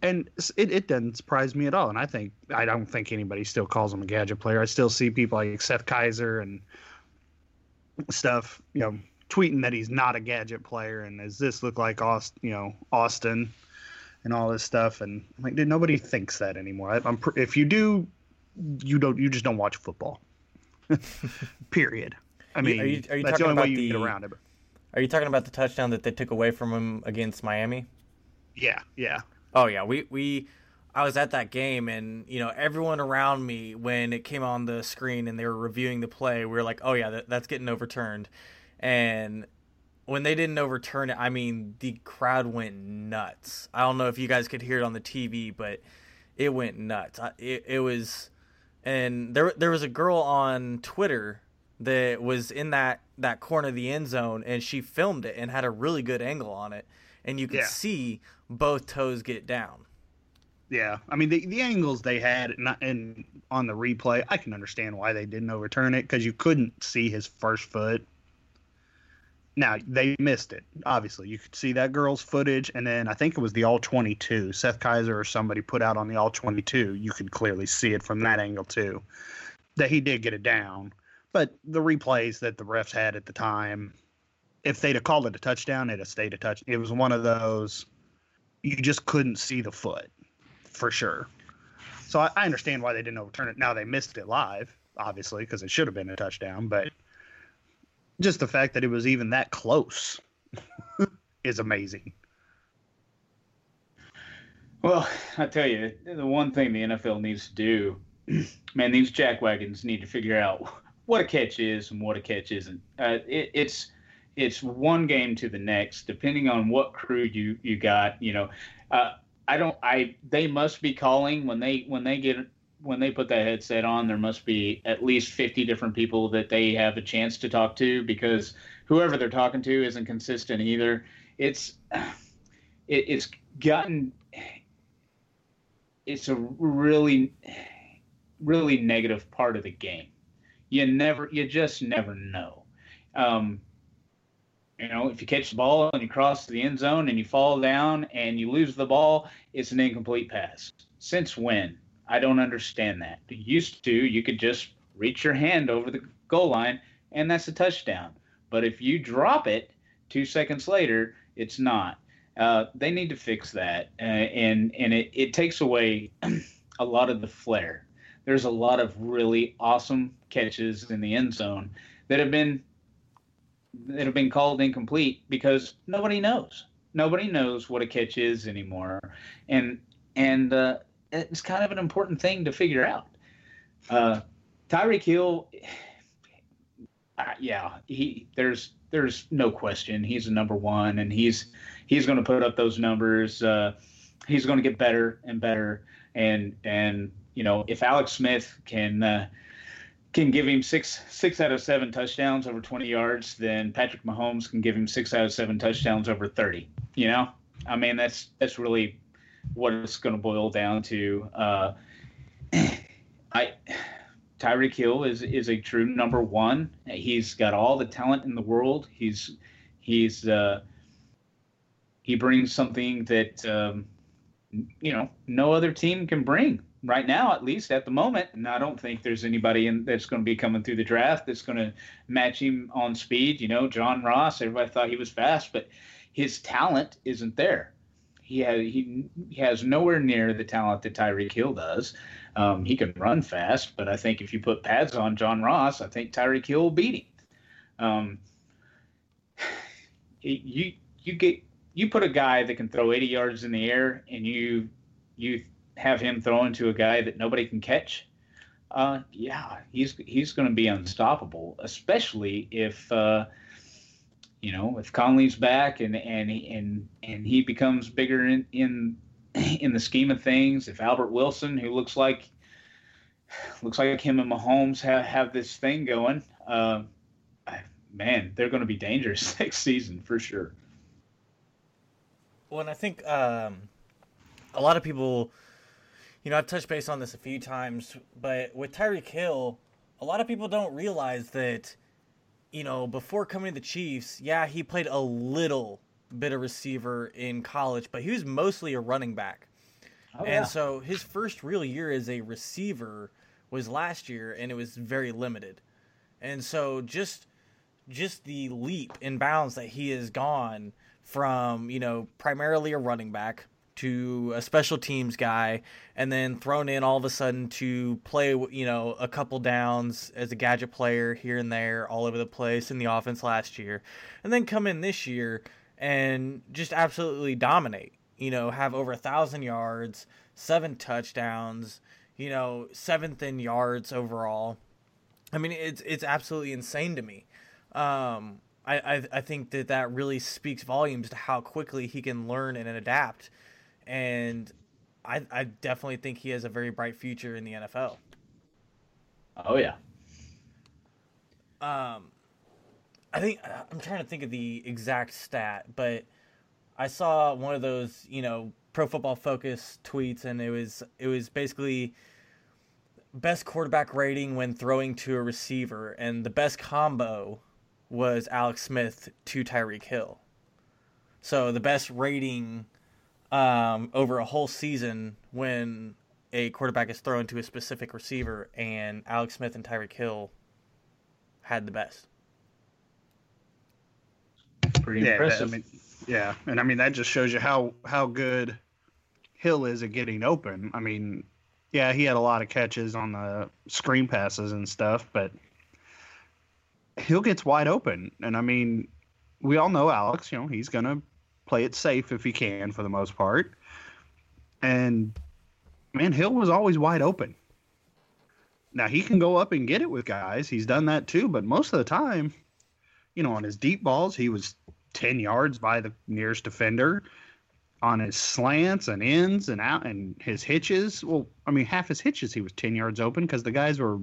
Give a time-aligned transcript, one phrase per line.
[0.02, 1.89] And it, it doesn't surprise me at all.
[1.89, 4.62] And I think I don't think anybody still calls him a gadget player.
[4.62, 6.62] I still see people like Seth Keysor and
[8.10, 8.97] stuff, you know,
[9.30, 12.74] tweeting that he's not a gadget player and does this look like Austin, you know,
[12.91, 13.54] Austin
[14.24, 15.02] and all this stuff.
[15.02, 16.91] And I'm like, dude, nobody thinks that anymore.
[16.91, 18.08] I, am if you do,
[18.84, 20.22] you don't, you just don't watch football.
[21.72, 22.16] Period.
[22.56, 24.32] I mean, are you, are you that's the only way you the, get around it.
[24.93, 27.86] Are you talking about the touchdown that they took away from him against Miami?
[28.56, 29.20] Yeah, yeah.
[29.54, 30.47] Oh yeah, we we
[30.93, 34.66] I was at that game and you know everyone around me when it came on
[34.66, 37.47] the screen and they were reviewing the play, we were like, "Oh yeah, that, that's
[37.47, 38.30] getting overturned."
[38.80, 39.45] And
[40.06, 43.70] when they didn't overturn it, I mean, the crowd went nuts.
[43.74, 45.82] I don't know if you guys could hear it on the TV, but
[46.36, 47.20] it went nuts.
[47.20, 48.32] I, It, it was,
[48.84, 51.41] and there there was a girl on Twitter
[51.80, 55.52] that was in that that corner of the end zone, and she filmed it and
[55.52, 56.86] had a really good angle on it,
[57.24, 57.66] and you could yeah.
[57.68, 59.86] see both toes get down.
[60.70, 64.97] Yeah, I mean the the angles they had and, on the replay, I can understand
[64.97, 68.06] why they didn't overturn it because you couldn't see his first foot
[69.60, 70.64] now they missed it.
[70.86, 73.78] Obviously, you could see that girl's footage, and then I think it was the all
[73.78, 74.54] twenty-two.
[74.54, 76.95] Seth Keysor or somebody put out on the all twenty-two.
[76.95, 79.04] You could clearly see it from that angle too.
[79.76, 80.93] That he did get it down,
[81.34, 83.93] but the replays that the refs had at the time,
[84.64, 86.64] if they'd have called it a touchdown, it'd have stayed a touch.
[86.66, 87.86] It was one of those
[88.64, 90.10] you just couldn't see the foot
[90.64, 91.28] for sure.
[92.07, 93.57] So I, I understand why they didn't overturn it.
[93.57, 96.89] Now they missed it live, obviously, because it should have been a touchdown, but
[98.20, 100.20] just the fact that it was even that close
[101.43, 102.12] is amazing.
[104.82, 105.07] Well,
[105.38, 108.01] I tell you, the one thing the NFL needs to do,
[108.76, 110.74] man, these jackwagons need to figure out
[111.05, 112.82] what a catch is and what a catch isn't.
[112.97, 113.91] Uh, it, it's
[114.40, 118.22] it's one game to the next, depending on what crew you you got.
[118.24, 118.50] You know,
[118.90, 119.16] uh,
[119.48, 119.76] I don't.
[119.84, 122.38] I they must be calling when they when they get
[122.82, 126.48] when they put that headset on, there must be at least 50 different people that
[126.48, 128.54] they have a chance to talk to because
[128.86, 131.04] whoever they're talking to isn't consistent either.
[131.38, 132.06] It's it,
[132.88, 133.30] it's
[133.60, 134.14] gotten
[136.06, 137.34] it's a really
[138.40, 140.08] really negative part of the game.
[140.70, 142.64] You never you just never know.
[143.16, 143.60] Um,
[144.80, 147.25] you know, if you catch the ball and you cross the end zone and you
[147.25, 150.71] fall down and you lose the ball, it's an incomplete pass.
[150.99, 151.77] Since when?
[152.07, 153.19] I don't understand that.
[153.30, 156.80] Used to, you could just reach your hand over the goal line
[157.11, 158.11] and that's a touchdown.
[158.49, 159.71] But if you drop it
[160.09, 161.99] two seconds later, it's not.
[162.38, 166.09] Uh, they need to fix that, uh, and and it, it takes away
[166.80, 167.86] a lot of the flair.
[168.23, 171.69] There's a lot of really awesome catches in the end zone
[172.07, 172.63] that have been
[173.74, 176.65] that have been called incomplete because nobody knows.
[176.93, 178.99] Nobody knows what a catch is anymore,
[179.47, 179.80] and
[180.15, 180.78] and uh,
[181.11, 183.07] it's kind of an important thing to figure out.
[183.89, 184.22] Uh,
[184.70, 185.47] Tyreek Hill,
[187.17, 191.47] uh, yeah, he there's there's no question he's a number one, and he's
[191.86, 193.43] he's going to put up those numbers.
[193.43, 193.74] Uh,
[194.28, 199.30] he's going to get better and better, and and you know if Alex Smith can.
[200.12, 204.49] Can give him six six out of seven touchdowns over 20 yards, then Patrick Mahomes
[204.49, 206.68] can give him six out of seven touchdowns over 30.
[206.95, 207.30] You know,
[207.68, 208.99] I mean that's that's really
[209.53, 211.30] what it's going to boil down to.
[211.34, 211.74] Uh,
[213.34, 213.53] I
[214.39, 216.70] Tyreek Hill is is a true number one.
[216.88, 218.88] He's got all the talent in the world.
[218.91, 219.38] He's
[219.80, 220.62] he's uh,
[222.01, 223.86] he brings something that um,
[224.82, 228.30] you know no other team can bring right now, at least at the moment.
[228.34, 231.25] And I don't think there's anybody in, that's going to be coming through the draft
[231.25, 231.73] that's going to
[232.07, 233.41] match him on speed.
[233.41, 234.41] You know, John Ross.
[234.41, 235.67] Everybody thought he was fast, but
[236.13, 237.73] his talent isn't there
[238.30, 241.95] he has he, he has nowhere near the talent that Tyreek Hill does.
[242.36, 245.82] Um, he can run fast, but I think if you put pads on John Ross,
[245.82, 247.07] I think Tyreek Hill will beat
[247.80, 247.86] him.
[247.86, 248.19] Um,
[250.21, 251.41] you you get
[251.73, 254.69] you put a guy that can throw 80 yards in the air, and you
[255.17, 255.43] you
[255.80, 258.07] have him throw to a guy that nobody can catch.
[258.71, 262.91] Uh, yeah, he's he's going to be unstoppable, especially if.
[262.91, 263.25] Uh,
[264.41, 268.95] you know, if Conley's back and and and and he becomes bigger in in
[269.34, 272.30] in the scheme of things, if Albert Wilson, who looks like
[273.61, 276.84] looks like him and Mahomes have have this thing going, uh,
[277.93, 280.53] man, they're going to be dangerous next season for sure.
[282.49, 283.57] Well, and I think um,
[284.53, 285.32] a lot of people,
[286.24, 289.59] you know, I've touched base on this a few times, but with Tyreek Hill,
[290.01, 291.76] a lot of people don't realize that
[292.51, 295.80] you know, before coming to the Chiefs, yeah, he played a little
[296.17, 299.47] bit of receiver in college, but he was mostly a running back.
[300.17, 300.43] Oh, and yeah.
[300.43, 303.11] so his first real year as a receiver
[303.51, 305.61] was last year and it was very limited.
[306.22, 307.28] And so just
[307.88, 313.11] just the leap in bounds that he has gone from, you know, primarily a running
[313.11, 313.47] back
[313.80, 315.61] to a special teams guy
[315.95, 320.11] and then thrown in all of a sudden to play you know a couple downs
[320.15, 323.59] as a gadget player here and there all over the place in the offense last
[323.59, 323.82] year
[324.23, 325.41] and then come in this year
[325.77, 330.05] and just absolutely dominate you know, have over a thousand yards,
[330.36, 331.82] seven touchdowns,
[332.17, 334.57] you know, seventh in yards overall.
[335.32, 337.25] I mean, it's it's absolutely insane to me.
[337.71, 342.27] Um, I, I I think that that really speaks volumes to how quickly he can
[342.27, 343.30] learn and adapt,
[343.90, 344.50] and
[345.04, 347.98] I I definitely think he has a very bright future in the NFL.
[349.36, 349.74] Oh yeah.
[351.62, 352.12] Um,
[353.12, 353.40] I think
[353.72, 356.06] I'm trying to think of the exact stat, but
[356.78, 361.08] I saw one of those, you know, Pro Football Focus tweets, and it was it
[361.08, 361.94] was basically
[363.14, 367.40] best quarterback rating when throwing to a receiver, and the best combo
[367.90, 370.20] was Alex Smith to Tyreek Hill.
[371.22, 372.68] So the best rating
[373.32, 375.95] um, over a whole season when
[376.34, 380.32] a quarterback is thrown to a specific receiver, and Alex Smith and Tyreek Hill
[381.41, 382.07] had the best.
[384.82, 385.51] Pretty yeah, impressive.
[385.51, 385.63] That, I mean,
[386.07, 388.57] yeah, and I mean that just shows you how how good
[389.34, 390.71] Hill is at getting open.
[390.73, 391.23] I mean,
[391.71, 395.32] yeah, he had a lot of catches on the screen passes and stuff, but
[396.97, 398.88] Hill gets wide open, and I mean,
[399.41, 400.32] we all know Alex.
[400.32, 401.01] You know, he's gonna
[401.50, 403.54] play it safe if he can for the most part,
[404.62, 405.12] and
[405.93, 407.34] man, Hill was always wide open.
[408.72, 410.47] Now he can go up and get it with guys.
[410.47, 412.34] He's done that too, but most of the time,
[413.16, 414.56] you know, on his deep balls, he was
[414.93, 417.02] 10 yards by the nearest defender.
[417.82, 422.02] On his slants and ends and out and his hitches, well, I mean, half his
[422.02, 424.00] hitches he was 10 yards open because the guys were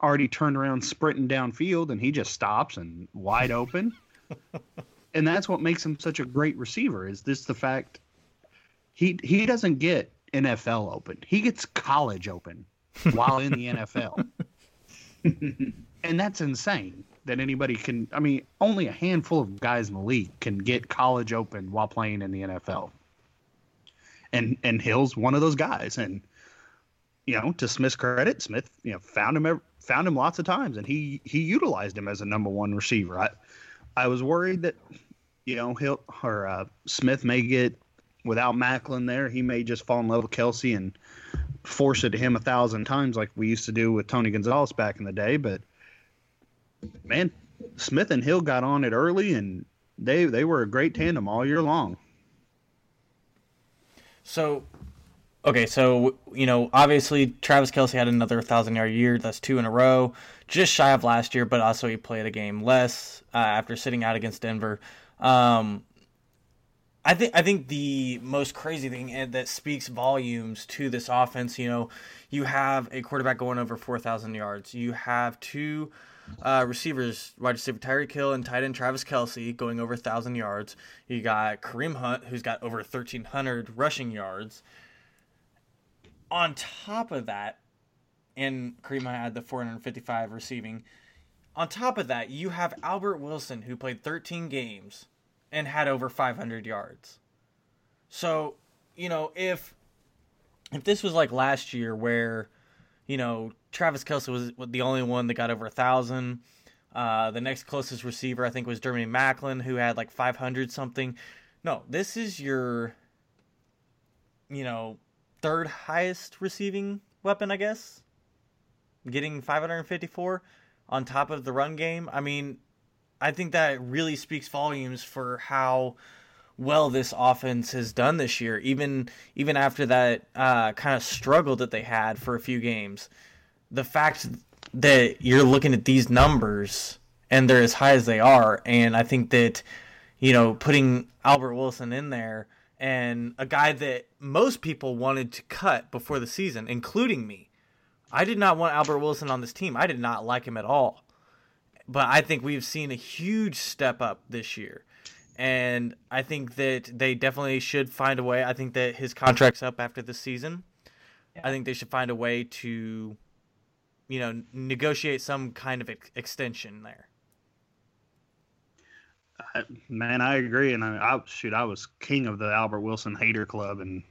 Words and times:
already 0.00 0.28
turned 0.28 0.56
around 0.56 0.82
sprinting 0.82 1.28
downfield 1.28 1.90
and 1.90 2.00
he 2.00 2.12
just 2.12 2.32
stops 2.32 2.76
and 2.76 3.08
wide 3.12 3.50
open. 3.50 3.92
and 5.14 5.26
that's 5.26 5.48
what 5.48 5.60
makes 5.60 5.84
him 5.84 5.98
such 5.98 6.20
a 6.20 6.24
great 6.24 6.56
receiver 6.56 7.08
is 7.08 7.22
this 7.22 7.44
the 7.44 7.54
fact 7.54 8.00
he 8.94 9.18
he 9.22 9.46
doesn't 9.46 9.78
get 9.78 10.12
NFL 10.32 10.94
open. 10.94 11.18
He 11.26 11.40
gets 11.40 11.66
college 11.66 12.28
open 12.28 12.64
while 13.12 13.38
in 13.38 13.52
the 13.52 13.66
NFL. 13.66 14.26
and 15.24 16.20
that's 16.20 16.40
insane 16.40 17.04
that 17.24 17.40
anybody 17.40 17.76
can. 17.76 18.08
I 18.12 18.20
mean, 18.20 18.46
only 18.60 18.86
a 18.86 18.92
handful 18.92 19.40
of 19.40 19.60
guys 19.60 19.88
in 19.88 19.94
the 19.94 20.00
league 20.00 20.30
can 20.40 20.58
get 20.58 20.88
college 20.88 21.32
open 21.32 21.70
while 21.70 21.88
playing 21.88 22.22
in 22.22 22.30
the 22.30 22.42
NFL. 22.42 22.90
And 24.32 24.56
and 24.62 24.80
Hill's 24.80 25.16
one 25.16 25.34
of 25.34 25.40
those 25.40 25.56
guys. 25.56 25.98
And 25.98 26.20
you 27.26 27.40
know, 27.40 27.52
to 27.52 27.68
Smith's 27.68 27.96
credit, 27.96 28.42
Smith 28.42 28.70
you 28.82 28.92
know 28.92 28.98
found 29.00 29.36
him 29.36 29.60
found 29.80 30.06
him 30.06 30.14
lots 30.14 30.38
of 30.38 30.44
times, 30.44 30.76
and 30.76 30.86
he 30.86 31.20
he 31.24 31.40
utilized 31.40 31.98
him 31.98 32.08
as 32.08 32.20
a 32.20 32.26
number 32.26 32.50
one 32.50 32.74
receiver. 32.74 33.18
I 33.18 33.30
I 33.96 34.08
was 34.08 34.22
worried 34.22 34.62
that 34.62 34.74
you 35.44 35.56
know 35.56 35.74
Hill 35.74 36.00
or 36.22 36.46
uh, 36.46 36.64
Smith 36.86 37.24
may 37.24 37.42
get 37.42 37.76
without 38.24 38.54
Maclin 38.54 39.06
there, 39.06 39.28
he 39.28 39.42
may 39.42 39.62
just 39.62 39.86
fall 39.86 40.00
in 40.00 40.08
love 40.08 40.22
with 40.22 40.30
Kelce 40.30 40.76
and 40.76 40.96
force 41.64 42.04
it 42.04 42.10
to 42.10 42.18
him 42.18 42.36
a 42.36 42.40
thousand 42.40 42.84
times 42.84 43.16
like 43.16 43.30
we 43.36 43.48
used 43.48 43.64
to 43.66 43.72
do 43.72 43.92
with 43.92 44.06
Tony 44.06 44.30
Gonzalez 44.30 44.72
back 44.72 44.98
in 44.98 45.04
the 45.04 45.12
day. 45.12 45.36
But 45.36 45.62
man, 47.04 47.30
Smith 47.76 48.10
and 48.10 48.22
Hill 48.22 48.40
got 48.40 48.64
on 48.64 48.84
it 48.84 48.92
early, 48.92 49.34
and 49.34 49.64
they 49.98 50.24
they 50.24 50.44
were 50.44 50.62
a 50.62 50.68
great 50.68 50.94
tandem 50.94 51.28
all 51.28 51.44
year 51.44 51.62
long. 51.62 51.96
So, 54.22 54.62
okay, 55.44 55.66
so 55.66 56.16
you 56.32 56.46
know, 56.46 56.70
obviously 56.72 57.34
Travis 57.42 57.70
Kelce 57.70 57.92
had 57.92 58.08
another 58.08 58.42
thousand 58.42 58.76
yard 58.76 58.92
year. 58.92 59.18
That's 59.18 59.40
two 59.40 59.58
in 59.58 59.64
a 59.64 59.70
row, 59.70 60.14
just 60.50 60.72
shy 60.72 60.90
of 60.90 61.02
last 61.02 61.34
year. 61.34 61.46
But 61.46 61.60
also 61.60 61.88
he 61.88 61.96
played 61.96 62.26
a 62.26 62.30
game 62.30 62.62
less 62.62 63.22
uh, 63.32 63.38
after 63.38 63.76
sitting 63.76 64.04
out 64.04 64.16
against 64.16 64.42
Denver. 64.42 64.78
Um, 65.18 65.84
I 67.02 67.14
think 67.14 67.32
I 67.34 67.40
think 67.40 67.68
the 67.68 68.20
most 68.22 68.52
crazy 68.52 68.90
thing 68.90 69.30
that 69.30 69.48
speaks 69.48 69.88
volumes 69.88 70.66
to 70.66 70.90
this 70.90 71.08
offense, 71.08 71.58
you 71.58 71.68
know, 71.68 71.88
you 72.28 72.44
have 72.44 72.88
a 72.92 73.00
quarterback 73.00 73.38
going 73.38 73.58
over 73.58 73.78
four 73.78 73.98
thousand 73.98 74.34
yards. 74.34 74.74
You 74.74 74.92
have 74.92 75.40
two 75.40 75.90
uh, 76.42 76.64
receivers, 76.68 77.32
wide 77.38 77.52
receiver 77.52 77.78
Tyreek 77.78 78.12
Hill 78.12 78.34
and 78.34 78.44
tight 78.44 78.64
end 78.64 78.74
Travis 78.74 79.02
Kelce 79.02 79.56
going 79.56 79.80
over 79.80 79.96
thousand 79.96 80.34
yards. 80.34 80.76
You 81.08 81.22
got 81.22 81.62
Kareem 81.62 81.96
Hunt, 81.96 82.24
who's 82.24 82.42
got 82.42 82.62
over 82.62 82.82
thirteen 82.82 83.24
hundred 83.24 83.78
rushing 83.78 84.10
yards. 84.10 84.62
On 86.30 86.54
top 86.54 87.10
of 87.10 87.26
that, 87.26 87.58
and 88.40 88.74
Hunt 88.82 89.06
had 89.06 89.34
the 89.34 89.42
four 89.42 89.62
hundred 89.62 89.82
fifty-five 89.82 90.32
receiving. 90.32 90.84
On 91.56 91.68
top 91.68 91.98
of 91.98 92.08
that, 92.08 92.30
you 92.30 92.50
have 92.50 92.74
Albert 92.82 93.18
Wilson, 93.18 93.62
who 93.62 93.76
played 93.76 94.02
thirteen 94.02 94.48
games 94.48 95.06
and 95.52 95.66
had 95.66 95.88
over 95.88 96.08
500 96.08 96.66
yards. 96.66 97.18
So, 98.08 98.54
you 98.96 99.08
know, 99.08 99.32
if 99.34 99.74
if 100.72 100.84
this 100.84 101.02
was 101.02 101.12
like 101.12 101.32
last 101.32 101.74
year 101.74 101.94
where, 101.94 102.48
you 103.06 103.16
know, 103.16 103.52
Travis 103.72 104.04
Kelce 104.04 104.28
was 104.28 104.52
the 104.68 104.82
only 104.82 105.02
one 105.02 105.26
that 105.26 105.34
got 105.34 105.50
over 105.50 105.66
a 105.66 105.70
thousand. 105.70 106.40
Uh, 106.94 107.30
the 107.30 107.40
next 107.40 107.64
closest 107.64 108.02
receiver 108.02 108.44
I 108.44 108.50
think 108.50 108.66
was 108.66 108.80
Jeremy 108.80 109.06
Maclin, 109.06 109.62
who 109.62 109.76
had 109.76 109.96
like 109.96 110.10
500 110.10 110.70
something. 110.70 111.16
No, 111.62 111.82
this 111.88 112.16
is 112.16 112.40
your, 112.40 112.94
you 114.48 114.64
know, 114.64 114.98
third 115.40 115.66
highest 115.66 116.40
receiving 116.40 117.00
weapon, 117.22 117.50
I 117.50 117.56
guess. 117.56 118.02
Getting 119.08 119.40
554 119.40 120.42
on 120.88 121.04
top 121.04 121.30
of 121.30 121.44
the 121.44 121.52
run 121.52 121.76
game. 121.76 122.10
I 122.12 122.20
mean, 122.20 122.58
I 123.20 123.30
think 123.32 123.52
that 123.52 123.80
really 123.80 124.16
speaks 124.16 124.48
volumes 124.48 125.04
for 125.04 125.38
how 125.38 125.96
well 126.58 126.90
this 126.90 127.14
offense 127.16 127.72
has 127.72 127.92
done 127.92 128.16
this 128.16 128.40
year. 128.40 128.58
Even 128.58 129.08
even 129.34 129.56
after 129.56 129.86
that 129.86 130.26
uh, 130.34 130.72
kind 130.72 130.96
of 130.96 131.02
struggle 131.02 131.56
that 131.56 131.70
they 131.70 131.82
had 131.82 132.18
for 132.18 132.34
a 132.34 132.40
few 132.40 132.60
games, 132.60 133.08
the 133.70 133.84
fact 133.84 134.28
that 134.74 135.16
you're 135.20 135.42
looking 135.42 135.74
at 135.74 135.84
these 135.84 136.08
numbers 136.08 136.98
and 137.30 137.48
they're 137.48 137.62
as 137.62 137.74
high 137.74 137.92
as 137.92 138.06
they 138.06 138.20
are, 138.20 138.60
and 138.66 138.96
I 138.96 139.02
think 139.02 139.30
that 139.30 139.62
you 140.18 140.32
know 140.32 140.54
putting 140.54 141.08
Albert 141.24 141.54
Wilson 141.54 141.92
in 141.92 142.10
there 142.10 142.46
and 142.78 143.34
a 143.36 143.44
guy 143.44 143.72
that 143.72 144.06
most 144.18 144.62
people 144.62 144.96
wanted 144.96 145.30
to 145.32 145.42
cut 145.42 145.90
before 145.90 146.18
the 146.18 146.26
season, 146.26 146.66
including 146.66 147.26
me. 147.26 147.49
I 148.12 148.24
did 148.24 148.38
not 148.38 148.56
want 148.56 148.74
Albert 148.74 148.98
Wilson 148.98 149.30
on 149.30 149.40
this 149.40 149.52
team. 149.52 149.76
I 149.76 149.86
did 149.86 150.00
not 150.00 150.24
like 150.26 150.44
him 150.46 150.56
at 150.56 150.64
all 150.64 151.04
but 151.90 152.06
I 152.06 152.20
think 152.20 152.44
we've 152.44 152.64
seen 152.64 152.92
a 152.92 152.96
huge 152.96 153.56
step 153.56 154.00
up 154.00 154.20
this 154.30 154.56
year. 154.56 154.84
And 155.36 155.96
I 156.10 156.22
think 156.22 156.54
that 156.54 156.90
they 156.96 157.14
definitely 157.16 157.58
should 157.58 157.90
find 157.90 158.20
a 158.20 158.22
way. 158.22 158.44
I 158.44 158.52
think 158.52 158.74
that 158.74 158.94
his 158.94 159.12
contract's 159.12 159.62
up 159.62 159.80
after 159.80 160.00
this 160.00 160.20
season. 160.20 160.62
Yeah. 161.34 161.42
I 161.44 161.50
think 161.50 161.64
they 161.64 161.72
should 161.72 161.90
find 161.90 162.10
a 162.10 162.14
way 162.14 162.44
to, 162.44 163.16
you 164.06 164.20
know, 164.20 164.42
negotiate 164.52 165.20
some 165.20 165.50
kind 165.50 165.82
of 165.82 165.90
ex- 165.90 166.10
extension 166.14 166.84
there. 166.84 167.08
Uh, 169.54 169.62
man, 169.88 170.20
I 170.20 170.36
agree, 170.36 170.74
and 170.74 170.84
I, 170.84 170.96
I 170.96 171.20
shoot, 171.24 171.54
I 171.54 171.64
was 171.64 171.88
king 171.98 172.26
of 172.26 172.38
the 172.38 172.52
Albert 172.52 172.80
Wilson 172.80 173.16
hater 173.16 173.46
club, 173.46 173.80
and 173.80 174.04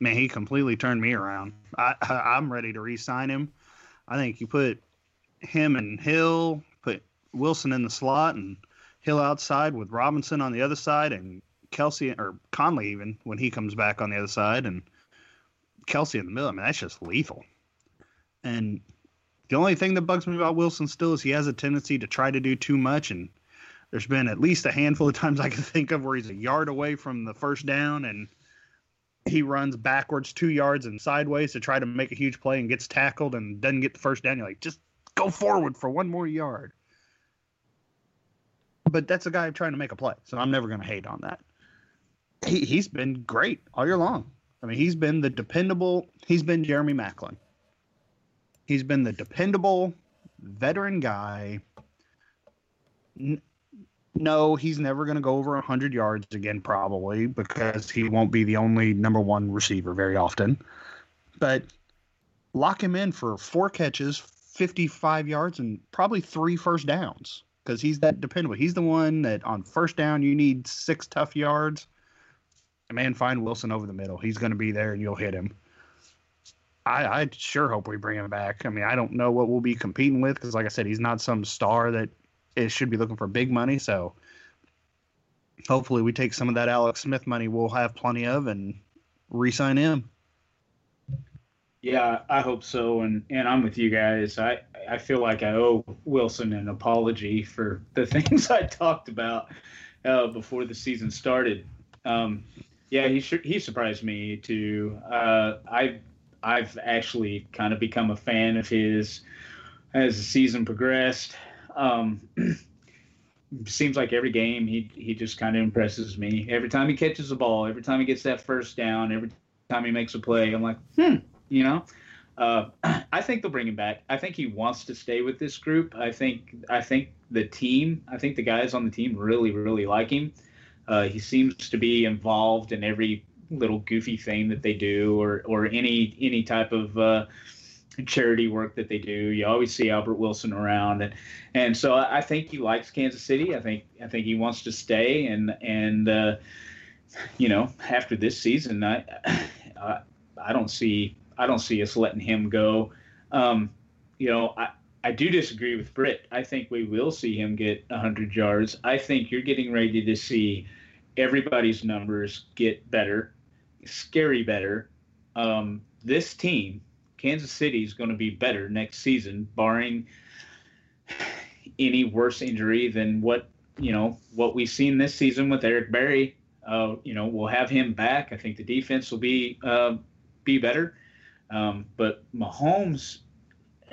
man, 0.00 0.14
he 0.14 0.28
completely 0.28 0.76
turned 0.76 1.00
me 1.00 1.14
around. 1.14 1.52
I, 1.76 1.94
I 2.02 2.14
I'm 2.36 2.52
ready 2.52 2.72
to 2.72 2.80
re-sign 2.80 3.30
him. 3.30 3.52
I 4.08 4.16
think 4.16 4.40
you 4.40 4.46
put 4.46 4.82
him 5.40 5.76
and 5.76 6.00
Hill, 6.00 6.62
put 6.82 7.02
Wilson 7.32 7.72
in 7.72 7.82
the 7.82 7.90
slot 7.90 8.36
and 8.36 8.56
Hill 9.00 9.18
outside 9.18 9.74
with 9.74 9.90
Robinson 9.90 10.40
on 10.40 10.52
the 10.52 10.62
other 10.62 10.76
side 10.76 11.12
and 11.12 11.42
Kelce 11.70 12.18
or 12.18 12.38
Conley 12.50 12.88
even 12.88 13.18
when 13.24 13.38
he 13.38 13.50
comes 13.50 13.74
back 13.74 14.00
on 14.00 14.10
the 14.10 14.16
other 14.16 14.28
side 14.28 14.66
and 14.66 14.82
Kelce 15.86 16.18
in 16.18 16.26
the 16.26 16.32
middle. 16.32 16.48
I 16.48 16.52
mean, 16.52 16.64
that's 16.64 16.78
just 16.78 17.02
lethal. 17.02 17.44
And 18.44 18.80
the 19.48 19.56
only 19.56 19.74
thing 19.74 19.94
that 19.94 20.02
bugs 20.02 20.26
me 20.26 20.36
about 20.36 20.56
Wilson 20.56 20.88
still 20.88 21.12
is 21.12 21.22
he 21.22 21.30
has 21.30 21.46
a 21.46 21.52
tendency 21.52 21.98
to 21.98 22.06
try 22.06 22.30
to 22.30 22.40
do 22.40 22.56
too 22.56 22.76
much. 22.76 23.10
And 23.10 23.28
there's 23.90 24.06
been 24.06 24.28
at 24.28 24.40
least 24.40 24.66
a 24.66 24.72
handful 24.72 25.08
of 25.08 25.14
times 25.16 25.40
I 25.40 25.50
can 25.50 25.62
think 25.62 25.90
of 25.90 26.04
where 26.04 26.16
he's 26.16 26.30
a 26.30 26.34
yard 26.34 26.68
away 26.68 26.94
from 26.94 27.24
the 27.24 27.34
first 27.34 27.66
down 27.66 28.04
and 28.04 28.28
he 29.26 29.42
runs 29.42 29.76
backwards 29.76 30.32
two 30.32 30.50
yards 30.50 30.86
and 30.86 31.00
sideways 31.00 31.52
to 31.52 31.60
try 31.60 31.78
to 31.78 31.86
make 31.86 32.12
a 32.12 32.14
huge 32.14 32.40
play 32.40 32.60
and 32.60 32.68
gets 32.68 32.86
tackled 32.86 33.34
and 33.34 33.60
doesn't 33.60 33.80
get 33.80 33.94
the 33.94 34.00
first 34.00 34.22
down. 34.22 34.38
You're 34.38 34.46
like, 34.46 34.60
just 34.60 34.78
go 35.14 35.30
forward 35.30 35.76
for 35.76 35.90
one 35.90 36.08
more 36.08 36.26
yard. 36.26 36.72
But 38.88 39.08
that's 39.08 39.26
a 39.26 39.30
guy 39.30 39.50
trying 39.50 39.72
to 39.72 39.78
make 39.78 39.92
a 39.92 39.96
play, 39.96 40.14
so 40.24 40.38
I'm 40.38 40.50
never 40.50 40.68
going 40.68 40.80
to 40.80 40.86
hate 40.86 41.06
on 41.06 41.20
that. 41.22 41.40
He 42.46 42.60
he's 42.60 42.86
been 42.86 43.22
great 43.22 43.60
all 43.74 43.84
year 43.84 43.96
long. 43.96 44.30
I 44.62 44.66
mean, 44.66 44.78
he's 44.78 44.94
been 44.94 45.20
the 45.20 45.30
dependable. 45.30 46.06
He's 46.26 46.42
been 46.42 46.64
Jeremy 46.64 46.94
Maclin. 46.94 47.36
He's 48.64 48.82
been 48.82 49.02
the 49.02 49.12
dependable 49.12 49.94
veteran 50.40 51.00
guy. 51.00 51.60
No, 54.18 54.56
he's 54.56 54.78
never 54.78 55.04
going 55.04 55.16
to 55.16 55.22
go 55.22 55.36
over 55.36 55.52
100 55.52 55.92
yards 55.92 56.26
again, 56.34 56.60
probably, 56.60 57.26
because 57.26 57.90
he 57.90 58.08
won't 58.08 58.30
be 58.30 58.44
the 58.44 58.56
only 58.56 58.94
number 58.94 59.20
one 59.20 59.50
receiver 59.50 59.92
very 59.92 60.16
often. 60.16 60.58
But 61.38 61.64
lock 62.54 62.82
him 62.82 62.96
in 62.96 63.12
for 63.12 63.36
four 63.36 63.68
catches, 63.68 64.18
55 64.18 65.28
yards, 65.28 65.58
and 65.58 65.80
probably 65.92 66.20
three 66.20 66.56
first 66.56 66.86
downs 66.86 67.44
because 67.64 67.80
he's 67.80 68.00
that 68.00 68.20
dependable. 68.20 68.54
He's 68.54 68.74
the 68.74 68.82
one 68.82 69.22
that 69.22 69.44
on 69.44 69.62
first 69.62 69.96
down, 69.96 70.22
you 70.22 70.34
need 70.34 70.66
six 70.66 71.06
tough 71.06 71.34
yards. 71.36 71.86
Man, 72.92 73.14
find 73.14 73.44
Wilson 73.44 73.72
over 73.72 73.86
the 73.86 73.92
middle. 73.92 74.16
He's 74.16 74.38
going 74.38 74.52
to 74.52 74.56
be 74.56 74.70
there 74.70 74.92
and 74.92 75.02
you'll 75.02 75.16
hit 75.16 75.34
him. 75.34 75.54
I, 76.86 77.22
I 77.22 77.28
sure 77.32 77.68
hope 77.68 77.88
we 77.88 77.96
bring 77.96 78.18
him 78.18 78.30
back. 78.30 78.64
I 78.64 78.68
mean, 78.68 78.84
I 78.84 78.94
don't 78.94 79.12
know 79.12 79.32
what 79.32 79.48
we'll 79.48 79.60
be 79.60 79.74
competing 79.74 80.20
with 80.20 80.36
because, 80.36 80.54
like 80.54 80.66
I 80.66 80.68
said, 80.68 80.86
he's 80.86 81.00
not 81.00 81.20
some 81.20 81.44
star 81.44 81.90
that 81.90 82.08
it 82.56 82.70
should 82.70 82.90
be 82.90 82.96
looking 82.96 83.16
for 83.16 83.26
big 83.26 83.50
money. 83.50 83.78
So 83.78 84.14
hopefully 85.68 86.02
we 86.02 86.12
take 86.12 86.34
some 86.34 86.48
of 86.48 86.56
that 86.56 86.68
Alex 86.68 87.00
Smith 87.00 87.26
money 87.26 87.48
we'll 87.48 87.68
have 87.68 87.94
plenty 87.94 88.26
of 88.26 88.46
and 88.46 88.74
re-sign 89.30 89.76
him. 89.76 90.08
Yeah, 91.82 92.22
I 92.28 92.40
hope 92.40 92.64
so, 92.64 93.02
and 93.02 93.22
and 93.30 93.46
I'm 93.46 93.62
with 93.62 93.78
you 93.78 93.90
guys. 93.90 94.40
I 94.40 94.62
I 94.88 94.98
feel 94.98 95.20
like 95.20 95.44
I 95.44 95.52
owe 95.52 95.84
Wilson 96.04 96.52
an 96.52 96.68
apology 96.68 97.44
for 97.44 97.80
the 97.94 98.04
things 98.06 98.50
I 98.50 98.62
talked 98.62 99.08
about 99.08 99.52
uh, 100.04 100.26
before 100.28 100.64
the 100.64 100.74
season 100.74 101.12
started. 101.12 101.64
Um, 102.04 102.42
yeah, 102.90 103.06
he 103.06 103.20
he 103.20 103.60
surprised 103.60 104.02
me 104.02 104.36
too. 104.36 104.98
Uh, 105.08 105.58
I 105.70 106.00
I've 106.42 106.76
actually 106.82 107.46
kind 107.52 107.72
of 107.72 107.78
become 107.78 108.10
a 108.10 108.16
fan 108.16 108.56
of 108.56 108.68
his 108.68 109.20
as 109.94 110.16
the 110.16 110.22
season 110.24 110.64
progressed. 110.64 111.36
Um, 111.76 112.20
seems 113.66 113.96
like 113.96 114.12
every 114.12 114.32
game 114.32 114.66
he 114.66 114.90
he 114.94 115.14
just 115.14 115.38
kind 115.38 115.56
of 115.56 115.62
impresses 115.62 116.18
me. 116.18 116.46
Every 116.50 116.68
time 116.68 116.88
he 116.88 116.96
catches 116.96 117.28
the 117.28 117.36
ball, 117.36 117.66
every 117.66 117.82
time 117.82 118.00
he 118.00 118.06
gets 118.06 118.22
that 118.24 118.40
first 118.40 118.76
down, 118.76 119.12
every 119.12 119.30
time 119.68 119.84
he 119.84 119.90
makes 119.90 120.14
a 120.14 120.18
play, 120.18 120.52
I'm 120.52 120.62
like, 120.62 120.78
hmm, 120.96 121.16
you 121.48 121.62
know. 121.62 121.84
Uh, 122.38 122.70
I 123.12 123.22
think 123.22 123.42
they'll 123.42 123.50
bring 123.50 123.68
him 123.68 123.76
back. 123.76 124.02
I 124.08 124.16
think 124.16 124.36
he 124.36 124.46
wants 124.46 124.84
to 124.86 124.94
stay 124.94 125.22
with 125.22 125.38
this 125.38 125.58
group. 125.58 125.94
I 125.96 126.12
think 126.12 126.56
I 126.68 126.80
think 126.80 127.10
the 127.30 127.46
team, 127.46 128.02
I 128.10 128.18
think 128.18 128.36
the 128.36 128.42
guys 128.42 128.74
on 128.74 128.84
the 128.84 128.90
team 128.90 129.16
really 129.16 129.50
really 129.52 129.86
like 129.86 130.10
him. 130.10 130.32
Uh, 130.88 131.04
he 131.04 131.18
seems 131.18 131.68
to 131.70 131.76
be 131.76 132.04
involved 132.04 132.72
in 132.72 132.84
every 132.84 133.24
little 133.50 133.80
goofy 133.80 134.16
thing 134.16 134.48
that 134.48 134.62
they 134.62 134.74
do, 134.74 135.20
or 135.20 135.42
or 135.46 135.66
any 135.66 136.16
any 136.20 136.42
type 136.42 136.72
of 136.72 136.96
uh, 136.98 137.26
charity 138.04 138.48
work 138.48 138.74
that 138.74 138.88
they 138.88 138.98
do. 138.98 139.12
You 139.12 139.46
always 139.46 139.74
see 139.74 139.90
Albert 139.90 140.14
Wilson 140.14 140.52
around, 140.52 141.02
and 141.02 141.14
and 141.54 141.76
so 141.76 141.94
I 141.94 142.20
think 142.20 142.48
he 142.48 142.58
likes 142.58 142.90
Kansas 142.90 143.22
City. 143.22 143.54
I 143.54 143.60
think 143.60 143.84
I 144.02 144.06
think 144.06 144.26
he 144.26 144.34
wants 144.34 144.62
to 144.64 144.72
stay, 144.72 145.26
and 145.26 145.56
and 145.62 146.08
uh, 146.08 146.36
you 147.38 147.48
know 147.48 147.70
after 147.88 148.16
this 148.16 148.38
season, 148.38 148.84
I, 148.84 149.04
I 149.80 150.00
I 150.42 150.52
don't 150.52 150.70
see 150.70 151.16
I 151.38 151.46
don't 151.46 151.58
see 151.60 151.82
us 151.82 151.96
letting 151.96 152.20
him 152.20 152.48
go. 152.50 152.92
Um, 153.32 153.70
you 154.18 154.28
know 154.28 154.54
I. 154.56 154.68
I 155.04 155.12
do 155.12 155.30
disagree 155.30 155.76
with 155.76 155.94
Britt. 155.94 156.26
I 156.32 156.42
think 156.42 156.68
we 156.68 156.82
will 156.82 157.12
see 157.12 157.38
him 157.38 157.54
get 157.54 157.84
100 157.90 158.34
yards. 158.34 158.76
I 158.82 158.98
think 158.98 159.30
you're 159.30 159.40
getting 159.40 159.70
ready 159.70 160.04
to 160.04 160.16
see 160.16 160.66
everybody's 161.16 161.84
numbers 161.84 162.46
get 162.56 162.90
better, 162.90 163.32
scary 163.84 164.42
better. 164.42 164.90
Um, 165.36 165.82
this 166.02 166.34
team 166.34 166.80
Kansas 167.18 167.50
City 167.50 167.82
is 167.82 167.94
going 167.94 168.10
to 168.10 168.16
be 168.16 168.30
better 168.30 168.68
next 168.68 168.98
season, 168.98 169.48
barring 169.56 170.06
any 171.78 172.04
worse 172.04 172.42
injury 172.42 172.88
than 172.88 173.20
what 173.20 173.48
you 173.78 173.92
know 173.92 174.18
what 174.34 174.54
we've 174.54 174.68
seen 174.68 174.98
this 174.98 175.14
season 175.14 175.48
with 175.48 175.64
Eric 175.64 175.92
Berry. 175.92 176.36
Uh, 176.66 176.96
you 177.04 177.14
know, 177.14 177.26
we'll 177.26 177.46
have 177.46 177.70
him 177.70 177.92
back. 177.92 178.32
I 178.32 178.36
think 178.36 178.56
the 178.56 178.64
defense 178.64 179.10
will 179.10 179.18
be 179.18 179.58
uh, 179.62 179.96
be 180.44 180.58
better. 180.58 180.96
Um, 181.50 181.86
but 181.96 182.24
Mahomes, 182.34 183.18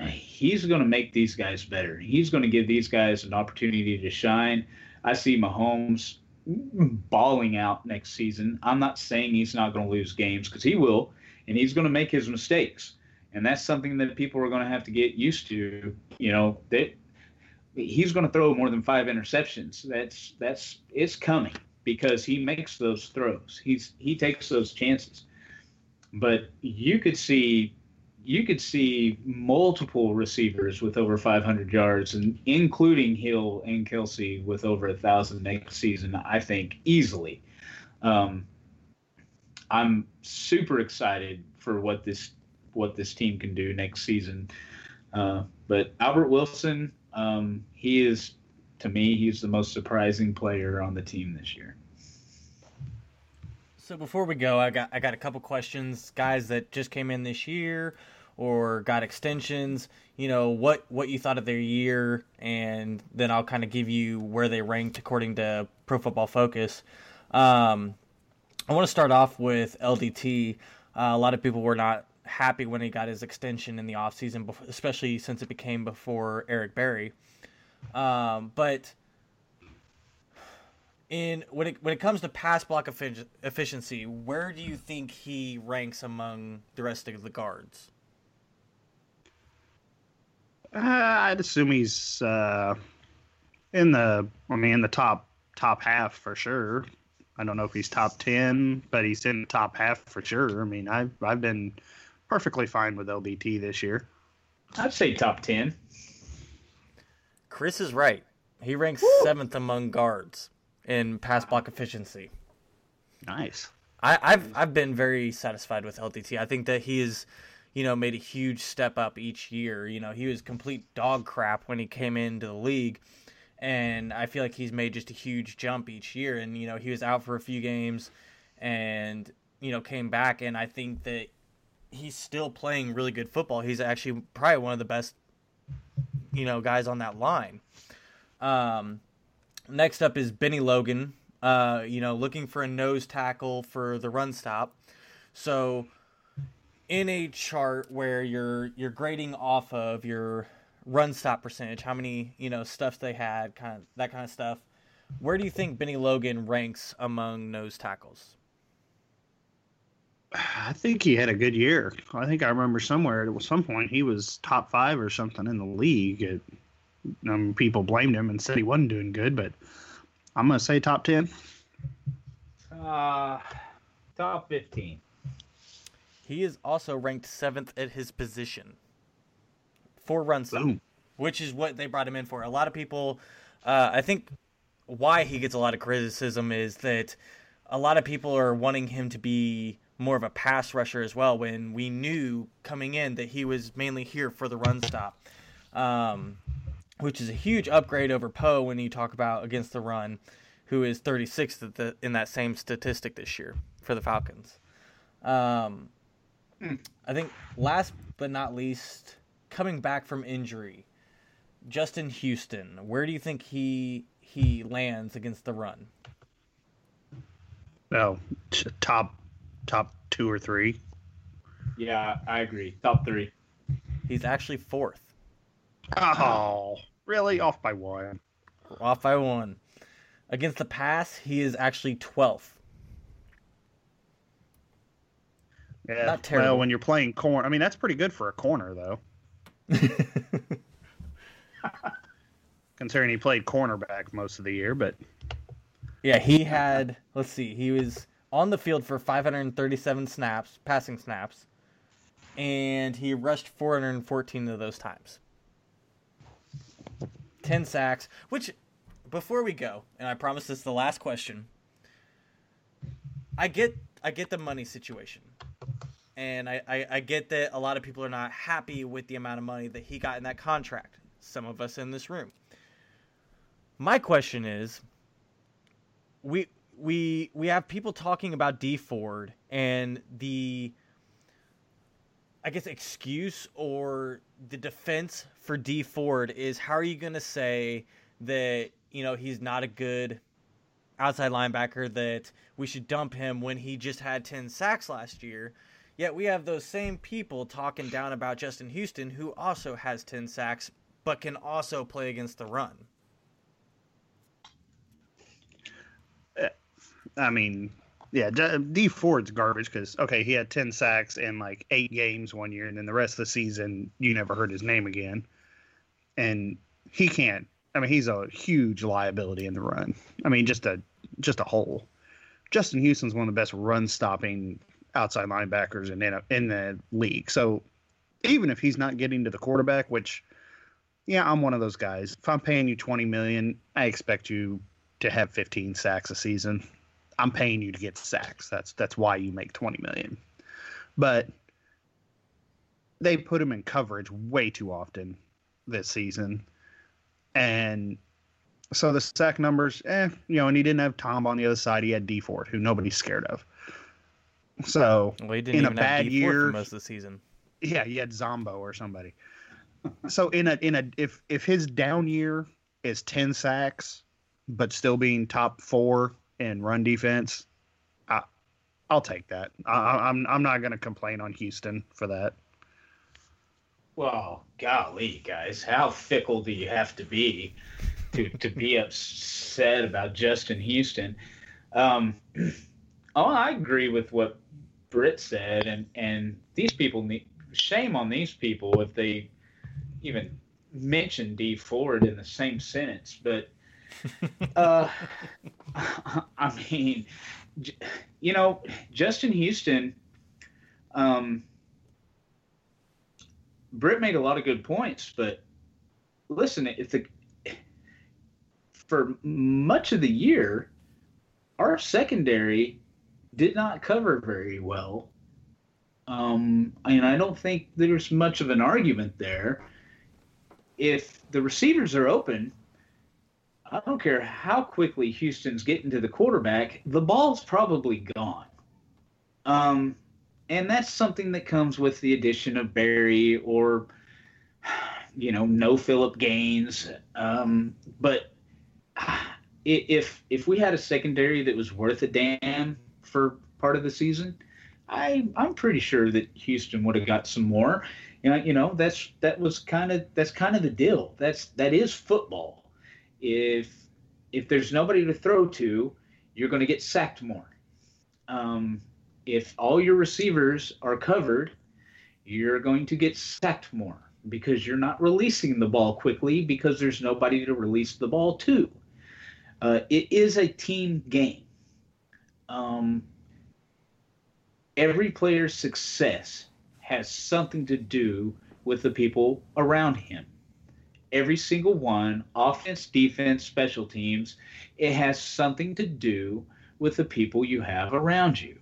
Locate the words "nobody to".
454.74-455.14, 467.02-467.54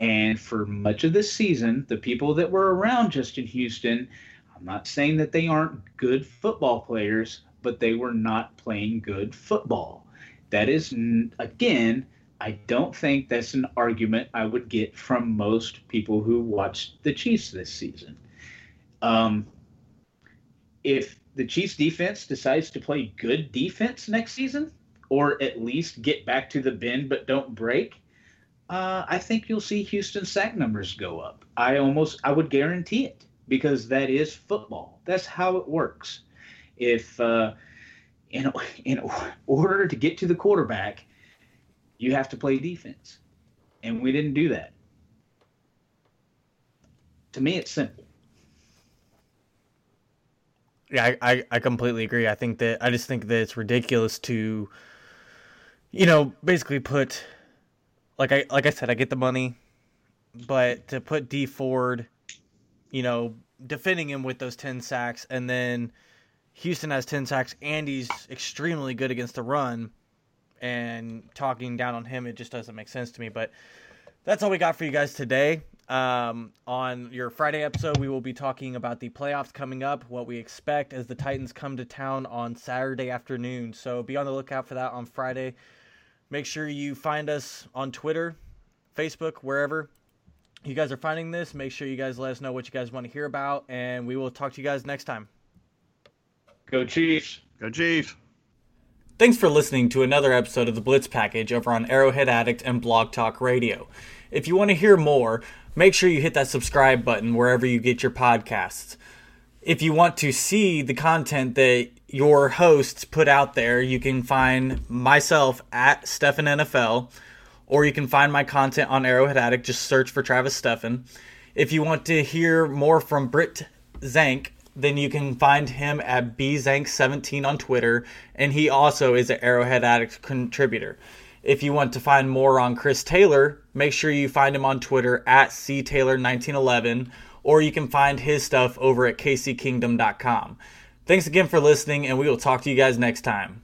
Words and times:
And 0.00 0.38
for 0.38 0.66
much 0.66 1.04
of 1.04 1.12
this 1.12 1.32
season, 1.32 1.86
the 1.88 1.96
people 1.96 2.34
that 2.34 2.50
were 2.50 2.74
around 2.74 3.12
Justin 3.12 3.46
Houston, 3.46 4.08
I'm 4.54 4.64
not 4.64 4.86
saying 4.86 5.16
that 5.18 5.32
they 5.32 5.46
aren't 5.46 5.80
good 5.96 6.26
football 6.26 6.80
players, 6.80 7.42
but 7.62 7.80
they 7.80 7.94
were 7.94 8.12
not 8.12 8.56
playing 8.56 9.00
good 9.00 9.34
football. 9.34 10.04
That 10.50 10.68
is, 10.68 10.92
again, 11.38 12.06
I 12.40 12.58
don't 12.66 12.94
think 12.94 13.28
that's 13.28 13.54
an 13.54 13.66
argument 13.76 14.28
I 14.34 14.44
would 14.44 14.68
get 14.68 14.94
from 14.96 15.36
most 15.36 15.86
people 15.88 16.22
who 16.22 16.40
watched 16.40 17.02
the 17.04 17.14
Chiefs 17.14 17.50
this 17.50 17.72
season. 17.72 18.16
Um, 19.00 19.46
if 20.82 21.18
the 21.34 21.46
Chiefs 21.46 21.76
defense 21.76 22.26
decides 22.26 22.70
to 22.70 22.80
play 22.80 23.12
good 23.16 23.50
defense 23.52 24.08
next 24.08 24.32
season, 24.32 24.72
or 25.08 25.40
at 25.42 25.62
least 25.62 26.02
get 26.02 26.24
back 26.24 26.48
to 26.50 26.60
the 26.60 26.70
bend 26.70 27.08
but 27.08 27.26
don't 27.26 27.54
break, 27.54 28.00
uh, 28.70 29.04
I 29.08 29.18
think 29.18 29.48
you'll 29.48 29.60
see 29.60 29.82
Houston 29.82 30.24
sack 30.24 30.56
numbers 30.56 30.94
go 30.94 31.20
up. 31.20 31.44
I 31.56 31.78
almost, 31.78 32.20
I 32.24 32.32
would 32.32 32.50
guarantee 32.50 33.04
it 33.04 33.24
because 33.48 33.88
that 33.88 34.10
is 34.10 34.34
football. 34.34 35.00
That's 35.04 35.26
how 35.26 35.56
it 35.56 35.68
works. 35.68 36.20
If 36.76 37.20
uh, 37.20 37.54
in 38.30 38.52
in 38.84 39.00
order 39.46 39.86
to 39.86 39.96
get 39.96 40.18
to 40.18 40.26
the 40.26 40.34
quarterback, 40.34 41.04
you 41.98 42.14
have 42.14 42.28
to 42.30 42.36
play 42.36 42.58
defense, 42.58 43.18
and 43.82 44.02
we 44.02 44.12
didn't 44.12 44.34
do 44.34 44.48
that. 44.48 44.72
To 47.32 47.40
me, 47.40 47.56
it's 47.56 47.70
simple. 47.70 48.03
I, 50.98 51.16
I, 51.20 51.44
I 51.50 51.58
completely 51.58 52.04
agree. 52.04 52.28
I 52.28 52.34
think 52.34 52.58
that 52.58 52.82
I 52.82 52.90
just 52.90 53.06
think 53.06 53.26
that 53.28 53.40
it's 53.40 53.56
ridiculous 53.56 54.18
to, 54.20 54.68
you 55.90 56.06
know, 56.06 56.32
basically 56.44 56.80
put 56.80 57.24
like 58.18 58.32
I 58.32 58.44
like 58.50 58.66
I 58.66 58.70
said, 58.70 58.90
I 58.90 58.94
get 58.94 59.10
the 59.10 59.16
money, 59.16 59.54
but 60.46 60.88
to 60.88 61.00
put 61.00 61.28
Dee 61.28 61.46
Ford, 61.46 62.06
you 62.90 63.02
know, 63.02 63.34
defending 63.66 64.08
him 64.08 64.22
with 64.22 64.38
those 64.38 64.56
ten 64.56 64.80
sacks, 64.80 65.26
and 65.30 65.48
then 65.48 65.92
Houston 66.54 66.90
has 66.90 67.04
ten 67.04 67.26
sacks, 67.26 67.54
and 67.62 67.88
he's 67.88 68.10
extremely 68.30 68.94
good 68.94 69.10
against 69.10 69.34
the 69.34 69.42
run, 69.42 69.90
and 70.60 71.22
talking 71.34 71.76
down 71.76 71.94
on 71.94 72.04
him, 72.04 72.26
it 72.26 72.36
just 72.36 72.52
doesn't 72.52 72.74
make 72.74 72.88
sense 72.88 73.10
to 73.12 73.20
me. 73.20 73.28
But 73.28 73.50
that's 74.24 74.42
all 74.42 74.50
we 74.50 74.58
got 74.58 74.76
for 74.76 74.84
you 74.84 74.90
guys 74.90 75.14
today. 75.14 75.62
Um, 75.88 76.52
on 76.66 77.10
your 77.12 77.28
Friday 77.28 77.62
episode, 77.62 77.98
we 77.98 78.08
will 78.08 78.20
be 78.20 78.32
talking 78.32 78.76
about 78.76 79.00
the 79.00 79.10
playoffs 79.10 79.52
coming 79.52 79.82
up, 79.82 80.04
what 80.08 80.26
we 80.26 80.38
expect 80.38 80.92
as 80.92 81.06
the 81.06 81.14
Titans 81.14 81.52
come 81.52 81.76
to 81.76 81.84
town 81.84 82.24
on 82.26 82.56
Saturday 82.56 83.10
afternoon. 83.10 83.72
So 83.72 84.02
be 84.02 84.16
on 84.16 84.24
the 84.24 84.32
lookout 84.32 84.66
for 84.66 84.74
that 84.74 84.92
on 84.92 85.04
Friday. 85.04 85.54
Make 86.30 86.46
sure 86.46 86.68
you 86.68 86.94
find 86.94 87.28
us 87.28 87.68
on 87.74 87.92
Twitter, 87.92 88.34
Facebook, 88.96 89.38
wherever 89.42 89.90
you 90.64 90.74
guys 90.74 90.90
are 90.90 90.96
finding 90.96 91.30
this. 91.30 91.54
Make 91.54 91.72
sure 91.72 91.86
you 91.86 91.96
guys 91.96 92.18
let 92.18 92.32
us 92.32 92.40
know 92.40 92.52
what 92.52 92.64
you 92.64 92.70
guys 92.70 92.90
want 92.90 93.06
to 93.06 93.12
hear 93.12 93.26
about, 93.26 93.64
and 93.68 94.06
we 94.06 94.16
will 94.16 94.30
talk 94.30 94.54
to 94.54 94.60
you 94.60 94.64
guys 94.64 94.86
next 94.86 95.04
time. 95.04 95.28
Go 96.70 96.84
Chiefs. 96.84 97.40
Go 97.60 97.70
Chiefs. 97.70 98.16
Thanks 99.18 99.36
for 99.36 99.48
listening 99.48 99.90
to 99.90 100.02
another 100.02 100.32
episode 100.32 100.68
of 100.68 100.74
the 100.74 100.80
Blitz 100.80 101.06
Package 101.06 101.52
over 101.52 101.70
on 101.70 101.88
Arrowhead 101.90 102.28
Addict 102.28 102.62
and 102.62 102.80
Blog 102.80 103.12
Talk 103.12 103.40
Radio. 103.40 103.86
If 104.34 104.48
you 104.48 104.56
want 104.56 104.70
to 104.70 104.74
hear 104.74 104.96
more, 104.96 105.42
make 105.76 105.94
sure 105.94 106.08
you 106.08 106.20
hit 106.20 106.34
that 106.34 106.48
subscribe 106.48 107.04
button 107.04 107.36
wherever 107.36 107.64
you 107.64 107.78
get 107.78 108.02
your 108.02 108.10
podcasts. 108.10 108.96
If 109.62 109.80
you 109.80 109.92
want 109.92 110.16
to 110.18 110.32
see 110.32 110.82
the 110.82 110.92
content 110.92 111.54
that 111.54 111.90
your 112.08 112.48
hosts 112.48 113.04
put 113.04 113.28
out 113.28 113.54
there, 113.54 113.80
you 113.80 114.00
can 114.00 114.24
find 114.24 114.90
myself 114.90 115.62
at 115.70 116.08
Stefan 116.08 116.46
NFL, 116.46 117.12
or 117.68 117.84
you 117.84 117.92
can 117.92 118.08
find 118.08 118.32
my 118.32 118.42
content 118.42 118.90
on 118.90 119.06
Arrowhead 119.06 119.36
Addict. 119.36 119.64
Just 119.64 119.82
search 119.82 120.10
for 120.10 120.20
Travis 120.20 120.56
Stefan. 120.56 121.04
If 121.54 121.70
you 121.70 121.84
want 121.84 122.04
to 122.06 122.24
hear 122.24 122.66
more 122.66 123.00
from 123.00 123.28
Britt 123.28 123.68
Zank, 124.02 124.52
then 124.74 124.96
you 124.96 125.08
can 125.08 125.36
find 125.36 125.70
him 125.70 126.00
at 126.00 126.36
bzank17 126.36 127.46
on 127.46 127.56
Twitter, 127.56 128.04
and 128.34 128.52
he 128.52 128.68
also 128.68 129.14
is 129.14 129.30
an 129.30 129.38
Arrowhead 129.42 129.84
Addict 129.84 130.22
contributor. 130.22 130.98
If 131.44 131.62
you 131.62 131.74
want 131.74 131.92
to 131.92 132.00
find 132.00 132.30
more 132.30 132.58
on 132.58 132.74
Chris 132.74 133.04
Taylor, 133.04 133.60
make 133.74 133.92
sure 133.92 134.10
you 134.10 134.30
find 134.30 134.56
him 134.56 134.64
on 134.64 134.80
Twitter 134.80 135.22
at 135.26 135.50
ctaylor1911, 135.50 137.10
or 137.42 137.60
you 137.60 137.70
can 137.70 137.88
find 137.88 138.20
his 138.20 138.42
stuff 138.42 138.78
over 138.78 139.06
at 139.06 139.18
kckingdom.com. 139.18 140.56
Thanks 141.04 141.26
again 141.26 141.48
for 141.48 141.60
listening, 141.60 142.06
and 142.06 142.18
we 142.18 142.30
will 142.30 142.38
talk 142.38 142.62
to 142.62 142.70
you 142.70 142.76
guys 142.76 142.96
next 142.96 143.20
time. 143.20 143.63